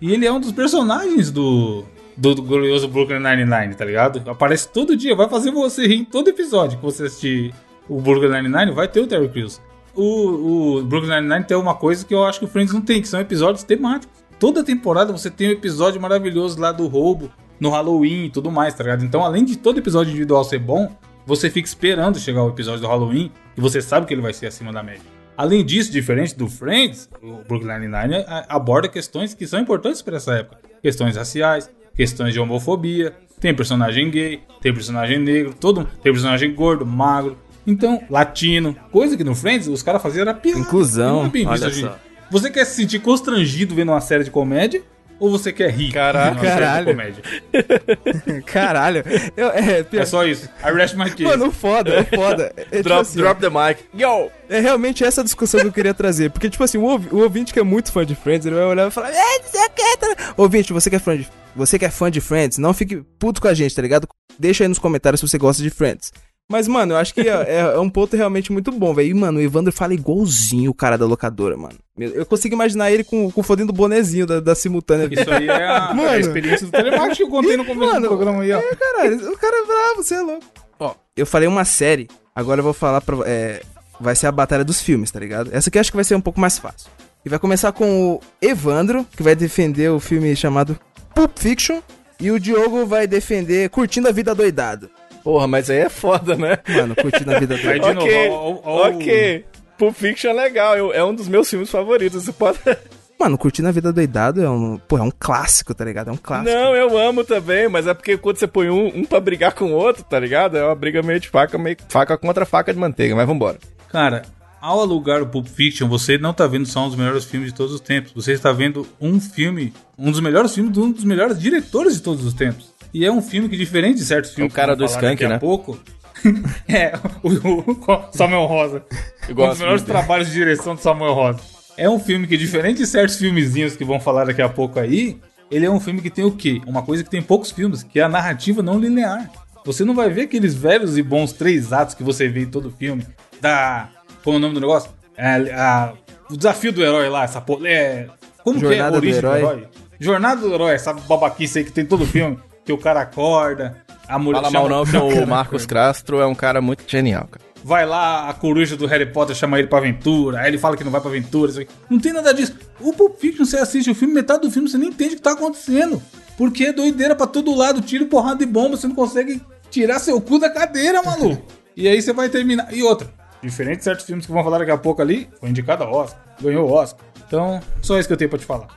E 0.00 0.12
ele 0.12 0.26
é 0.26 0.32
um 0.32 0.40
dos 0.40 0.52
personagens 0.52 1.30
do, 1.30 1.84
do, 2.18 2.42
glorioso 2.42 2.88
Brooklyn 2.88 3.20
Nine-Nine, 3.20 3.74
tá 3.74 3.84
ligado? 3.84 4.28
Aparece 4.28 4.68
todo 4.68 4.96
dia, 4.96 5.14
vai 5.14 5.28
fazer 5.28 5.52
você 5.52 5.86
rir 5.86 6.00
em 6.00 6.04
todo 6.04 6.28
episódio 6.28 6.76
que 6.76 6.84
você 6.84 7.04
assistir 7.04 7.54
o 7.88 8.00
Brooklyn 8.00 8.42
Nine-Nine, 8.42 8.72
vai 8.72 8.88
ter 8.88 9.00
o 9.00 9.06
Terry 9.06 9.28
Crews. 9.28 9.60
O, 9.94 10.78
o 10.78 10.82
Brooklyn 10.82 11.14
Nine-Nine 11.14 11.44
tem 11.44 11.56
uma 11.56 11.74
coisa 11.74 12.04
que 12.04 12.12
eu 12.12 12.24
acho 12.24 12.40
que 12.40 12.44
o 12.44 12.48
Friends 12.48 12.74
não 12.74 12.80
tem, 12.80 13.00
que 13.00 13.08
são 13.08 13.20
episódios 13.20 13.62
temáticos. 13.62 14.18
Toda 14.38 14.64
temporada 14.64 15.12
você 15.12 15.30
tem 15.30 15.48
um 15.48 15.52
episódio 15.52 16.00
maravilhoso 16.00 16.60
lá 16.60 16.72
do 16.72 16.86
roubo, 16.86 17.30
no 17.60 17.70
Halloween 17.70 18.26
e 18.26 18.30
tudo 18.30 18.50
mais, 18.50 18.74
tá 18.74 18.84
ligado? 18.84 19.04
Então, 19.04 19.24
além 19.24 19.44
de 19.44 19.56
todo 19.56 19.78
episódio 19.78 20.10
individual 20.10 20.44
ser 20.44 20.58
bom, 20.58 20.94
você 21.26 21.50
fica 21.50 21.68
esperando 21.68 22.18
chegar 22.18 22.42
o 22.42 22.48
episódio 22.48 22.80
do 22.80 22.86
Halloween 22.86 23.30
e 23.56 23.60
você 23.60 23.80
sabe 23.80 24.06
que 24.06 24.14
ele 24.14 24.22
vai 24.22 24.32
ser 24.32 24.46
acima 24.46 24.72
da 24.72 24.82
média. 24.82 25.02
Além 25.36 25.64
disso, 25.64 25.92
diferente 25.92 26.36
do 26.36 26.48
Friends, 26.48 27.08
o 27.22 27.44
Brooklyn 27.46 27.78
Nine-Nine 27.78 28.24
aborda 28.48 28.88
questões 28.88 29.34
que 29.34 29.46
são 29.46 29.60
importantes 29.60 30.02
para 30.02 30.16
essa 30.16 30.34
época. 30.34 30.58
Questões 30.82 31.16
raciais, 31.16 31.70
questões 31.98 32.32
de 32.32 32.38
homofobia, 32.38 33.12
tem 33.40 33.52
personagem 33.52 34.08
gay, 34.08 34.40
tem 34.62 34.72
personagem 34.72 35.18
negro, 35.18 35.52
todo 35.52 35.84
tem 36.00 36.12
personagem 36.12 36.54
gordo, 36.54 36.86
magro, 36.86 37.36
então 37.66 38.00
latino, 38.08 38.76
coisa 38.92 39.16
que 39.16 39.24
no 39.24 39.34
Friends 39.34 39.66
os 39.66 39.82
caras 39.82 40.00
faziam 40.00 40.22
era 40.22 40.32
piada. 40.32 40.60
Inclusão, 40.60 41.22
Não 41.22 41.26
é 41.26 41.28
bem 41.28 41.44
visto 41.48 41.64
olha 41.64 41.74
só. 41.74 41.98
Você 42.30 42.50
quer 42.50 42.64
se 42.66 42.76
sentir 42.76 43.00
constrangido 43.00 43.74
vendo 43.74 43.90
uma 43.90 44.00
série 44.00 44.22
de 44.22 44.30
comédia 44.30 44.80
ou 45.18 45.30
você 45.30 45.52
quer 45.52 45.70
rir 45.70 45.88
de 45.88 45.92
Caralho. 45.92 46.84
comédia? 46.86 47.22
Caralho. 48.46 49.02
Eu, 49.36 49.48
é, 49.48 49.82
pior- 49.82 50.02
É 50.02 50.06
só 50.06 50.24
isso. 50.24 50.48
I 50.64 50.72
rest 50.72 50.94
my 50.94 51.10
case. 51.10 51.24
Mano, 51.24 51.50
foda, 51.52 52.00
o 52.00 52.16
foda. 52.16 52.52
É, 52.56 52.64
tipo 52.64 52.82
Drop, 52.82 53.00
assim, 53.02 53.18
drop 53.18 53.40
the 53.40 53.48
mic. 53.50 53.80
Yo! 53.98 54.30
É 54.48 54.60
realmente 54.60 55.04
essa 55.04 55.22
discussão 55.22 55.60
que 55.60 55.66
eu 55.66 55.72
queria 55.72 55.92
trazer. 55.94 56.30
Porque, 56.30 56.48
tipo 56.48 56.62
assim, 56.64 56.78
o, 56.78 56.84
o 56.86 57.22
ouvinte 57.22 57.52
que 57.52 57.58
é 57.60 57.62
muito 57.62 57.92
fã 57.92 58.04
de 58.04 58.14
Friends, 58.14 58.46
ele 58.46 58.54
vai 58.56 58.64
olhar 58.64 58.88
e 58.88 58.90
falar, 58.90 59.10
é, 59.10 59.38
não 59.38 59.48
sei 59.50 59.60
o 59.66 59.70
que, 59.70 59.96
tá... 59.98 60.34
Ouvinte, 60.36 60.72
você 60.72 60.88
que 60.90 60.96
é 60.96 61.00
fã 61.00 61.16
de. 61.16 61.28
Você 61.56 61.78
que 61.78 61.84
é 61.84 61.90
fã 61.90 62.10
de 62.10 62.20
Friends, 62.20 62.56
não 62.58 62.72
fique 62.72 63.02
puto 63.18 63.40
com 63.40 63.48
a 63.48 63.54
gente, 63.54 63.74
tá 63.74 63.82
ligado? 63.82 64.06
Deixa 64.38 64.62
aí 64.64 64.68
nos 64.68 64.78
comentários 64.78 65.20
se 65.20 65.26
você 65.28 65.36
gosta 65.38 65.62
de 65.62 65.70
Friends. 65.70 66.12
Mas, 66.50 66.66
mano, 66.66 66.94
eu 66.94 66.96
acho 66.96 67.12
que 67.12 67.20
é, 67.20 67.26
é- 67.26 67.72
é 67.74 67.78
um 67.78 67.90
ponto 67.90 68.16
realmente 68.16 68.50
muito 68.50 68.72
bom, 68.72 68.94
velho. 68.94 69.08
E, 69.10 69.14
mano, 69.14 69.38
o 69.38 69.42
Evandro 69.42 69.70
fala 69.70 69.92
igualzinho 69.92 70.70
o 70.70 70.74
cara 70.74 70.96
da 70.96 71.04
locadora, 71.04 71.56
mano. 71.58 71.74
Eu, 71.98 72.24
consigo 72.24 72.54
imaginar 72.54 72.90
ele 72.90 73.04
com, 73.04 73.30
com 73.30 73.40
o 73.40 73.44
fodendo 73.44 73.72
bonezinho 73.72 74.24
da, 74.26 74.40
da 74.40 74.54
simultânea. 74.54 75.08
Isso 75.10 75.30
aí 75.30 75.46
é 75.46 75.66
a, 75.66 75.92
Mano. 75.94 76.08
é 76.08 76.14
a 76.14 76.18
experiência 76.18 76.64
do 76.66 76.72
telemarketing 76.72 77.16
que 77.16 77.22
eu 77.22 77.28
contei 77.28 77.56
no 77.56 77.64
começo 77.66 77.92
Mano, 77.92 78.00
do 78.00 78.08
programa 78.08 78.42
aí, 78.42 78.52
ó. 78.52 78.58
É, 78.60 78.74
caralho, 78.74 79.30
o 79.32 79.36
cara 79.36 79.56
é 79.62 79.66
bravo, 79.66 80.02
você 80.02 80.14
é 80.14 80.20
louco. 80.22 80.44
Ó, 80.80 80.94
eu 81.16 81.26
falei 81.26 81.46
uma 81.48 81.64
série, 81.66 82.08
agora 82.34 82.60
eu 82.60 82.64
vou 82.64 82.72
falar 82.72 83.00
pra. 83.02 83.16
É, 83.26 83.60
vai 84.00 84.14
ser 84.16 84.28
a 84.28 84.32
batalha 84.32 84.64
dos 84.64 84.80
filmes, 84.80 85.10
tá 85.10 85.18
ligado? 85.20 85.50
Essa 85.52 85.68
aqui 85.68 85.76
eu 85.76 85.80
acho 85.80 85.90
que 85.90 85.96
vai 85.96 86.04
ser 86.04 86.14
um 86.14 86.20
pouco 86.20 86.40
mais 86.40 86.56
fácil. 86.58 86.88
E 87.26 87.28
vai 87.28 87.38
começar 87.38 87.72
com 87.72 88.12
o 88.14 88.20
Evandro, 88.40 89.04
que 89.14 89.22
vai 89.22 89.34
defender 89.34 89.90
o 89.90 90.00
filme 90.00 90.34
chamado 90.34 90.78
Pulp 91.14 91.36
Fiction. 91.38 91.80
E 92.20 92.30
o 92.30 92.40
Diogo 92.40 92.86
vai 92.86 93.06
defender 93.06 93.68
Curtindo 93.70 94.08
a 94.08 94.12
Vida 94.12 94.34
Doidado. 94.34 94.88
Porra, 95.28 95.46
mas 95.46 95.68
aí 95.68 95.80
é 95.80 95.88
foda, 95.90 96.36
né? 96.36 96.56
Mano, 96.66 96.96
Curtindo 96.96 97.30
a 97.34 97.38
Vida 97.38 97.54
Vai 97.58 97.78
Doidado. 97.78 97.98
de 97.98 98.04
ok, 98.06 98.28
novo, 98.30 98.62
ó, 98.64 98.70
ó, 98.70 98.88
ok. 98.88 99.44
Pulp 99.76 99.94
Fiction 99.94 100.30
é 100.30 100.32
legal, 100.32 100.74
eu- 100.78 100.90
é 100.90 101.04
um 101.04 101.14
dos 101.14 101.28
meus 101.28 101.50
filmes 101.50 101.68
favoritos. 101.70 102.24
Você 102.24 102.32
pode... 102.32 102.58
Mano, 103.20 103.36
Curtindo 103.36 103.68
a 103.68 103.70
Vida 103.70 103.92
Doidado 103.92 104.42
é 104.42 104.48
um. 104.48 104.78
Pô, 104.78 104.96
é 104.96 105.02
um 105.02 105.10
clássico, 105.10 105.74
tá 105.74 105.84
ligado? 105.84 106.08
É 106.08 106.12
um 106.14 106.16
clássico. 106.16 106.50
Não, 106.50 106.74
eu 106.74 106.96
amo 106.96 107.24
também, 107.24 107.68
mas 107.68 107.86
é 107.86 107.92
porque 107.92 108.16
quando 108.16 108.38
você 108.38 108.46
põe 108.46 108.70
um, 108.70 108.86
um 109.00 109.04
pra 109.04 109.20
brigar 109.20 109.52
com 109.52 109.66
o 109.66 109.72
outro, 109.74 110.02
tá 110.02 110.18
ligado? 110.18 110.56
É 110.56 110.64
uma 110.64 110.74
briga 110.74 111.02
meio 111.02 111.20
de 111.20 111.28
faca, 111.28 111.58
meio 111.58 111.76
faca 111.90 112.16
contra 112.16 112.46
faca 112.46 112.72
de 112.72 112.78
manteiga, 112.80 113.14
mas 113.14 113.26
vambora. 113.26 113.58
Cara, 113.90 114.22
ao 114.62 114.80
alugar 114.80 115.20
o 115.20 115.26
Pulp 115.26 115.46
Fiction, 115.46 115.88
você 115.88 116.16
não 116.16 116.32
tá 116.32 116.46
vendo 116.46 116.64
só 116.64 116.86
um 116.86 116.88
dos 116.88 116.96
melhores 116.96 117.24
filmes 117.26 117.50
de 117.50 117.54
todos 117.54 117.74
os 117.74 117.80
tempos. 117.82 118.12
Você 118.14 118.32
está 118.32 118.50
vendo 118.50 118.86
um 118.98 119.20
filme, 119.20 119.74
um 119.98 120.10
dos 120.10 120.20
melhores 120.20 120.54
filmes 120.54 120.72
de 120.72 120.80
um 120.80 120.90
dos 120.90 121.04
melhores 121.04 121.38
diretores 121.38 121.96
de 121.96 122.00
todos 122.02 122.24
os 122.24 122.32
tempos. 122.32 122.72
E 122.92 123.04
é 123.04 123.12
um 123.12 123.20
filme 123.22 123.48
que, 123.48 123.56
diferente 123.56 123.98
de 123.98 124.04
certos 124.04 124.32
filmes 124.34 124.52
É 124.52 124.54
o 124.54 124.56
cara 124.56 124.74
do 124.74 124.84
Skank, 124.84 125.04
daqui 125.16 125.26
né? 125.28 125.34
a 125.36 125.38
pouco... 125.38 125.78
é, 126.68 126.92
o, 127.22 127.30
o 127.30 128.12
Samuel 128.12 128.46
Rosa. 128.46 128.82
Um 129.30 129.34
dos 129.34 129.58
melhores 129.60 129.82
trabalhos 129.82 130.26
de 130.28 130.32
direção 130.34 130.74
do 130.74 130.80
Samuel 130.80 131.14
Rosa. 131.14 131.40
É 131.76 131.88
um 131.88 132.00
filme 132.00 132.26
que, 132.26 132.36
diferente 132.36 132.78
de 132.78 132.86
certos 132.86 133.16
filmezinhos 133.16 133.76
que 133.76 133.84
vão 133.84 134.00
falar 134.00 134.24
daqui 134.24 134.42
a 134.42 134.48
pouco 134.48 134.80
aí, 134.80 135.16
ele 135.48 135.64
é 135.64 135.70
um 135.70 135.78
filme 135.78 136.02
que 136.02 136.10
tem 136.10 136.24
o 136.24 136.32
quê? 136.32 136.60
Uma 136.66 136.82
coisa 136.82 137.04
que 137.04 137.10
tem 137.10 137.22
poucos 137.22 137.52
filmes, 137.52 137.84
que 137.84 138.00
é 138.00 138.02
a 138.02 138.08
narrativa 138.08 138.62
não 138.62 138.80
linear. 138.80 139.30
Você 139.64 139.84
não 139.84 139.94
vai 139.94 140.10
ver 140.10 140.22
aqueles 140.22 140.54
velhos 140.54 140.98
e 140.98 141.02
bons 141.02 141.32
três 141.32 141.72
atos 141.72 141.94
que 141.94 142.02
você 142.02 142.26
vê 142.28 142.40
em 142.40 142.46
todo 142.46 142.70
filme. 142.70 143.06
Da. 143.40 143.88
Como 144.24 144.36
é 144.36 144.38
o 144.38 144.40
nome 144.40 144.54
do 144.54 144.60
negócio? 144.60 144.90
É, 145.16 145.52
a- 145.54 145.92
o 146.28 146.36
desafio 146.36 146.72
do 146.72 146.82
herói 146.82 147.08
lá, 147.08 147.24
essa. 147.24 147.42
É, 147.64 148.08
como 148.42 148.58
Jornada 148.58 148.60
que 148.60 148.74
é 148.74 148.90
do 148.90 148.94
a 148.94 148.98
origem 148.98 149.20
do 149.20 149.26
herói. 149.28 149.38
herói? 149.40 149.68
Jornada 150.00 150.40
do 150.40 150.52
herói, 150.52 150.74
essa 150.74 150.92
babaquice 150.92 151.58
aí 151.60 151.64
que 151.64 151.72
tem 151.72 151.84
todo 151.86 152.04
filme. 152.04 152.38
Que 152.68 152.72
o 152.74 152.76
cara 152.76 153.00
acorda, 153.00 153.78
a 154.06 154.18
mulher. 154.18 154.42
Fala 154.42 154.50
mal 154.50 154.68
não, 154.68 154.84
que 154.84 155.18
o 155.18 155.26
Marcos 155.26 155.64
Castro 155.64 156.20
é 156.20 156.26
um 156.26 156.34
cara 156.34 156.60
muito 156.60 156.84
genial, 156.86 157.26
cara. 157.26 157.42
Vai 157.64 157.86
lá, 157.86 158.28
a 158.28 158.34
coruja 158.34 158.76
do 158.76 158.84
Harry 158.84 159.06
Potter 159.06 159.34
chama 159.34 159.58
ele 159.58 159.68
pra 159.68 159.78
aventura, 159.78 160.40
aí 160.40 160.48
ele 160.48 160.58
fala 160.58 160.76
que 160.76 160.84
não 160.84 160.90
vai 160.90 161.00
pra 161.00 161.08
aventura. 161.08 161.50
isso 161.50 161.60
aqui. 161.62 161.72
Não 161.88 161.98
tem 161.98 162.12
nada 162.12 162.34
disso. 162.34 162.54
O 162.78 162.92
Pulp 162.92 163.18
Fiction, 163.18 163.46
você 163.46 163.56
assiste 163.56 163.90
o 163.90 163.94
filme, 163.94 164.12
metade 164.12 164.42
do 164.42 164.50
filme 164.50 164.68
você 164.68 164.76
nem 164.76 164.90
entende 164.90 165.14
o 165.14 165.16
que 165.16 165.22
tá 165.22 165.32
acontecendo. 165.32 166.02
Porque 166.36 166.64
é 166.64 166.72
doideira 166.74 167.16
pra 167.16 167.26
todo 167.26 167.54
lado, 167.54 167.80
tiro, 167.80 168.04
porrada 168.04 168.36
de 168.36 168.44
bomba, 168.44 168.76
você 168.76 168.86
não 168.86 168.94
consegue 168.94 169.40
tirar 169.70 169.98
seu 169.98 170.20
cu 170.20 170.38
da 170.38 170.50
cadeira, 170.50 171.02
maluco. 171.02 171.42
e 171.74 171.88
aí 171.88 172.02
você 172.02 172.12
vai 172.12 172.28
terminar. 172.28 172.70
E 172.70 172.82
outra, 172.82 173.08
diferente 173.42 173.78
de 173.78 173.84
certos 173.84 174.04
filmes 174.04 174.26
que 174.26 174.32
vão 174.32 174.44
falar 174.44 174.58
daqui 174.58 174.72
a 174.72 174.76
pouco 174.76 175.00
ali, 175.00 175.26
foi 175.40 175.48
indicado 175.48 175.84
a 175.84 175.90
Oscar, 175.90 176.20
ganhou 176.38 176.68
o 176.68 176.70
Oscar. 176.70 177.00
Então, 177.26 177.60
só 177.80 177.98
isso 177.98 178.06
que 178.06 178.12
eu 178.12 178.18
tenho 178.18 178.28
pra 178.28 178.38
te 178.38 178.44
falar. 178.44 178.68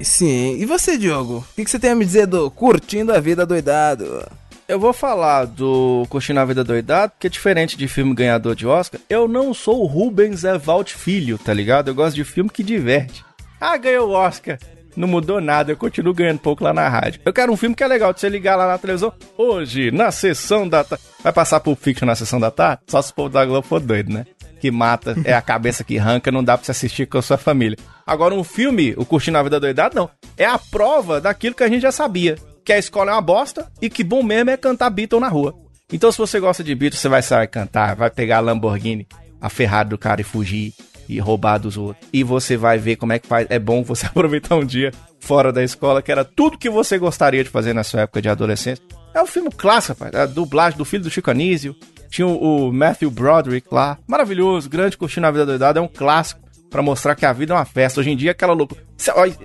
Sim. 0.00 0.56
E 0.58 0.64
você, 0.64 0.96
Diogo? 0.96 1.38
O 1.38 1.54
que, 1.54 1.64
que 1.64 1.70
você 1.70 1.78
tem 1.78 1.90
a 1.90 1.94
me 1.94 2.04
dizer 2.04 2.26
do 2.26 2.50
Curtindo 2.50 3.12
a 3.12 3.20
Vida 3.20 3.44
Doidado? 3.44 4.26
Eu 4.68 4.80
vou 4.80 4.92
falar 4.92 5.44
do 5.44 6.04
Curtindo 6.08 6.40
a 6.40 6.44
Vida 6.44 6.64
Doidado, 6.64 7.12
porque 7.12 7.28
diferente 7.28 7.76
de 7.76 7.86
filme 7.86 8.14
ganhador 8.14 8.54
de 8.54 8.66
Oscar, 8.66 9.00
eu 9.08 9.28
não 9.28 9.54
sou 9.54 9.82
o 9.82 9.86
Rubens 9.86 10.42
Evald 10.42 10.92
Filho, 10.92 11.38
tá 11.38 11.54
ligado? 11.54 11.88
Eu 11.88 11.94
gosto 11.94 12.16
de 12.16 12.24
filme 12.24 12.50
que 12.50 12.64
diverte. 12.64 13.24
Ah, 13.60 13.76
ganhou 13.76 14.08
o 14.08 14.12
Oscar. 14.12 14.58
Não 14.96 15.06
mudou 15.06 15.40
nada, 15.40 15.70
eu 15.70 15.76
continuo 15.76 16.14
ganhando 16.14 16.38
pouco 16.38 16.64
lá 16.64 16.72
na 16.72 16.88
rádio. 16.88 17.20
Eu 17.24 17.32
quero 17.32 17.52
um 17.52 17.56
filme 17.56 17.76
que 17.76 17.84
é 17.84 17.86
legal 17.86 18.14
de 18.14 18.20
você 18.20 18.28
ligar 18.30 18.56
lá 18.56 18.66
na 18.66 18.78
televisão. 18.78 19.12
Hoje, 19.36 19.90
na 19.90 20.10
sessão 20.10 20.66
da 20.66 20.82
tarde. 20.82 21.04
Vai 21.22 21.32
passar 21.32 21.60
Pulp 21.60 21.78
Fiction 21.78 22.06
na 22.06 22.14
sessão 22.14 22.40
da 22.40 22.50
tarde? 22.50 22.82
Só 22.86 23.02
se 23.02 23.12
o 23.12 23.14
povo 23.14 23.28
da 23.28 23.44
Globo 23.44 23.66
for 23.66 23.78
doido, 23.78 24.12
né? 24.12 24.24
Que 24.60 24.70
mata, 24.70 25.16
é 25.24 25.34
a 25.34 25.42
cabeça 25.42 25.84
que 25.84 25.98
arranca, 25.98 26.32
não 26.32 26.42
dá 26.42 26.56
pra 26.56 26.64
você 26.64 26.70
assistir 26.70 27.06
com 27.06 27.18
a 27.18 27.22
sua 27.22 27.36
família. 27.36 27.76
Agora, 28.06 28.34
um 28.34 28.44
filme, 28.44 28.94
o 28.96 29.04
Curtindo 29.04 29.38
a 29.38 29.42
Vida 29.42 29.60
Doidado, 29.60 29.94
não. 29.94 30.10
É 30.36 30.46
a 30.46 30.58
prova 30.58 31.20
daquilo 31.20 31.54
que 31.54 31.62
a 31.62 31.68
gente 31.68 31.82
já 31.82 31.92
sabia. 31.92 32.36
Que 32.64 32.72
a 32.72 32.78
escola 32.78 33.10
é 33.10 33.14
uma 33.14 33.20
bosta 33.20 33.70
e 33.80 33.88
que 33.90 34.02
bom 34.02 34.22
mesmo 34.22 34.50
é 34.50 34.56
cantar 34.56 34.90
Beatle 34.90 35.20
na 35.20 35.28
rua. 35.28 35.54
Então, 35.92 36.10
se 36.10 36.18
você 36.18 36.40
gosta 36.40 36.64
de 36.64 36.74
Beatles, 36.74 37.00
você 37.00 37.08
vai 37.08 37.22
sair 37.22 37.46
cantar, 37.46 37.94
vai 37.94 38.10
pegar 38.10 38.38
a 38.38 38.40
Lamborghini, 38.40 39.06
a 39.40 39.48
Ferrari 39.48 39.88
do 39.88 39.98
cara 39.98 40.20
e 40.20 40.24
fugir 40.24 40.72
e 41.08 41.18
roubar 41.20 41.58
dos 41.58 41.76
outros. 41.76 42.06
E 42.12 42.24
você 42.24 42.56
vai 42.56 42.78
ver 42.78 42.96
como 42.96 43.12
é 43.12 43.18
que 43.18 43.28
faz. 43.28 43.46
É 43.50 43.58
bom 43.58 43.82
você 43.82 44.06
aproveitar 44.06 44.56
um 44.56 44.64
dia 44.64 44.92
fora 45.20 45.52
da 45.52 45.62
escola, 45.62 46.02
que 46.02 46.10
era 46.10 46.24
tudo 46.24 46.58
que 46.58 46.70
você 46.70 46.98
gostaria 46.98 47.44
de 47.44 47.50
fazer 47.50 47.72
na 47.72 47.84
sua 47.84 48.02
época 48.02 48.20
de 48.20 48.28
adolescência. 48.28 48.84
É 49.16 49.22
um 49.22 49.26
filme 49.26 49.48
clássico, 49.50 50.04
rapaz. 50.04 50.14
A 50.14 50.26
dublagem 50.26 50.76
do 50.76 50.84
filho 50.84 51.04
do 51.04 51.10
Chico 51.10 51.30
Anísio. 51.30 51.74
Tinha 52.10 52.26
o 52.26 52.66
o 52.66 52.72
Matthew 52.72 53.10
Broderick 53.10 53.66
lá. 53.72 53.96
Maravilhoso, 54.06 54.68
grande 54.68 54.98
curtindo 54.98 55.26
a 55.26 55.30
vida 55.30 55.46
doidada. 55.46 55.78
É 55.78 55.82
um 55.82 55.88
clássico 55.88 56.42
pra 56.68 56.82
mostrar 56.82 57.14
que 57.14 57.24
a 57.24 57.32
vida 57.32 57.54
é 57.54 57.56
uma 57.56 57.64
festa. 57.64 57.98
Hoje 57.98 58.10
em 58.10 58.16
dia, 58.16 58.32
aquela 58.32 58.52
loucura. 58.52 58.82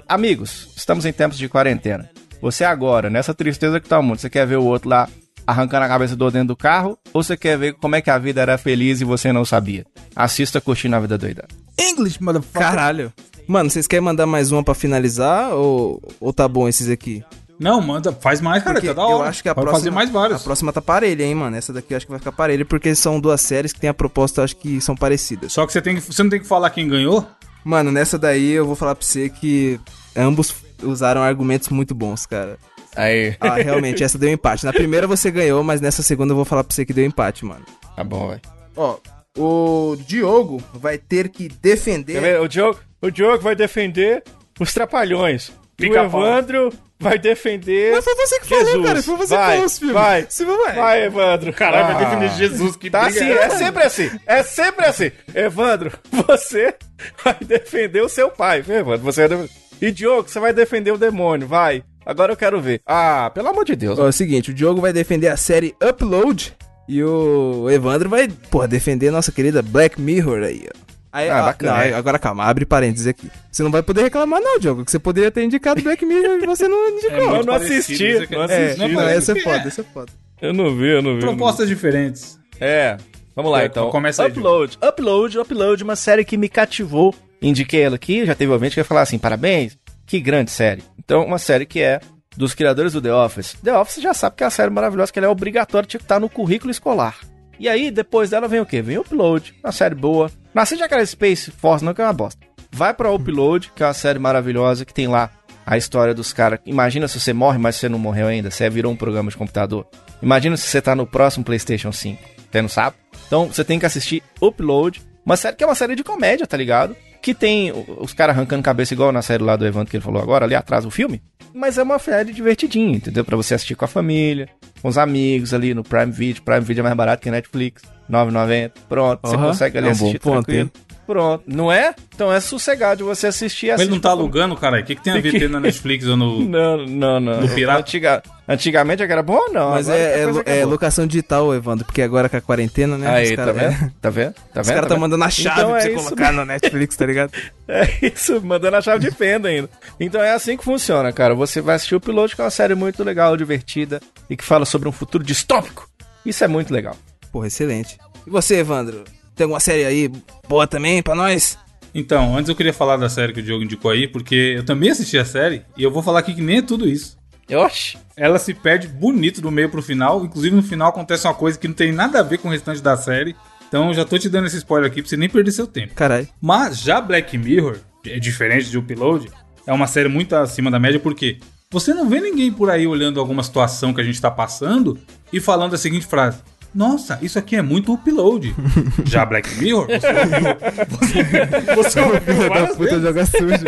Amigos, 0.09 0.74
estamos 0.76 1.05
em 1.05 1.13
tempos 1.13 1.38
de 1.38 1.47
quarentena. 1.47 2.09
Você 2.41 2.65
agora, 2.65 3.09
nessa 3.09 3.34
tristeza 3.34 3.80
que 3.80 3.88
tá 3.88 3.97
o 3.97 4.03
mundo, 4.03 4.19
você 4.19 4.30
quer 4.30 4.45
ver 4.45 4.57
o 4.57 4.65
outro 4.65 4.89
lá 4.89 5.07
arrancando 5.47 5.86
a 5.86 5.88
cabeça 5.88 6.17
do 6.17 6.26
outro 6.26 6.38
dentro 6.38 6.49
do 6.49 6.57
carro? 6.57 6.99
Ou 7.13 7.24
você 7.24 7.38
quer 7.38 7.57
ver 7.57 7.74
como 7.76 7.95
é 7.95 8.01
que 8.01 8.09
a 8.09 8.17
vida 8.17 8.41
era 8.41 8.57
feliz 8.57 8.99
e 8.99 9.05
você 9.05 9.32
não 9.32 9.45
sabia? 9.45 9.86
Assista 10.13 10.59
Curtindo 10.59 10.97
a 10.97 10.99
Vida 10.99 11.17
Doida. 11.17 11.47
English, 11.80 12.22
motherfucker. 12.22 12.61
Caralho. 12.61 13.13
Mano, 13.47 13.69
vocês 13.69 13.88
querem 13.88 14.03
mandar 14.03 14.26
mais 14.26 14.51
uma 14.51 14.63
pra 14.63 14.74
finalizar 14.74 15.53
ou, 15.53 16.01
ou 16.19 16.34
tá 16.34 16.45
bom 16.45 16.67
esses 16.67 16.89
aqui? 16.89 17.24
Não, 17.62 17.80
manda, 17.80 18.12
faz 18.12 18.41
mais, 18.41 18.64
cara, 18.64 18.74
Porque 18.74 18.88
tá 18.88 18.93
da 18.95 19.05
hora. 19.05 19.14
eu 19.14 19.22
acho 19.30 19.43
que 19.43 19.47
a 19.47 19.53
próxima, 19.53 19.78
fazer 19.78 19.91
mais 19.91 20.09
vários. 20.09 20.41
A 20.41 20.43
próxima 20.43 20.74
tá 20.74 20.82
parelha, 20.82 21.24
hein, 21.24 21.36
mano. 21.36 21.55
Essa 21.55 21.72
daqui 21.72 21.93
eu 21.93 21.97
acho 21.97 22.07
que 22.07 22.12
vai 22.12 22.18
ficar 22.18 22.32
parelha 22.32 22.66
porque 22.66 22.95
são 22.95 23.20
duas 23.20 23.39
séries 23.39 23.72
que 23.72 23.80
tem 23.80 23.88
a 23.88 23.93
proposta, 23.93 24.41
eu 24.41 24.45
acho 24.45 24.55
que 24.55 24.82
são 24.82 24.95
parecidas. 24.95 25.53
Só 25.53 25.68
que 25.68 25.72
você, 25.72 25.80
tem 25.80 25.93
que 25.93 26.01
você 26.01 26.24
não 26.24 26.30
tem 26.32 26.39
que 26.39 26.47
falar 26.47 26.72
quem 26.72 26.88
ganhou. 26.88 27.24
Mano, 27.64 27.91
nessa 27.91 28.18
daí 28.18 28.49
eu 28.49 28.66
vou 28.66 28.76
falar 28.76 28.95
pra 28.95 29.05
você 29.05 29.30
que 29.30 29.80
ambos 30.16 30.55
usaram 30.82 31.22
argumentos 31.22 31.70
muito 31.70 31.93
bons, 31.93 32.26
cara. 32.26 32.57
Aí. 32.95 33.36
Ah, 33.39 33.53
realmente, 33.57 34.03
essa 34.03 34.18
deu 34.18 34.32
empate. 34.32 34.66
Na 34.66 34.74
primeira 34.74 35.05
você 35.05 35.30
ganhou, 35.30 35.64
mas 35.64 35.80
nessa 35.80 36.01
segunda 36.01 36.32
eu 36.32 36.36
vou 36.38 36.45
falar 36.45 36.64
pra 36.64 36.74
você 36.74 36.84
que 36.84 36.93
deu 36.93 37.05
empate, 37.05 37.45
mano. 37.45 37.64
Tá 37.95 38.03
bom, 38.03 38.30
velho. 38.30 38.41
Ó, 38.76 38.97
o 39.38 39.95
Diogo 40.07 40.59
vai 40.74 40.97
ter 40.97 41.30
que 41.30 41.47
defender. 41.47 42.41
O 42.41 42.47
Diogo, 42.47 42.80
o 42.99 43.12
Diogo 43.12 43.43
vai 43.43 43.55
defender 43.55 44.24
os 44.59 44.74
Trapalhões. 44.74 45.51
E 45.88 45.89
o. 45.91 45.95
Evandro 45.95 46.73
vai 46.99 47.17
defender. 47.17 47.91
Mas 47.93 48.03
foi 48.03 48.15
você 48.15 48.39
que 48.39 48.47
Jesus. 48.49 48.69
falou, 48.69 48.86
cara. 48.86 49.01
Foi 49.03 49.17
você 49.17 49.36
vai, 49.36 49.43
que 49.45 49.51
falou 49.53 49.65
os 49.65 49.79
filmes. 49.79 49.93
Vai, 49.95 50.25
Se 50.29 50.45
vai. 50.45 50.75
vai, 50.75 51.03
Evandro. 51.05 51.53
Caralho, 51.53 51.93
vai 51.93 52.03
Ah. 52.03 52.07
defender 52.09 52.29
Jesus, 52.38 52.75
que 52.75 52.89
Tá 52.89 53.05
briga 53.05 53.19
assim, 53.19 53.32
é 53.32 53.43
é 53.43 53.49
sempre 53.49 53.84
assim. 53.84 54.11
É 54.25 54.43
sempre 54.43 54.86
assim. 54.86 55.11
Evandro, 55.34 55.91
você 56.11 56.75
vai 57.23 57.38
defender 57.41 58.01
o 58.01 58.09
seu 58.09 58.29
pai, 58.29 58.61
viu, 58.61 58.75
Evandro? 58.75 59.01
Você 59.03 59.27
vai 59.27 59.29
defender... 59.38 59.61
E 59.82 59.91
Diogo, 59.91 60.29
você 60.29 60.39
vai 60.39 60.53
defender 60.53 60.91
o 60.91 60.97
demônio, 60.97 61.47
vai. 61.47 61.84
Agora 62.05 62.32
eu 62.34 62.38
quero 62.38 62.61
ver. 62.61 62.82
Ah, 62.86 63.32
pelo 63.34 63.47
amor 63.49 63.65
de 63.65 63.75
Deus. 63.75 63.97
Ó, 63.97 64.05
é 64.05 64.09
o 64.09 64.13
seguinte, 64.13 64.51
o 64.51 64.53
Diogo 64.53 64.79
vai 64.82 64.93
defender 64.93 65.27
a 65.27 65.38
série 65.38 65.75
Upload 65.84 66.53
e 66.88 67.03
o 67.03 67.67
Evandro 67.69 68.07
vai, 68.09 68.27
porra, 68.51 68.67
defender 68.67 69.07
a 69.07 69.11
nossa 69.11 69.32
querida 69.32 69.61
Black 69.63 69.99
Mirror 69.99 70.43
aí, 70.43 70.67
ó. 70.67 70.90
Aí, 71.14 71.30
Ah, 71.30 71.41
ó, 71.41 71.45
bacana. 71.47 71.89
não, 71.89 71.97
agora 71.97 72.18
calma, 72.18 72.45
abre 72.45 72.66
parênteses 72.66 73.05
aqui. 73.07 73.30
Você 73.51 73.62
não 73.64 73.72
vai 73.72 73.84
poder 73.84 74.01
reclamar 74.03 74.39
não, 74.41 74.57
Diogo, 74.59 74.86
que 74.86 74.91
você 74.91 74.97
poderia 74.99 75.30
ter 75.30 75.43
indicado 75.43 75.82
Black 75.82 76.05
Mirror 76.05 76.39
e 76.41 76.45
você 76.45 76.68
não 76.68 76.88
indicou. 76.89 77.18
Eu 77.18 77.30
muito 77.32 77.45
não 77.47 77.53
assisti, 77.55 78.07
isso 78.12 78.24
aqui. 78.24 78.34
não 78.36 78.43
é, 78.43 78.45
assisti. 78.66 78.80
não, 78.80 78.88
não, 78.89 79.01
essa 79.09 79.32
é 79.34 79.41
foda, 79.41 79.68
essa 79.68 79.82
é 79.82 79.84
foda. 79.84 80.12
Eu 80.41 80.53
não 80.53 80.76
vi, 80.76 80.88
eu 80.88 81.01
não 81.01 81.16
vi. 81.16 81.22
eu 81.22 81.26
não 81.26 81.32
vi. 81.34 81.38
Propostas 81.38 81.68
diferentes. 81.68 82.39
É. 82.59 82.97
Vamos 83.36 83.51
lá, 83.51 83.64
É, 83.64 83.66
então. 83.66 83.89
começa 83.89 84.24
aí, 84.24 84.32
Upload. 84.32 84.78
Upload, 84.82 85.39
Upload, 85.39 85.84
uma 85.84 85.95
série 85.95 86.24
que 86.26 86.38
me 86.38 86.47
cativou. 86.49 87.14
Indiquei 87.41 87.82
ela 87.82 87.95
aqui, 87.95 88.26
já 88.26 88.36
teve 88.36 88.51
ouvinte 88.51 88.72
que 88.76 88.82
vai 88.82 88.88
falar 88.88 89.01
assim, 89.01 89.18
parabéns, 89.18 89.78
que 90.05 90.20
grande 90.20 90.51
série. 90.51 90.84
Então, 90.97 91.26
uma 91.26 91.38
série 91.39 91.66
que 91.66 91.82
é 91.82 91.99
dos 92.38 92.53
criadores 92.53 92.93
do 92.93 93.01
The 93.01 93.14
Office. 93.14 93.55
The 93.64 93.78
Office 93.78 94.01
já 94.01 94.14
sabe 94.14 94.36
que 94.38 94.43
é 94.43 94.45
uma 94.45 94.51
série 94.51 94.70
maravilhosa, 94.70 95.12
que 95.12 95.20
ela 95.20 95.28
é 95.28 95.30
obrigatória, 95.30 95.88
tinha 95.88 95.99
que 95.99 96.05
estar 96.05 96.20
no 96.20 96.30
currículo 96.30 96.72
escolar. 96.72 97.18
E 97.59 97.68
aí, 97.68 97.89
depois 97.91 98.30
dela 98.30 98.47
vem 98.47 98.59
o 98.59 98.66
quê? 98.66 98.82
Vem 98.82 98.97
Upload, 98.97 99.53
uma 99.64 99.72
série 99.72 99.95
boa. 99.95 100.32
Não 100.53 100.63
assiste 100.63 100.83
aquela 100.83 101.05
Space 101.05 101.49
Force, 101.51 101.83
não, 101.83 101.93
que 101.93 102.01
é 102.01 102.05
uma 102.05 102.13
bosta. 102.13 102.45
Vai 102.71 102.93
pra 102.93 103.11
Upload, 103.11 103.71
que 103.75 103.83
é 103.83 103.87
uma 103.87 103.93
série 103.93 104.19
maravilhosa, 104.19 104.85
que 104.85 104.93
tem 104.93 105.07
lá 105.07 105.29
a 105.65 105.77
história 105.77 106.13
dos 106.13 106.33
caras. 106.33 106.59
Imagina 106.65 107.07
se 107.07 107.19
você 107.19 107.33
morre, 107.33 107.57
mas 107.57 107.75
você 107.75 107.87
não 107.87 107.99
morreu 107.99 108.27
ainda, 108.27 108.51
você 108.51 108.69
virou 108.69 108.91
um 108.91 108.95
programa 108.95 109.29
de 109.29 109.37
computador. 109.37 109.87
Imagina 110.21 110.57
se 110.57 110.67
você 110.67 110.81
tá 110.81 110.95
no 110.95 111.07
próximo 111.07 111.45
PlayStation 111.45 111.91
5. 111.91 112.21
Você 112.51 112.61
não 112.61 112.69
sabe? 112.69 112.97
Então 113.27 113.47
você 113.47 113.63
tem 113.63 113.79
que 113.79 113.85
assistir 113.85 114.21
Upload, 114.41 115.01
uma 115.25 115.37
série 115.37 115.55
que 115.55 115.63
é 115.63 115.67
uma 115.67 115.75
série 115.75 115.95
de 115.95 116.03
comédia, 116.03 116.45
tá 116.45 116.57
ligado? 116.57 116.95
Que 117.21 117.33
tem 117.33 117.71
os 117.99 118.13
caras 118.13 118.35
arrancando 118.35 118.63
cabeça 118.63 118.93
igual 118.93 119.11
na 119.11 119.21
série 119.21 119.43
lá 119.43 119.55
do 119.55 119.65
Evandro 119.65 119.89
que 119.89 119.97
ele 119.97 120.03
falou 120.03 120.21
agora, 120.21 120.45
ali 120.45 120.55
atrás 120.55 120.83
do 120.83 120.91
filme. 120.91 121.21
Mas 121.53 121.77
é 121.77 121.83
uma 121.83 121.99
série 121.99 122.33
divertidinha, 122.33 122.97
entendeu? 122.97 123.23
Pra 123.25 123.37
você 123.37 123.53
assistir 123.53 123.75
com 123.75 123.85
a 123.85 123.87
família, 123.87 124.49
com 124.81 124.87
os 124.87 124.97
amigos 124.97 125.53
ali 125.53 125.73
no 125.73 125.83
Prime 125.83 126.11
Video. 126.11 126.41
Prime 126.41 126.61
Video 126.61 126.81
é 126.81 126.83
mais 126.83 126.95
barato 126.95 127.21
que 127.21 127.31
Netflix, 127.31 127.83
9,90. 128.09 128.71
Pronto, 128.87 129.19
você 129.23 129.37
consegue 129.37 129.77
ali 129.77 129.87
é 129.87 129.91
um 129.91 129.95
bom 129.95 130.05
assistir 130.05 130.19
ponto, 130.19 130.45
tranquilo. 130.45 130.71
Pronto, 131.12 131.43
não 131.45 131.70
é? 131.70 131.93
Então 132.16 132.32
é 132.32 132.39
sossegado 132.39 133.03
você 133.05 133.28
assistir. 133.28 133.72
Mas 133.72 133.82
ele 133.82 133.89
não 133.91 133.99
tá 133.99 134.12
alugando, 134.12 134.55
cara? 134.55 134.80
O 134.80 134.84
que, 134.84 134.95
que 134.95 135.03
tem 135.03 135.12
a 135.12 135.20
ver 135.20 135.32
que- 135.32 135.47
na 135.49 135.59
Netflix 135.62 136.05
ou 136.07 136.16
no. 136.16 136.39
Não, 136.45 136.78
não, 136.88 137.20
não. 137.20 137.41
No 137.41 137.49
pirata? 137.49 137.82
Antiga- 137.82 138.24
Antigamente 138.47 139.03
era 139.03 139.22
bom 139.22 139.36
ou 139.47 139.53
não? 139.53 139.72
Mas 139.72 139.88
é, 139.89 140.24
é, 140.45 140.59
é 140.59 140.66
locação 140.66 141.05
digital, 141.07 141.53
Evandro, 141.53 141.86
porque 141.86 142.01
agora 142.01 142.28
com 142.30 142.38
a 142.38 142.41
quarentena, 142.41 142.97
né? 142.97 143.07
Aí, 143.09 143.24
os 143.26 143.30
tá 143.32 143.36
cara- 143.38 143.53
vendo? 143.53 143.72
é, 143.74 143.91
Tá 144.01 144.09
vendo? 144.09 144.34
Tá 144.53 144.62
Os 144.62 144.68
vendo? 144.68 144.76
caras 144.76 144.89
Tá 144.89 144.95
tá 144.95 144.99
mandando 145.01 145.24
a 145.24 145.30
chave 145.30 145.59
Então 145.59 145.70
pra 145.72 145.78
é 145.78 145.82
você 145.82 145.89
isso 145.93 146.03
colocar 146.03 146.32
no 146.34 146.45
Netflix, 146.45 146.95
tá 146.95 147.05
ligado? 147.05 147.32
É 147.68 148.05
isso, 148.07 148.41
mandando 148.41 148.76
a 148.78 148.82
chave 148.82 149.09
de 149.09 149.16
fenda 149.16 149.47
ainda. 149.47 149.70
Então 149.99 150.22
é 150.22 150.32
assim 150.34 150.57
que 150.57 150.64
funciona, 150.64 151.12
cara. 151.14 151.34
Você 151.36 151.62
vai 151.62 151.76
assistir 151.76 151.95
o 151.95 152.01
piloto, 152.01 152.36
que 152.36 152.41
é 152.41 152.43
uma 152.45 152.49
série 152.51 152.76
muito 152.76 153.01
legal, 153.03 153.36
divertida 153.38 154.01
e 154.30 154.36
que 154.36 154.43
fala 154.43 154.66
sobre 154.66 154.88
um 154.89 154.91
futuro 154.91 155.24
distópico. 155.24 155.89
Isso 156.26 156.43
é 156.43 156.47
muito 156.47 156.74
legal. 156.74 156.95
Porra, 157.32 157.47
excelente. 157.47 157.97
E 158.28 158.30
você, 158.30 158.55
Evandro? 158.57 159.03
Tem 159.36 159.45
alguma 159.45 159.59
série 159.59 159.86
aí 159.86 160.11
boa 160.47 160.67
também 160.67 161.01
pra 161.01 161.15
nós? 161.15 161.57
Então, 161.93 162.38
antes 162.38 162.49
eu 162.49 162.55
queria 162.55 162.73
falar 162.73 162.97
da 162.97 163.09
série 163.09 163.34
que 163.34 163.39
o 163.39 163.43
Diogo 163.43 163.63
indicou 163.63 163.91
aí, 163.91 164.07
porque 164.07 164.55
eu 164.57 164.63
também 164.63 164.89
assisti 164.89 165.17
a 165.17 165.25
série 165.25 165.63
e 165.75 165.84
eu 165.84 165.91
vou 165.91 166.01
falar 166.01 166.19
aqui 166.19 166.34
que 166.34 166.41
nem 166.41 166.57
é 166.57 166.61
tudo 166.61 166.88
isso. 166.88 167.17
Oxi. 167.53 167.97
Ela 168.15 168.39
se 168.39 168.53
perde 168.53 168.88
bonito 168.88 169.41
do 169.41 169.51
meio 169.51 169.69
pro 169.69 169.82
final, 169.82 170.23
inclusive 170.23 170.55
no 170.55 170.63
final 170.63 170.89
acontece 170.89 171.27
uma 171.27 171.34
coisa 171.34 171.59
que 171.59 171.67
não 171.67 171.75
tem 171.75 171.91
nada 171.91 172.19
a 172.19 172.23
ver 172.23 172.38
com 172.38 172.47
o 172.47 172.51
restante 172.51 172.82
da 172.82 172.95
série. 172.95 173.36
Então 173.67 173.89
eu 173.89 173.93
já 173.93 174.05
tô 174.05 174.17
te 174.17 174.29
dando 174.29 174.47
esse 174.47 174.57
spoiler 174.57 174.89
aqui 174.89 175.01
pra 175.01 175.09
você 175.09 175.17
nem 175.17 175.29
perder 175.29 175.51
seu 175.51 175.67
tempo. 175.67 175.93
Caralho. 175.93 176.27
Mas 176.41 176.79
já 176.79 177.01
Black 177.01 177.38
Mirror, 177.38 177.77
é 178.05 178.19
diferente 178.19 178.69
de 178.69 178.77
Upload, 178.77 179.29
é 179.65 179.73
uma 179.73 179.88
série 179.88 180.09
muito 180.09 180.36
acima 180.36 180.71
da 180.71 180.79
média 180.79 180.99
porque 180.99 181.39
você 181.71 181.93
não 181.93 182.09
vê 182.09 182.19
ninguém 182.19 182.51
por 182.51 182.69
aí 182.69 182.86
olhando 182.86 183.19
alguma 183.19 183.43
situação 183.43 183.93
que 183.93 184.01
a 184.01 184.03
gente 184.03 184.19
tá 184.19 184.29
passando 184.29 184.99
e 185.32 185.39
falando 185.39 185.73
a 185.73 185.77
seguinte 185.77 186.05
frase: 186.05 186.39
Nossa, 186.74 187.19
isso 187.22 187.38
aqui 187.38 187.57
é 187.57 187.61
muito 187.61 187.93
Upload. 187.93 188.55
já 189.05 189.26
Black 189.26 189.49
Mirror, 189.55 189.88
você 189.88 190.07
ouviu, 190.07 191.76
você, 191.76 191.76
você 191.76 191.99
ouviu 191.99 192.49
várias 192.49 192.78
Puta, 192.78 192.84
vezes. 192.84 193.01
joga 193.01 193.26
sujo. 193.26 193.65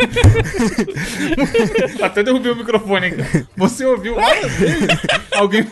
Até 2.02 2.22
derrubei 2.22 2.52
o 2.52 2.56
microfone 2.56 3.06
aqui. 3.08 3.46
Você 3.56 3.84
ouviu 3.84 4.14
várias 4.14 4.52
vezes 4.52 4.88
alguém, 5.32 5.66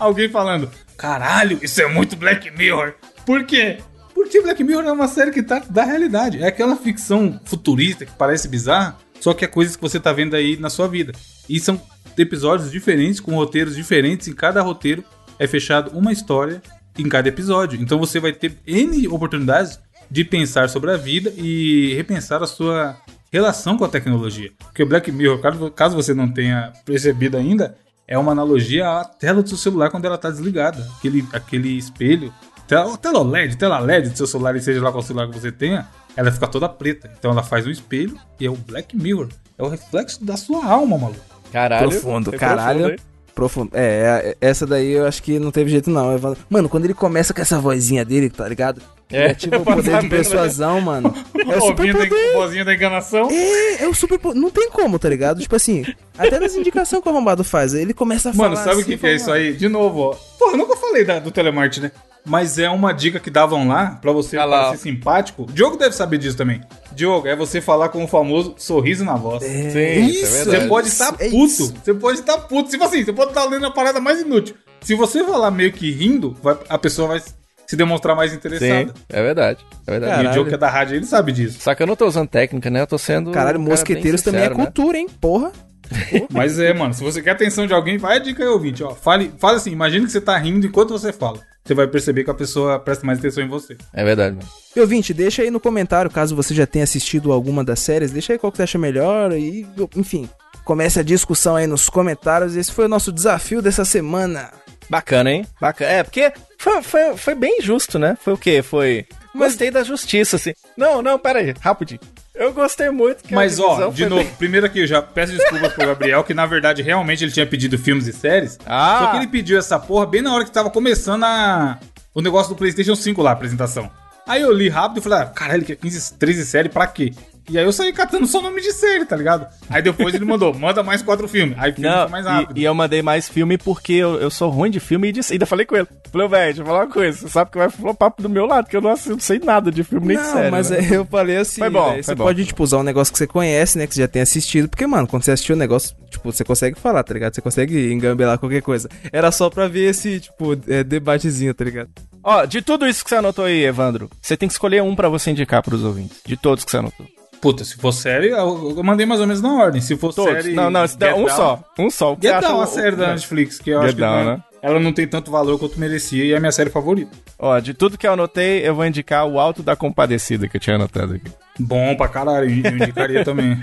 alguém 0.00 0.28
falando: 0.28 0.68
Caralho, 0.96 1.60
isso 1.62 1.80
é 1.80 1.86
muito 1.86 2.16
Black 2.16 2.50
Mirror. 2.50 2.94
Por 3.24 3.44
quê? 3.44 3.78
Porque 4.12 4.40
Black 4.42 4.62
Mirror 4.64 4.84
é 4.84 4.92
uma 4.92 5.08
série 5.08 5.30
que 5.30 5.42
tá 5.42 5.62
da 5.70 5.84
realidade. 5.84 6.42
É 6.42 6.46
aquela 6.48 6.76
ficção 6.76 7.40
futurista 7.44 8.04
que 8.04 8.12
parece 8.12 8.48
bizarra, 8.48 8.96
só 9.20 9.32
que 9.32 9.44
é 9.44 9.48
coisas 9.48 9.76
que 9.76 9.82
você 9.82 10.00
tá 10.00 10.12
vendo 10.12 10.34
aí 10.34 10.56
na 10.56 10.70
sua 10.70 10.88
vida. 10.88 11.12
E 11.48 11.60
são 11.60 11.80
episódios 12.16 12.70
diferentes, 12.70 13.20
com 13.20 13.34
roteiros 13.34 13.76
diferentes. 13.76 14.28
Em 14.28 14.32
cada 14.32 14.62
roteiro 14.62 15.04
é 15.38 15.46
fechado 15.46 15.90
uma 15.96 16.12
história 16.12 16.62
em 16.98 17.08
cada 17.08 17.28
episódio. 17.28 17.80
Então 17.80 17.98
você 17.98 18.20
vai 18.20 18.32
ter 18.32 18.56
N 18.66 19.08
oportunidades 19.08 19.78
de 20.10 20.24
pensar 20.24 20.68
sobre 20.68 20.90
a 20.92 20.96
vida 20.96 21.32
e 21.36 21.94
repensar 21.94 22.42
a 22.42 22.46
sua 22.46 22.96
relação 23.32 23.76
com 23.76 23.84
a 23.84 23.88
tecnologia. 23.88 24.52
Porque 24.58 24.82
o 24.82 24.86
Black 24.86 25.10
Mirror, 25.10 25.40
caso, 25.72 25.96
você 25.96 26.14
não 26.14 26.30
tenha 26.30 26.72
percebido 26.84 27.36
ainda, 27.36 27.76
é 28.06 28.16
uma 28.16 28.32
analogia 28.32 28.88
à 28.88 29.04
tela 29.04 29.42
do 29.42 29.48
seu 29.48 29.58
celular 29.58 29.90
quando 29.90 30.04
ela 30.04 30.14
está 30.14 30.30
desligada. 30.30 30.86
Aquele, 30.98 31.26
aquele 31.32 31.76
espelho, 31.76 32.32
tela, 32.68 32.96
tela 32.96 33.24
LED, 33.24 33.56
tela 33.56 33.78
LED 33.80 34.10
do 34.10 34.16
seu 34.16 34.26
celular, 34.26 34.54
e 34.54 34.60
seja 34.60 34.80
lá 34.80 34.92
qual 34.92 35.02
celular 35.02 35.28
que 35.28 35.38
você 35.40 35.50
tenha, 35.50 35.88
ela 36.16 36.30
fica 36.30 36.46
toda 36.46 36.68
preta. 36.68 37.10
Então 37.18 37.32
ela 37.32 37.42
faz 37.42 37.66
um 37.66 37.70
espelho 37.70 38.16
e 38.38 38.46
é 38.46 38.50
o 38.50 38.54
Black 38.56 38.96
Mirror. 38.96 39.28
É 39.58 39.62
o 39.62 39.68
reflexo 39.68 40.24
da 40.24 40.36
sua 40.36 40.64
alma, 40.64 40.96
maluco. 40.96 41.20
Caralho. 41.52 41.88
Profundo, 41.88 42.30
Foi 42.30 42.38
caralho. 42.38 42.78
profundo? 42.80 43.13
Profundo. 43.34 43.70
É, 43.74 44.36
é, 44.40 44.48
essa 44.48 44.66
daí 44.66 44.92
eu 44.92 45.06
acho 45.06 45.22
que 45.22 45.38
não 45.38 45.50
teve 45.50 45.70
jeito 45.70 45.90
não. 45.90 46.08
Mano, 46.48 46.68
quando 46.68 46.84
ele 46.84 46.94
começa 46.94 47.34
com 47.34 47.40
essa 47.40 47.58
vozinha 47.58 48.04
dele, 48.04 48.30
tá 48.30 48.48
ligado? 48.48 48.80
É, 49.10 49.24
Ele 49.24 49.32
ativa 49.32 49.56
o 49.58 49.64
poder 49.64 49.82
de 49.82 49.90
saber, 49.90 50.02
né? 50.02 50.08
persuasão, 50.08 50.80
mano. 50.80 51.14
É 51.34 51.56
o 51.56 51.60
super 51.60 51.92
poder. 51.92 52.32
vozinha 52.34 52.64
da 52.64 52.74
enganação. 52.74 53.28
É, 53.30 53.84
é 53.84 53.88
o 53.88 53.94
super 53.94 54.18
poder. 54.18 54.40
Não 54.40 54.50
tem 54.50 54.68
como, 54.70 54.98
tá 54.98 55.08
ligado? 55.08 55.40
Tipo 55.40 55.54
assim, 55.56 55.84
até 56.18 56.40
nas 56.40 56.54
indicações 56.54 57.02
que 57.02 57.08
o 57.08 57.12
arrombado 57.12 57.44
faz, 57.44 57.74
ele 57.74 57.92
começa 57.94 58.30
a 58.30 58.32
falar 58.32 58.48
Mano, 58.50 58.60
sabe 58.62 58.76
o 58.76 58.80
assim, 58.80 58.90
que, 58.92 58.98
que 58.98 59.06
é 59.06 59.14
isso 59.14 59.30
aí? 59.30 59.52
De 59.52 59.68
novo, 59.68 60.00
ó. 60.00 60.14
Pô, 60.38 60.50
eu 60.50 60.56
nunca 60.56 60.74
falei 60.76 61.04
da- 61.04 61.18
do 61.18 61.30
telemarketing, 61.30 61.82
né? 61.82 61.92
Mas 62.26 62.58
é 62.58 62.70
uma 62.70 62.92
dica 62.92 63.20
que 63.20 63.28
davam 63.28 63.68
lá 63.68 63.98
pra 64.00 64.10
você 64.10 64.38
Ah 64.38 64.48
parecer 64.48 64.78
simpático. 64.78 65.46
Diogo 65.52 65.76
deve 65.76 65.94
saber 65.94 66.16
disso 66.16 66.38
também. 66.38 66.62
Diogo, 66.92 67.28
é 67.28 67.36
você 67.36 67.60
falar 67.60 67.90
com 67.90 68.02
o 68.02 68.08
famoso 68.08 68.54
sorriso 68.56 69.04
na 69.04 69.14
voz. 69.14 69.42
É, 69.44 69.46
Sim, 69.70 70.06
isso 70.06 70.24
é 70.24 70.28
verdade. 70.30 70.62
Você 70.62 70.68
pode 70.68 70.88
estar 70.88 71.14
é 71.18 71.28
puto. 71.28 71.44
isso. 71.44 71.74
Você 71.84 71.92
pode 71.92 72.20
estar 72.20 72.38
puto. 72.38 72.70
Tipo 72.70 72.84
assim, 72.84 73.04
você 73.04 73.12
pode 73.12 73.32
estar 73.32 73.44
lendo 73.44 73.66
a 73.66 73.70
parada 73.70 74.00
mais 74.00 74.22
inútil. 74.22 74.54
Se 74.80 74.94
você 74.94 75.22
falar 75.22 75.50
meio 75.50 75.70
que 75.72 75.90
rindo, 75.90 76.34
vai- 76.42 76.56
a 76.66 76.78
pessoa 76.78 77.08
vai 77.08 77.22
se 77.66 77.76
demonstrar 77.76 78.16
mais 78.16 78.30
Sim, 78.30 78.36
interessada. 78.36 78.94
é 79.08 79.22
verdade. 79.22 79.64
É 79.86 79.90
verdade. 79.90 80.12
E 80.12 80.20
o 80.20 80.24
Caralho. 80.24 80.46
Que 80.46 80.54
é 80.54 80.58
da 80.58 80.70
rádio, 80.70 80.96
ele 80.96 81.06
sabe 81.06 81.32
disso. 81.32 81.58
Só 81.60 81.74
que 81.74 81.82
eu 81.82 81.86
não 81.86 81.96
tô 81.96 82.06
usando 82.06 82.28
técnica, 82.28 82.70
né? 82.70 82.80
Eu 82.80 82.86
tô 82.86 82.98
sendo. 82.98 83.30
Caralho, 83.30 83.58
um 83.58 83.64
cara 83.64 83.74
mosqueteiros 83.76 84.22
bem 84.22 84.32
também 84.32 84.40
é 84.40 84.48
sincero, 84.48 84.58
né? 84.58 84.64
cultura, 84.64 84.98
hein? 84.98 85.08
Porra. 85.20 85.52
Mas 86.32 86.58
é, 86.58 86.72
mano, 86.72 86.94
se 86.94 87.02
você 87.02 87.20
quer 87.20 87.30
atenção 87.30 87.66
de 87.66 87.74
alguém, 87.74 87.98
vai 87.98 88.16
a 88.16 88.18
dica 88.18 88.42
aí, 88.42 88.48
ouvinte, 88.48 88.82
ó. 88.82 88.94
Fale, 88.94 89.32
fale 89.38 89.56
assim, 89.56 89.70
imagine 89.70 90.06
que 90.06 90.12
você 90.12 90.20
tá 90.20 90.36
rindo 90.36 90.66
enquanto 90.66 90.90
você 90.90 91.12
fala. 91.12 91.40
Você 91.64 91.74
vai 91.74 91.86
perceber 91.86 92.24
que 92.24 92.30
a 92.30 92.34
pessoa 92.34 92.78
presta 92.78 93.06
mais 93.06 93.18
atenção 93.18 93.42
em 93.42 93.48
você. 93.48 93.76
É 93.92 94.04
verdade, 94.04 94.36
mano. 94.36 94.48
E 94.76 94.80
ouvinte, 94.80 95.14
deixa 95.14 95.42
aí 95.42 95.50
no 95.50 95.58
comentário, 95.58 96.10
caso 96.10 96.36
você 96.36 96.54
já 96.54 96.66
tenha 96.66 96.84
assistido 96.84 97.32
alguma 97.32 97.64
das 97.64 97.80
séries, 97.80 98.10
deixa 98.10 98.34
aí 98.34 98.38
qual 98.38 98.50
que 98.50 98.58
você 98.58 98.64
acha 98.64 98.78
melhor 98.78 99.32
e, 99.32 99.66
enfim, 99.96 100.28
comece 100.64 101.00
a 101.00 101.02
discussão 101.02 101.56
aí 101.56 101.66
nos 101.66 101.88
comentários. 101.88 102.54
Esse 102.54 102.70
foi 102.70 102.84
o 102.84 102.88
nosso 102.88 103.10
desafio 103.10 103.62
dessa 103.62 103.84
semana. 103.84 104.50
Bacana, 104.94 105.32
hein? 105.32 105.44
Bacana. 105.60 105.90
É, 105.90 106.02
porque 106.04 106.32
foi, 106.56 106.80
foi, 106.80 107.16
foi 107.16 107.34
bem 107.34 107.60
justo, 107.60 107.98
né? 107.98 108.16
Foi 108.22 108.32
o 108.32 108.38
quê? 108.38 108.62
Foi. 108.62 109.04
Gostei 109.34 109.68
da 109.68 109.82
justiça, 109.82 110.36
assim. 110.36 110.52
Não, 110.76 111.02
não, 111.02 111.18
pera 111.18 111.40
aí, 111.40 111.52
rapidinho. 111.60 111.98
Eu 112.32 112.52
gostei 112.52 112.90
muito 112.90 113.24
que 113.24 113.34
Mas, 113.34 113.58
ó, 113.58 113.90
de 113.90 114.06
novo, 114.06 114.22
bem- 114.22 114.32
primeiro 114.38 114.66
aqui 114.66 114.78
eu 114.78 114.86
já 114.86 115.02
peço 115.02 115.32
desculpas 115.32 115.72
pro 115.72 115.84
Gabriel, 115.88 116.22
que 116.22 116.32
na 116.32 116.46
verdade 116.46 116.80
realmente 116.80 117.24
ele 117.24 117.32
tinha 117.32 117.44
pedido 117.44 117.76
filmes 117.76 118.06
e 118.06 118.12
séries. 118.12 118.56
Ah. 118.64 119.00
Só 119.00 119.10
que 119.10 119.16
ele 119.16 119.26
pediu 119.26 119.58
essa 119.58 119.80
porra 119.80 120.06
bem 120.06 120.22
na 120.22 120.32
hora 120.32 120.44
que 120.44 120.52
tava 120.52 120.70
começando 120.70 121.24
a... 121.24 121.76
o 122.14 122.20
negócio 122.22 122.50
do 122.50 122.56
PlayStation 122.56 122.94
5 122.94 123.20
lá, 123.20 123.30
a 123.30 123.32
apresentação. 123.32 123.90
Aí 124.28 124.42
eu 124.42 124.52
li 124.52 124.68
rápido 124.68 124.98
e 124.98 125.00
falei, 125.00 125.18
ah, 125.18 125.26
caralho, 125.26 125.58
ele 125.58 125.64
quer 125.66 125.76
15, 125.76 126.14
13 126.14 126.46
séries 126.46 126.72
pra 126.72 126.86
quê? 126.86 127.12
E 127.50 127.58
aí 127.58 127.64
eu 127.64 127.72
saí 127.72 127.92
catando 127.92 128.26
só 128.26 128.40
nome 128.40 128.60
de 128.62 128.72
série, 128.72 129.04
tá 129.04 129.14
ligado? 129.16 129.46
Aí 129.68 129.82
depois 129.82 130.14
ele 130.14 130.24
mandou, 130.24 130.54
manda 130.54 130.82
mais 130.82 131.02
quatro 131.02 131.28
filmes. 131.28 131.54
Aí 131.58 131.72
filme 131.72 131.88
Não, 131.88 132.08
mais 132.08 132.24
rápido. 132.24 132.56
e, 132.56 132.62
e 132.62 132.64
eu 132.64 132.74
mandei 132.74 133.02
mais 133.02 133.28
filme 133.28 133.58
porque 133.58 133.92
eu, 133.92 134.14
eu 134.20 134.30
sou 134.30 134.48
ruim 134.48 134.70
de 134.70 134.80
filme 134.80 135.08
e 135.08 135.12
de, 135.12 135.20
ainda 135.30 135.44
falei 135.44 135.66
com 135.66 135.76
ele. 135.76 135.86
Falei, 136.10 136.28
velho, 136.28 136.44
deixa 136.46 136.62
eu 136.62 136.66
falar 136.66 136.78
uma 136.84 136.90
coisa. 136.92 137.18
Você 137.18 137.28
sabe 137.28 137.50
que 137.50 137.58
vai 137.58 137.68
flopar 137.68 138.12
do 138.18 138.28
meu 138.30 138.46
lado, 138.46 138.64
porque 138.64 138.76
eu 138.76 138.80
não, 138.80 138.90
assi- 138.90 139.10
não 139.10 139.18
sei 139.20 139.38
nada 139.40 139.70
de 139.70 139.84
filme 139.84 140.06
nem 140.06 140.16
de 140.16 140.22
Não, 140.22 140.32
série. 140.32 140.50
mas 140.50 140.70
né? 140.70 140.78
eu 140.90 141.04
falei 141.04 141.36
assim, 141.36 141.60
Foi 141.60 141.70
bom, 141.70 141.82
velho, 141.90 141.94
foi 141.94 142.02
você 142.02 142.14
bom. 142.14 142.24
pode, 142.24 142.44
tipo, 142.46 142.62
usar 142.62 142.78
um 142.78 142.82
negócio 142.82 143.12
que 143.12 143.18
você 143.18 143.26
conhece, 143.26 143.76
né, 143.76 143.86
que 143.86 143.94
você 143.94 144.00
já 144.00 144.08
tem 144.08 144.22
assistido, 144.22 144.68
porque, 144.68 144.86
mano, 144.86 145.06
quando 145.06 145.22
você 145.24 145.32
assistiu 145.32 145.54
o 145.54 145.58
negócio, 145.58 145.94
tipo, 146.10 146.32
você 146.32 146.44
consegue 146.44 146.78
falar, 146.80 147.02
tá 147.02 147.12
ligado? 147.12 147.34
Você 147.34 147.42
consegue 147.42 147.92
engambelar 147.92 148.38
qualquer 148.38 148.62
coisa. 148.62 148.88
Era 149.12 149.30
só 149.30 149.50
pra 149.50 149.68
ver 149.68 149.90
esse, 149.90 150.20
tipo, 150.20 150.56
é, 150.68 150.82
debatezinho, 150.82 151.52
tá 151.52 151.64
ligado? 151.64 151.90
Ó, 152.22 152.46
de 152.46 152.62
tudo 152.62 152.86
isso 152.86 153.04
que 153.04 153.10
você 153.10 153.16
anotou 153.16 153.44
aí, 153.44 153.64
Evandro, 153.64 154.08
você 154.22 154.34
tem 154.36 154.48
que 154.48 154.54
escolher 154.54 154.82
um 154.82 154.94
pra 154.96 155.10
você 155.10 155.30
indicar 155.30 155.62
pros 155.62 155.84
ouvintes. 155.84 156.20
De 156.24 156.36
todos 156.38 156.64
que 156.64 156.70
você 156.70 156.78
anotou. 156.78 157.04
Puta, 157.44 157.62
se 157.62 157.76
for 157.76 157.92
série, 157.92 158.30
eu, 158.30 158.74
eu 158.76 158.82
mandei 158.82 159.04
mais 159.04 159.20
ou 159.20 159.26
menos 159.26 159.42
na 159.42 159.52
ordem. 159.54 159.78
Se 159.82 159.94
for 159.98 160.14
Todos. 160.14 160.32
série. 160.42 160.54
não, 160.54 160.70
não, 160.70 160.86
Get 160.86 160.96
um 160.96 160.98
Down- 161.24 161.28
só. 161.28 161.62
Um 161.78 161.90
só. 161.90 162.12
O 162.14 162.16
que 162.16 162.26
Get 162.26 162.40
Down, 162.40 162.58
o- 162.58 162.62
a 162.62 162.66
série 162.66 162.96
da 162.96 163.08
Netflix, 163.08 163.58
que 163.58 163.68
eu 163.68 163.80
Get 163.80 163.84
acho 163.88 163.94
que 163.96 164.00
Down, 164.00 164.24
não- 164.24 164.32
né? 164.36 164.42
ela 164.62 164.80
não 164.80 164.94
tem 164.94 165.06
tanto 165.06 165.30
valor 165.30 165.58
quanto 165.58 165.78
merecia 165.78 166.24
e 166.24 166.32
é 166.32 166.36
a 166.38 166.40
minha 166.40 166.50
série 166.50 166.70
favorita. 166.70 167.10
Ó, 167.38 167.58
de 167.58 167.74
tudo 167.74 167.98
que 167.98 168.06
eu 168.06 168.12
anotei, 168.14 168.66
eu 168.66 168.74
vou 168.74 168.86
indicar 168.86 169.26
o 169.26 169.38
Alto 169.38 169.62
da 169.62 169.76
Compadecida 169.76 170.48
que 170.48 170.56
eu 170.56 170.60
tinha 170.60 170.76
anotado 170.76 171.12
aqui. 171.16 171.30
Bom 171.60 171.94
pra 171.94 172.08
caralho, 172.08 172.48
eu 172.48 172.70
indicaria 172.72 173.22
também. 173.26 173.60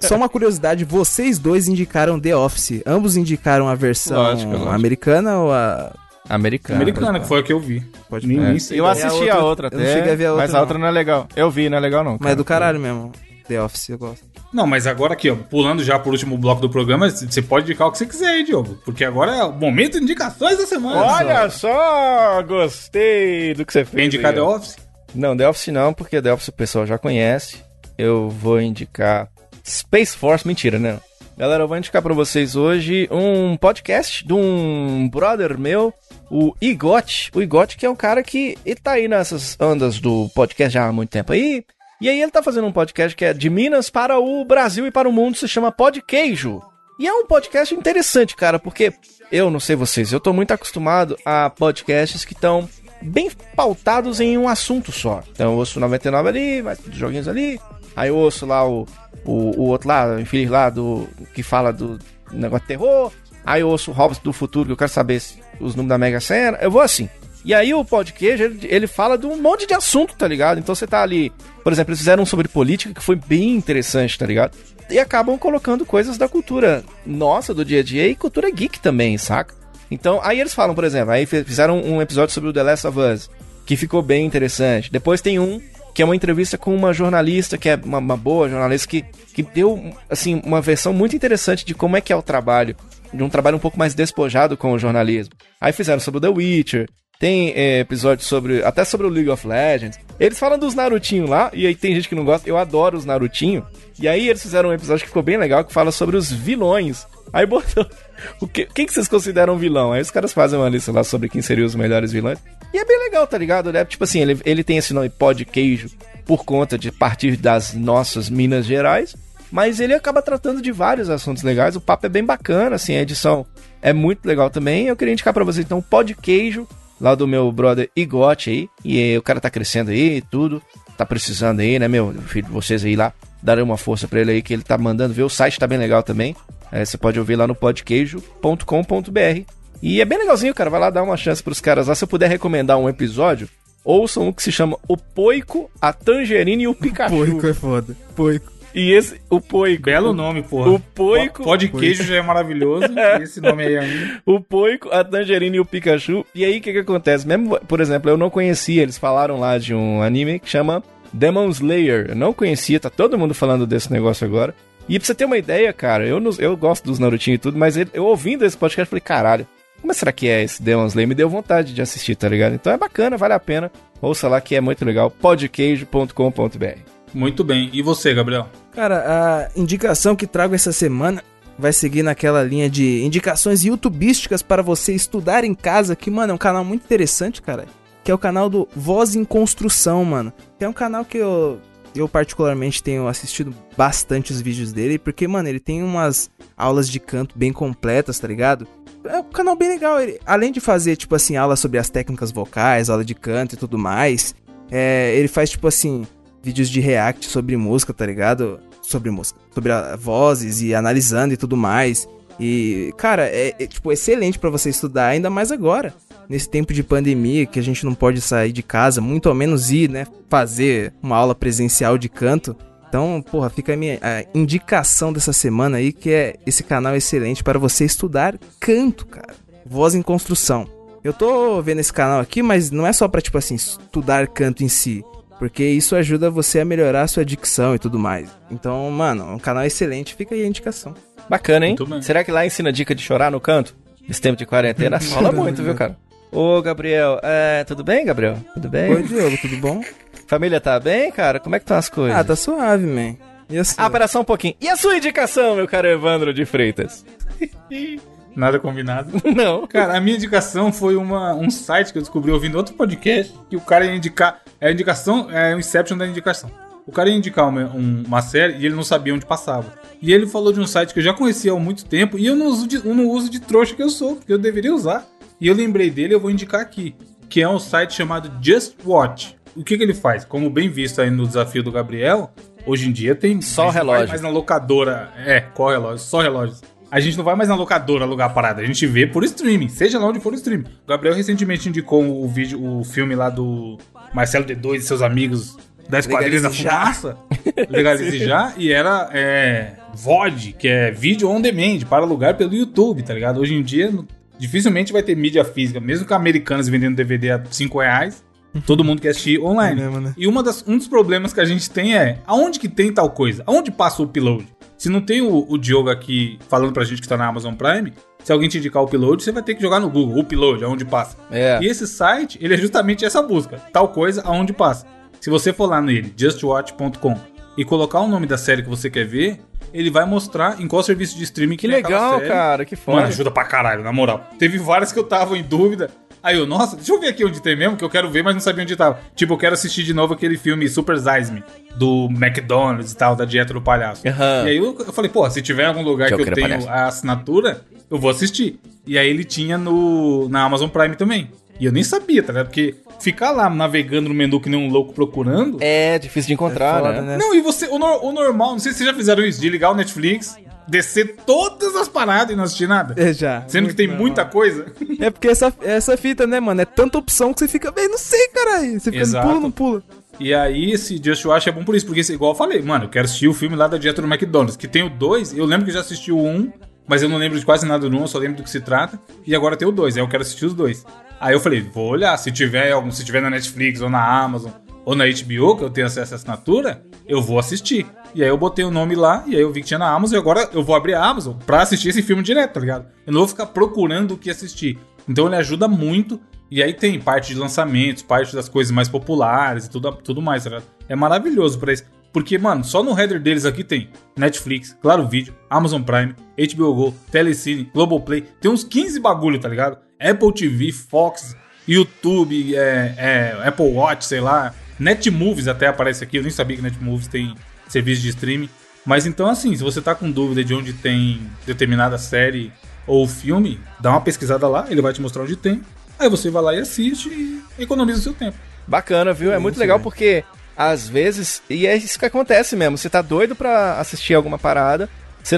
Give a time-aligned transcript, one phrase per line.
[0.00, 2.80] Só uma curiosidade, vocês dois indicaram The Office.
[2.86, 4.70] Ambos indicaram a versão Lógico, lógico.
[4.70, 5.92] americana ou a...
[6.34, 6.78] Americana.
[6.80, 7.80] Americana, que foi a que eu vi.
[8.08, 8.48] Pode nem, É.
[8.50, 8.78] nem sei.
[8.80, 10.54] Eu assisti a a outra- outra eu não até, cheguei a ver a outra, mas
[10.54, 11.26] a outra não é legal.
[11.36, 12.16] Eu vi, não é legal não.
[12.20, 13.12] Mas é do caralho mesmo.
[13.48, 14.24] The Office, eu gosto.
[14.52, 17.88] Não, mas agora aqui, ó, pulando já pro último bloco do programa, você pode indicar
[17.88, 18.78] o que você quiser aí, Diogo.
[18.84, 21.00] Porque agora é o momento de indicações da semana.
[21.02, 23.96] Olha só, gostei do que você fez.
[23.96, 24.42] Quer indicar aí, The.
[24.42, 24.76] Office?
[25.14, 27.58] Não, The Office não, porque The Office o pessoal já conhece.
[27.98, 29.28] Eu vou indicar
[29.66, 30.98] Space Force, mentira, né?
[31.36, 35.92] Galera, eu vou indicar pra vocês hoje um podcast de um brother meu,
[36.30, 37.30] o Igote.
[37.34, 40.86] O Igote que é um cara que ele tá aí nessas andas do podcast já
[40.86, 41.64] há muito tempo aí.
[42.00, 44.90] E aí ele tá fazendo um podcast que é de Minas para o Brasil e
[44.90, 46.62] para o mundo, se chama Podqueijo.
[46.98, 48.92] E é um podcast interessante, cara, porque
[49.32, 52.68] eu não sei vocês, eu tô muito acostumado a podcasts que estão
[53.00, 55.22] bem pautados em um assunto só.
[55.32, 57.58] Então eu ouço 99 ali, mais joguinhos ali.
[57.96, 58.86] Aí eu ouço lá o,
[59.24, 61.98] o, o outro lá, o infeliz lá, do, que fala do
[62.32, 63.12] negócio de terror.
[63.44, 65.98] Aí eu ouço o Hobbs do futuro, que eu quero saber se- os números da
[65.98, 66.58] Mega Sena.
[66.60, 67.08] Eu vou assim.
[67.44, 70.58] E aí o podcast, ele, ele fala de um monte de assunto, tá ligado?
[70.58, 71.32] Então você tá ali...
[71.64, 74.56] Por exemplo, eles fizeram um sobre política que foi bem interessante, tá ligado?
[74.90, 79.16] E acabam colocando coisas da cultura nossa, do dia a dia, e cultura geek também,
[79.16, 79.54] saca?
[79.90, 82.98] Então, aí eles falam, por exemplo, aí fizeram um episódio sobre o The Last of
[82.98, 83.30] Us,
[83.64, 84.90] que ficou bem interessante.
[84.92, 85.60] Depois tem um
[85.92, 89.02] que é uma entrevista com uma jornalista, que é uma, uma boa jornalista, que,
[89.34, 92.76] que deu, assim, uma versão muito interessante de como é que é o trabalho,
[93.12, 95.34] de um trabalho um pouco mais despojado com o jornalismo.
[95.60, 96.88] Aí fizeram sobre o The Witcher,
[97.18, 99.98] tem é, episódios sobre, até sobre o League of Legends.
[100.20, 103.06] Eles falam dos Narutinho lá, e aí tem gente que não gosta, eu adoro os
[103.06, 103.66] Narutinho.
[103.98, 107.06] E aí eles fizeram um episódio que ficou bem legal, que fala sobre os vilões.
[107.32, 107.86] Aí botou.
[108.38, 109.94] O que, quem que vocês consideram vilão?
[109.94, 112.38] Aí os caras fazem uma lista lá sobre quem seriam os melhores vilões.
[112.70, 113.72] E é bem legal, tá ligado?
[113.72, 113.82] Né?
[113.82, 115.88] Tipo assim, ele, ele tem esse nome pó de queijo
[116.26, 119.16] por conta de partir das nossas Minas Gerais.
[119.50, 121.76] Mas ele acaba tratando de vários assuntos legais.
[121.76, 123.46] O papo é bem bacana, assim, a edição
[123.80, 124.88] é muito legal também.
[124.88, 126.68] Eu queria indicar pra vocês, então, pó de queijo,
[127.00, 128.68] lá do meu brother Igote aí.
[128.84, 130.62] E o cara tá crescendo aí e tudo.
[130.96, 132.12] Tá precisando aí, né, meu?
[132.26, 133.12] Filho de vocês aí lá.
[133.42, 135.22] Darem uma força pra ele aí, que ele tá mandando ver.
[135.22, 136.36] O site tá bem legal também.
[136.70, 139.42] É, você pode ouvir lá no podqueijo.com.br.
[139.82, 140.68] E é bem legalzinho, cara.
[140.68, 141.94] Vai lá dar uma chance pros caras lá.
[141.94, 143.48] Se eu puder recomendar um episódio,
[143.82, 147.16] ouçam um que se chama O Poico, a Tangerina e o Pikachu.
[147.16, 147.96] Poico é foda.
[148.14, 148.59] Poico.
[148.74, 149.82] E esse, o Poico.
[149.82, 150.70] Belo nome, porra.
[150.70, 151.42] O Poico.
[151.42, 152.86] Pó de queijo já é maravilhoso.
[153.20, 154.22] Esse nome aí ainda.
[154.24, 156.24] O Poico, a Tangerina e o Pikachu.
[156.34, 157.26] E aí, o que que acontece?
[157.26, 161.48] Mesmo, por exemplo, eu não conhecia, eles falaram lá de um anime que chama Demon
[161.48, 162.06] Slayer.
[162.10, 164.54] Eu não conhecia, tá todo mundo falando desse negócio agora.
[164.88, 167.58] E pra você ter uma ideia, cara, eu, não- eu gosto dos Narutinho e tudo,
[167.58, 169.46] mas ele- eu ouvindo esse podcast, falei, caralho,
[169.80, 171.08] como será que é esse Demon Slayer?
[171.08, 172.54] Me deu vontade de assistir, tá ligado?
[172.54, 173.70] Então é bacana, vale a pena.
[174.00, 176.89] Ouça lá que é muito legal, podqueijo.com.br.
[177.12, 177.70] Muito bem.
[177.72, 178.48] E você, Gabriel?
[178.72, 181.22] Cara, a indicação que trago essa semana
[181.58, 186.34] vai seguir naquela linha de indicações youtubísticas para você estudar em casa, que, mano, é
[186.34, 187.66] um canal muito interessante, cara.
[188.02, 190.32] Que é o canal do Voz em Construção, mano.
[190.58, 191.60] Que é um canal que eu,
[191.94, 196.98] eu particularmente tenho assistido bastante os vídeos dele, porque, mano, ele tem umas aulas de
[196.98, 198.66] canto bem completas, tá ligado?
[199.04, 200.00] É um canal bem legal.
[200.00, 203.58] Ele, além de fazer, tipo assim, aula sobre as técnicas vocais, aula de canto e
[203.58, 204.34] tudo mais,
[204.70, 206.06] é, ele faz, tipo assim,
[206.42, 208.60] vídeos de react sobre música, tá ligado?
[208.82, 212.08] Sobre música, sobre a, vozes e analisando e tudo mais.
[212.38, 215.94] E, cara, é, é, tipo excelente pra você estudar, ainda mais agora,
[216.28, 219.70] nesse tempo de pandemia que a gente não pode sair de casa, muito ao menos
[219.70, 222.56] ir, né, fazer uma aula presencial de canto.
[222.88, 227.44] Então, porra, fica a minha a indicação dessa semana aí, que é esse canal excelente
[227.44, 229.34] para você estudar canto, cara.
[229.66, 230.66] Voz em construção.
[231.04, 234.64] Eu tô vendo esse canal aqui, mas não é só pra, tipo assim, estudar canto
[234.64, 235.04] em si.
[235.40, 238.28] Porque isso ajuda você a melhorar a sua dicção e tudo mais.
[238.50, 240.94] Então, mano, um canal excelente, fica aí a indicação.
[241.30, 241.76] Bacana, hein?
[242.02, 243.74] Será que lá ensina dica de chorar no canto?
[244.06, 244.98] Nesse tempo de quarentena?
[245.14, 245.96] Rola muito, viu, cara?
[246.30, 247.18] Ô, Gabriel.
[247.22, 248.36] É, tudo bem, Gabriel?
[248.52, 248.92] Tudo bem?
[248.92, 249.80] Oi, Diogo, tudo bom?
[250.26, 251.40] Família tá bem, cara?
[251.40, 252.18] Como é que estão as coisas?
[252.18, 253.16] Ah, tá suave, man.
[253.48, 254.54] E assim, Ah, pera só um pouquinho.
[254.60, 257.02] E a sua indicação, meu caro Evandro de Freitas?
[258.36, 259.10] Nada combinado.
[259.34, 259.66] Não.
[259.66, 263.56] Cara, a minha indicação foi uma, um site que eu descobri ouvindo outro podcast que
[263.56, 264.40] o cara ia indicar.
[264.60, 266.50] É a indicação, é o Inception da indicação.
[266.86, 269.72] O cara ia indicar uma, um- uma série e ele não sabia onde passava.
[270.02, 272.34] E ele falou de um site que eu já conhecia há muito tempo e eu
[272.34, 275.06] não uso de, eu não uso de trouxa que eu sou, que eu deveria usar.
[275.40, 276.94] E eu lembrei dele, eu vou indicar aqui.
[277.28, 279.36] Que é um site chamado Just Watch.
[279.56, 280.24] O que, que ele faz?
[280.24, 282.30] Como bem visto aí no desafio do Gabriel,
[282.66, 283.40] hoje em dia tem.
[283.40, 284.08] Só relógio.
[284.08, 285.10] mais na locadora.
[285.24, 285.98] É, qual relógio?
[286.04, 286.60] Só relógios.
[286.90, 289.68] A gente não vai mais na locadora alugar a parada, a gente vê por streaming,
[289.68, 290.64] seja lá onde for o streaming.
[290.84, 293.78] O Gabriel recentemente indicou o vídeo, o filme lá do
[294.12, 295.56] Marcelo D2 e seus amigos
[295.88, 297.16] das quadrilhas da fumaça.
[297.68, 298.54] Legalize já.
[298.56, 303.40] E era é, VOD, que é vídeo on demand, para alugar pelo YouTube, tá ligado?
[303.40, 303.92] Hoje em dia,
[304.38, 308.24] dificilmente vai ter mídia física, mesmo com americanas vendendo DVD a 5 reais.
[308.66, 309.80] Todo mundo quer assistir online.
[309.80, 310.14] É mesmo, né?
[310.16, 313.10] E uma das, um dos problemas que a gente tem é aonde que tem tal
[313.10, 313.44] coisa?
[313.46, 314.46] Aonde passa o upload?
[314.80, 317.92] Se não tem o, o Diogo aqui falando pra gente que tá na Amazon Prime,
[318.24, 320.86] se alguém te indicar o upload, você vai ter que jogar no Google, upload, aonde
[320.86, 321.18] passa.
[321.30, 321.58] É.
[321.60, 324.86] E esse site, ele é justamente essa busca, tal coisa aonde passa.
[325.20, 327.14] Se você for lá nele, justwatch.com,
[327.58, 330.82] e colocar o nome da série que você quer ver, ele vai mostrar em qual
[330.82, 332.64] serviço de streaming Que tem aquela legal, cara.
[332.64, 333.08] Que Mano, foda.
[333.08, 334.30] ajuda pra caralho, na moral.
[334.38, 335.90] Teve várias que eu tava em dúvida.
[336.22, 338.34] Aí eu, nossa, deixa eu ver aqui onde tem mesmo, que eu quero ver, mas
[338.34, 339.00] não sabia onde tava.
[339.16, 341.42] Tipo, eu quero assistir de novo aquele filme Super Size Me,
[341.76, 344.06] do McDonald's e tal, da dieta do palhaço.
[344.06, 344.44] Aham.
[344.44, 346.48] E aí eu, eu falei, pô, se tiver algum lugar Que eu que eu tenho
[346.48, 346.68] palhaço.
[346.68, 348.58] a assinatura, eu vou assistir.
[348.86, 351.30] E aí ele tinha no, na Amazon Prime também.
[351.58, 352.46] E eu nem sabia, tá ligado?
[352.46, 355.58] Porque ficar lá navegando no menu que nem um louco procurando.
[355.60, 357.02] É difícil de encontrar, É foda, né?
[357.02, 357.16] né?
[357.18, 359.48] Não, e você, o, nor- o normal, não sei se vocês já fizeram isso, de
[359.50, 360.38] ligar o Netflix,
[360.70, 362.94] descer todas as paradas e não assistir nada.
[362.96, 363.44] É já.
[363.48, 364.66] Sendo que tem muita coisa.
[365.00, 366.60] É porque essa, essa fita, né, mano?
[366.60, 368.78] É tanta opção que você fica, bem, não sei, caralho.
[368.78, 369.26] Você fica, Exato.
[369.26, 369.82] não pula, não pula.
[370.18, 372.88] E aí, esse Just Watch é bom por isso, porque, igual eu falei, mano, eu
[372.88, 375.64] quero assistir o filme lá da dieta do McDonald's, que tem o 2, eu lembro
[375.64, 376.52] que eu já assisti o 1, um,
[376.86, 378.50] mas eu não lembro de quase nada do 1, um, eu só lembro do que
[378.50, 380.84] se trata, e agora tem o 2, aí eu quero assistir os dois.
[381.18, 384.50] Aí eu falei, vou olhar, se tiver algum, se tiver na Netflix, ou na Amazon,
[384.90, 387.86] ou na HBO, que eu tenho acesso à assinatura, eu vou assistir.
[388.12, 390.16] E aí eu botei o nome lá, e aí eu vi que tinha na Amazon,
[390.16, 392.86] e agora eu vou abrir a Amazon pra assistir esse filme direto, tá ligado?
[393.06, 394.80] Eu não vou ficar procurando o que assistir.
[395.08, 396.20] Então ele ajuda muito,
[396.50, 400.42] e aí tem parte de lançamentos, parte das coisas mais populares e tudo, tudo mais,
[400.42, 400.64] tá ligado?
[400.88, 401.84] É maravilhoso pra isso.
[402.12, 406.94] Porque, mano, só no header deles aqui tem Netflix, Claro Vídeo, Amazon Prime, HBO Go,
[407.12, 408.22] Telecine, Globoplay.
[408.40, 409.78] Tem uns 15 bagulho, tá ligado?
[410.00, 411.36] Apple TV, Fox,
[411.68, 414.52] YouTube, é, é, Apple Watch, sei lá.
[414.80, 416.16] Netmovies até aparece aqui.
[416.16, 417.36] Eu nem sabia que Netmovies tem
[417.68, 418.48] serviço de streaming.
[418.84, 422.50] Mas então, assim, se você tá com dúvida de onde tem determinada série
[422.86, 425.60] ou filme, dá uma pesquisada lá, ele vai te mostrar onde tem.
[425.98, 428.38] Aí você vai lá e assiste e economiza o seu tempo.
[428.66, 429.32] Bacana, viu?
[429.32, 430.24] É muito legal porque,
[430.56, 432.78] às vezes, e é isso que acontece mesmo.
[432.78, 434.88] Você tá doido pra assistir alguma parada.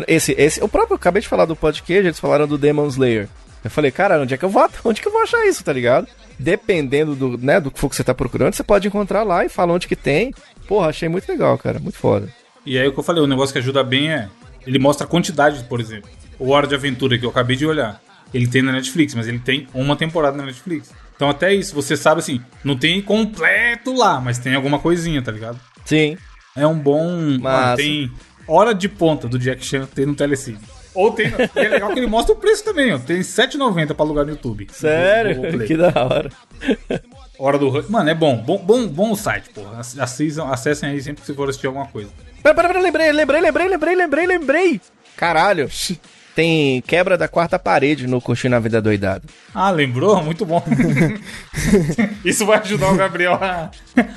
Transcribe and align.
Esse, 0.06 0.32
esse, 0.38 0.62
o 0.62 0.68
próprio, 0.68 0.94
eu 0.94 0.98
acabei 0.98 1.20
de 1.20 1.26
falar 1.26 1.44
do 1.44 1.56
podcast, 1.56 2.06
eles 2.06 2.20
falaram 2.20 2.46
do 2.46 2.56
Demon 2.56 2.86
Slayer. 2.86 3.28
Eu 3.64 3.70
falei, 3.70 3.90
cara, 3.90 4.20
onde 4.20 4.34
é 4.34 4.36
que 4.36 4.44
eu 4.44 4.48
vou, 4.48 4.68
onde 4.84 5.00
que 5.00 5.08
eu 5.08 5.12
vou 5.12 5.22
achar 5.22 5.46
isso, 5.46 5.62
tá 5.62 5.72
ligado? 5.72 6.08
Dependendo 6.38 7.14
do, 7.14 7.38
né, 7.38 7.60
do 7.60 7.70
que 7.70 7.78
for 7.78 7.88
que 7.88 7.96
você 7.96 8.04
tá 8.04 8.14
procurando, 8.14 8.54
você 8.54 8.62
pode 8.62 8.88
encontrar 8.88 9.22
lá 9.22 9.44
e 9.44 9.48
fala 9.48 9.72
onde 9.72 9.86
que 9.86 9.96
tem. 9.96 10.34
Porra, 10.66 10.88
achei 10.88 11.08
muito 11.08 11.28
legal, 11.28 11.56
cara, 11.58 11.78
muito 11.78 11.98
foda. 11.98 12.28
E 12.64 12.78
aí 12.78 12.86
o 12.86 12.92
que 12.92 12.98
eu 12.98 13.04
falei, 13.04 13.22
o 13.22 13.26
negócio 13.26 13.52
que 13.52 13.58
ajuda 13.58 13.82
bem 13.82 14.12
é. 14.12 14.28
Ele 14.66 14.78
mostra 14.78 15.06
a 15.06 15.10
quantidade, 15.10 15.64
por 15.64 15.80
exemplo. 15.80 16.08
O 16.38 16.50
Hora 16.50 16.66
de 16.66 16.74
Aventura 16.74 17.18
que 17.18 17.24
eu 17.24 17.30
acabei 17.30 17.56
de 17.56 17.66
olhar. 17.66 18.00
Ele 18.32 18.46
tem 18.46 18.62
na 18.62 18.72
Netflix, 18.72 19.14
mas 19.14 19.28
ele 19.28 19.38
tem 19.38 19.66
uma 19.74 19.96
temporada 19.96 20.36
na 20.36 20.46
Netflix. 20.46 20.92
Então 21.14 21.28
até 21.28 21.52
isso, 21.52 21.74
você 21.74 21.96
sabe 21.96 22.20
assim, 22.20 22.40
não 22.64 22.76
tem 22.76 23.02
completo 23.02 23.94
lá, 23.94 24.20
mas 24.20 24.38
tem 24.38 24.54
alguma 24.54 24.78
coisinha, 24.78 25.20
tá 25.20 25.30
ligado? 25.30 25.60
Sim. 25.84 26.16
É 26.56 26.66
um 26.66 26.78
bom. 26.78 27.38
Massa. 27.38 27.76
tem 27.76 28.10
Hora 28.46 28.74
de 28.74 28.88
Ponta 28.88 29.28
do 29.28 29.38
Jack 29.38 29.64
Chan, 29.64 29.86
tem 29.94 30.06
no 30.06 30.14
Telecine. 30.14 30.58
Ou 30.94 31.10
tem. 31.12 31.28
e 31.28 31.60
é 31.60 31.68
legal 31.68 31.92
que 31.92 31.98
ele 31.98 32.06
mostra 32.06 32.34
o 32.34 32.36
preço 32.36 32.64
também, 32.64 32.92
ó. 32.92 32.98
Tem 32.98 33.16
R$7,90 33.16 33.94
pra 33.94 34.04
alugar 34.04 34.24
no 34.24 34.32
YouTube. 34.32 34.66
Sério? 34.72 35.36
No 35.36 35.40
Globoplay. 35.42 35.66
que 35.66 35.76
da 35.76 35.88
hora. 35.88 36.30
Hora 37.38 37.58
do 37.58 37.68
Rush. 37.68 37.88
Mano, 37.88 38.10
é 38.10 38.14
bom. 38.14 38.36
Bom, 38.36 38.58
bom, 38.58 38.86
bom 38.86 39.12
o 39.12 39.16
site, 39.16 39.50
porra. 39.50 39.80
Assistam, 39.80 40.46
acessem 40.48 40.90
aí 40.90 41.00
sempre 41.02 41.20
que 41.22 41.26
você 41.26 41.34
for 41.34 41.48
assistir 41.48 41.66
alguma 41.66 41.86
coisa. 41.86 42.10
Pera, 42.42 42.54
pera, 42.54 42.68
pera, 42.68 42.80
lembrei, 42.80 43.12
lembrei, 43.12 43.40
lembrei, 43.40 43.68
lembrei, 43.68 43.94
lembrei, 43.96 44.26
lembrei. 44.26 44.80
Caralho. 45.16 45.68
Tem 46.34 46.80
quebra 46.82 47.18
da 47.18 47.28
quarta 47.28 47.58
parede 47.58 48.06
no 48.06 48.20
Curtindo 48.20 48.56
a 48.56 48.58
Vida 48.58 48.80
Doidado. 48.80 49.24
Ah, 49.54 49.70
lembrou? 49.70 50.22
Muito 50.22 50.46
bom. 50.46 50.62
Isso 52.24 52.46
vai 52.46 52.58
ajudar 52.58 52.90
o 52.90 52.96
Gabriel 52.96 53.34
a, 53.34 53.70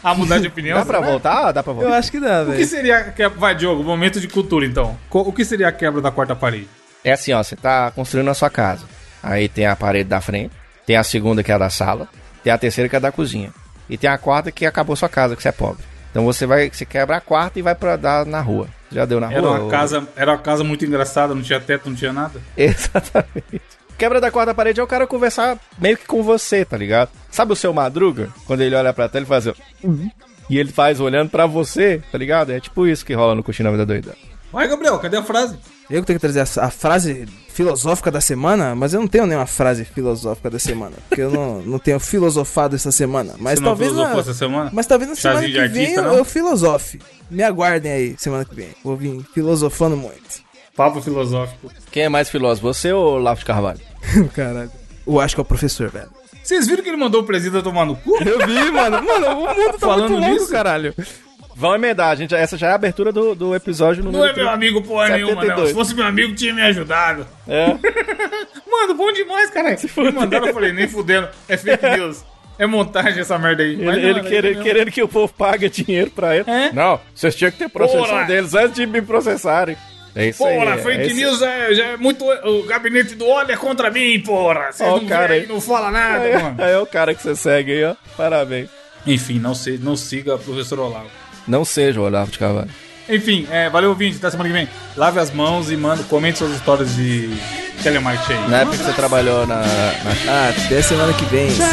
a 0.04 0.16
mudar 0.16 0.40
de 0.40 0.48
opinião. 0.48 0.78
Dá 0.78 0.86
pra 0.86 1.00
será? 1.00 1.10
voltar? 1.12 1.52
Dá 1.52 1.62
pra 1.64 1.72
Eu 1.74 1.76
voltar? 1.78 1.98
acho 1.98 2.12
que 2.12 2.20
dá, 2.20 2.44
O 2.44 2.46
que 2.46 2.52
velho. 2.54 2.68
seria. 2.68 3.14
Vai, 3.38 3.56
Diogo, 3.56 3.84
momento 3.84 4.20
de 4.20 4.28
cultura 4.28 4.66
então. 4.66 4.98
O 5.10 5.32
que 5.34 5.44
seria 5.44 5.68
a 5.68 5.72
quebra 5.72 6.02
da 6.02 6.12
quarta 6.12 6.36
parede? 6.36 6.68
É 7.04 7.12
assim, 7.12 7.34
ó, 7.34 7.44
você 7.44 7.56
tá 7.56 7.92
construindo 7.92 8.30
a 8.30 8.34
sua 8.34 8.50
casa. 8.50 8.86
Aí 9.22 9.50
tem 9.50 9.66
a 9.66 9.76
parede 9.76 10.10
da 10.10 10.22
frente, 10.22 10.52
tem 10.86 10.96
a 10.96 11.04
segunda 11.04 11.44
que 11.44 11.52
é 11.52 11.56
a 11.56 11.58
da 11.58 11.70
sala, 11.70 12.08
tem 12.44 12.54
a 12.54 12.58
terceira 12.58 12.88
que 12.88 12.96
é 12.96 12.98
a 12.98 13.02
da 13.02 13.12
cozinha. 13.12 13.52
E 13.90 13.98
tem 13.98 14.10
a 14.10 14.18
quarta 14.18 14.52
que 14.52 14.66
acabou 14.66 14.96
sua 14.96 15.10
casa, 15.10 15.36
que 15.36 15.42
você 15.42 15.50
é 15.50 15.52
pobre. 15.52 15.84
Então 16.16 16.24
você 16.24 16.46
vai, 16.46 16.70
você 16.72 16.86
quebra 16.86 17.18
a 17.18 17.20
quarta 17.20 17.60
e 17.60 17.62
vai 17.62 17.76
pra 17.76 17.98
dar 17.98 18.26
na 18.26 18.40
rua. 18.40 18.70
Já 18.90 19.04
deu 19.04 19.20
na 19.20 19.30
Era 19.30 19.42
rua? 19.42 19.50
uma, 19.52 19.60
ou- 19.66 19.70
casa, 19.70 20.08
era 20.16 20.32
uma 20.32 20.38
casa 20.38 20.64
muito 20.64 20.86
engraçada, 20.86 21.36
não 21.36 21.42
tinha 21.42 21.60
teto, 21.60 21.90
não 21.90 21.96
tinha 21.98 22.14
nada. 22.14 22.40
Exatamente. 22.56 23.62
Quebra 23.98 24.22
da 24.22 24.32
quarta 24.32 24.54
parede 24.54 24.80
é 24.80 24.84
o 24.84 24.88
cara 24.88 25.06
conversar 25.06 25.60
meio 25.78 25.98
que 25.98 26.06
com 26.06 26.24
você, 26.24 26.64
tá 26.64 26.78
ligado? 26.78 27.10
Sabe 27.30 27.52
o 27.52 27.56
seu 27.56 27.74
Madruga? 27.74 28.30
Quando 28.48 28.62
ele 28.62 28.74
olha 28.76 28.94
pra 28.94 29.10
tela, 29.10 29.24
ele 29.24 29.26
faz 29.28 29.46
assim, 29.46 30.10
E 30.50 30.58
ele 30.58 30.72
faz 30.72 31.02
olhando 31.02 31.30
pra 31.30 31.46
você, 31.46 32.02
tá 32.10 32.18
ligado? 32.18 32.52
É 32.54 32.62
tipo 32.62 32.88
isso 32.88 33.06
que 33.06 33.14
rola 33.14 33.36
no 33.36 33.44
Curtindo 33.44 33.68
a 33.68 33.72
Vida 33.74 33.86
Doida. 33.86 34.16
Vai, 34.54 34.70
Gabriel, 34.70 34.98
cadê 35.00 35.18
a 35.18 35.24
frase? 35.24 35.58
Eu 35.90 36.02
que 36.02 36.08
tenho 36.08 36.20
que 36.20 36.28
trazer 36.28 36.40
a, 36.60 36.66
a 36.66 36.70
frase 36.72 37.28
filosófica 37.50 38.10
da 38.12 38.20
semana, 38.20 38.74
mas 38.76 38.94
eu 38.94 39.00
não 39.00 39.08
tenho 39.08 39.26
nenhuma 39.26 39.46
frase 39.46 39.86
filosófica 39.86 40.50
da 40.50 40.58
semana. 40.60 40.94
Porque 41.08 41.22
eu 41.22 41.30
não, 41.32 41.62
não 41.62 41.80
tenho 41.80 42.00
filosofado 42.00 42.76
essa 42.76 42.92
semana. 42.92 43.34
Mas 43.38 43.60
Você 43.60 43.64
não 43.64 43.70
talvez. 43.72 43.90
filosofou 43.92 44.16
Na, 44.16 44.22
essa 44.22 44.34
semana? 44.34 44.70
mas 44.74 44.86
talvez 44.88 45.10
na 45.10 45.16
semana 45.16 45.42
Chazinho 45.42 45.56
que 45.62 45.68
de 45.68 45.74
vem 45.74 45.84
artista, 45.86 46.02
eu, 46.02 46.06
não? 46.12 46.16
eu 46.18 46.26
filosofe. 46.26 47.00
Me 47.30 47.44
aguardem 47.44 47.92
aí, 47.92 48.16
semana 48.18 48.44
que 48.46 48.56
vem. 48.56 48.70
Vou 48.84 48.96
vir 48.98 49.24
filosofando 49.34 49.96
muito. 49.96 50.44
Papo 50.76 51.02
filosófico. 51.02 51.72
Quem 51.92 52.04
é 52.04 52.10
mais 52.10 52.30
filósofo, 52.30 52.68
você 52.74 52.92
ou 52.92 53.18
Lavo 53.18 53.40
de 53.40 53.46
Carvalho? 53.46 53.80
Caralho. 54.34 54.72
Eu 55.08 55.20
acho 55.20 55.36
que 55.36 55.40
é 55.42 55.44
o 55.44 55.46
professor, 55.46 55.90
velho. 55.90 56.10
Vocês 56.44 56.68
viram 56.68 56.84
que 56.84 56.90
ele 56.90 56.98
mandou 56.98 57.22
o 57.22 57.24
presida 57.26 57.62
tomar 57.64 57.86
no 57.86 57.96
cu? 57.96 58.18
Eu 58.24 58.46
vi, 58.46 58.72
mano. 58.72 59.02
Mano, 59.02 59.28
o 59.28 59.36
mundo 59.48 59.74
tá 59.74 59.88
Falando 59.88 60.10
muito 60.12 60.22
louco, 60.22 60.34
nisso? 60.42 60.52
caralho. 60.52 60.94
Vamos 61.58 61.78
emendar, 61.78 62.10
a 62.12 62.16
gente, 62.16 62.36
essa 62.36 62.58
já 62.58 62.68
é 62.68 62.72
a 62.72 62.76
abertura 62.76 63.12
do, 63.14 63.34
do 63.34 63.56
episódio 63.56 64.04
número 64.04 64.24
Não 64.24 64.30
é 64.30 64.34
meu 64.36 64.50
amigo 64.50 64.82
porra 64.82 65.10
nenhuma, 65.10 65.36
não. 65.36 65.42
72. 65.42 65.70
Se 65.70 65.74
fosse 65.74 65.96
meu 65.96 66.06
amigo, 66.06 66.36
tinha 66.36 66.54
me 66.54 66.62
ajudado. 66.62 67.26
É. 67.48 67.68
Mano, 68.70 68.94
bom 68.94 69.12
demais, 69.14 69.50
caralho. 69.50 69.78
Me 69.98 70.12
mandaram, 70.12 70.48
eu 70.48 70.54
falei, 70.54 70.74
nem 70.74 70.88
fudendo. 70.88 71.30
É 71.48 71.56
fake 71.56 71.88
news. 71.98 72.24
É 72.60 72.66
montagem 72.66 73.20
essa 73.22 73.38
merda 73.38 73.64
aí. 73.64 73.74
Ele, 73.74 73.84
não, 73.86 73.94
ele 73.94 74.20
isso 74.20 74.30
mesmo. 74.32 74.64
querendo 74.64 74.92
que 74.92 75.02
o 75.04 75.08
povo 75.08 75.34
pague 75.34 75.70
dinheiro 75.70 76.12
pra 76.12 76.36
ele. 76.38 76.50
É? 76.50 76.72
Não, 76.72 77.00
vocês 77.14 77.36
tinham 77.36 77.52
que 77.52 77.58
ter 77.58 77.70
processado 77.70 78.28
deles 78.28 78.54
antes 78.54 78.76
de 78.76 78.86
me 78.86 79.02
processarem. 79.02 79.76
É 80.16 80.28
isso 80.28 80.46
aí. 80.46 80.58
Porra, 80.58 80.72
é 80.76 80.78
fake 80.78 81.02
esse- 81.08 81.14
news 81.16 81.42
é, 81.42 81.74
já 81.74 81.86
é 81.88 81.98
muito. 81.98 82.24
O 82.26 82.64
gabinete 82.64 83.16
do 83.16 83.28
óleo 83.28 83.52
é 83.52 83.58
contra 83.58 83.92
mim, 83.92 84.20
porra. 84.22 84.72
Vocês 84.72 84.90
não 84.90 84.98
o 84.98 85.08
cara 85.08 85.34
aí. 85.34 85.46
não 85.48 85.60
fala 85.60 85.92
nada, 85.92 86.40
mano. 86.40 86.56
É, 86.62 86.72
é 86.74 86.80
o 86.80 86.86
cara 86.86 87.14
que 87.14 87.22
você 87.22 87.36
segue 87.36 87.72
aí, 87.74 87.84
ó. 87.84 87.96
Parabéns. 88.16 88.70
Enfim, 89.06 89.38
não, 89.40 89.54
sei, 89.54 89.78
não 89.78 89.98
siga 89.98 90.36
o 90.36 90.40
professor 90.40 90.80
Olavo. 90.80 91.10
Não 91.48 91.64
seja 91.66 92.00
o 92.00 92.04
Olavo 92.04 92.32
de 92.32 92.40
Carvalho. 92.40 92.70
Enfim, 93.08 93.48
é, 93.52 93.70
valeu, 93.70 93.90
ouvinte. 93.92 94.18
Até 94.18 94.32
semana 94.32 94.50
que 94.50 94.54
vem. 94.56 94.70
Lave 94.98 95.20
as 95.20 95.32
mãos 95.32 95.70
e 95.72 95.78
manda, 95.78 96.04
comente 96.04 96.40
suas 96.40 96.52
histórias 96.52 96.96
de 96.96 97.30
telemarketing 97.84 98.34
aí. 98.34 98.50
Na 98.50 98.58
época 98.62 98.78
que 98.78 98.84
você 98.84 98.94
trabalhou 98.94 99.46
na, 99.46 99.58
na 99.58 99.66
Ah, 100.28 100.50
até 100.50 100.82
semana 100.82 101.14
que 101.14 101.26
vem. 101.26 101.52
Só 101.52 101.64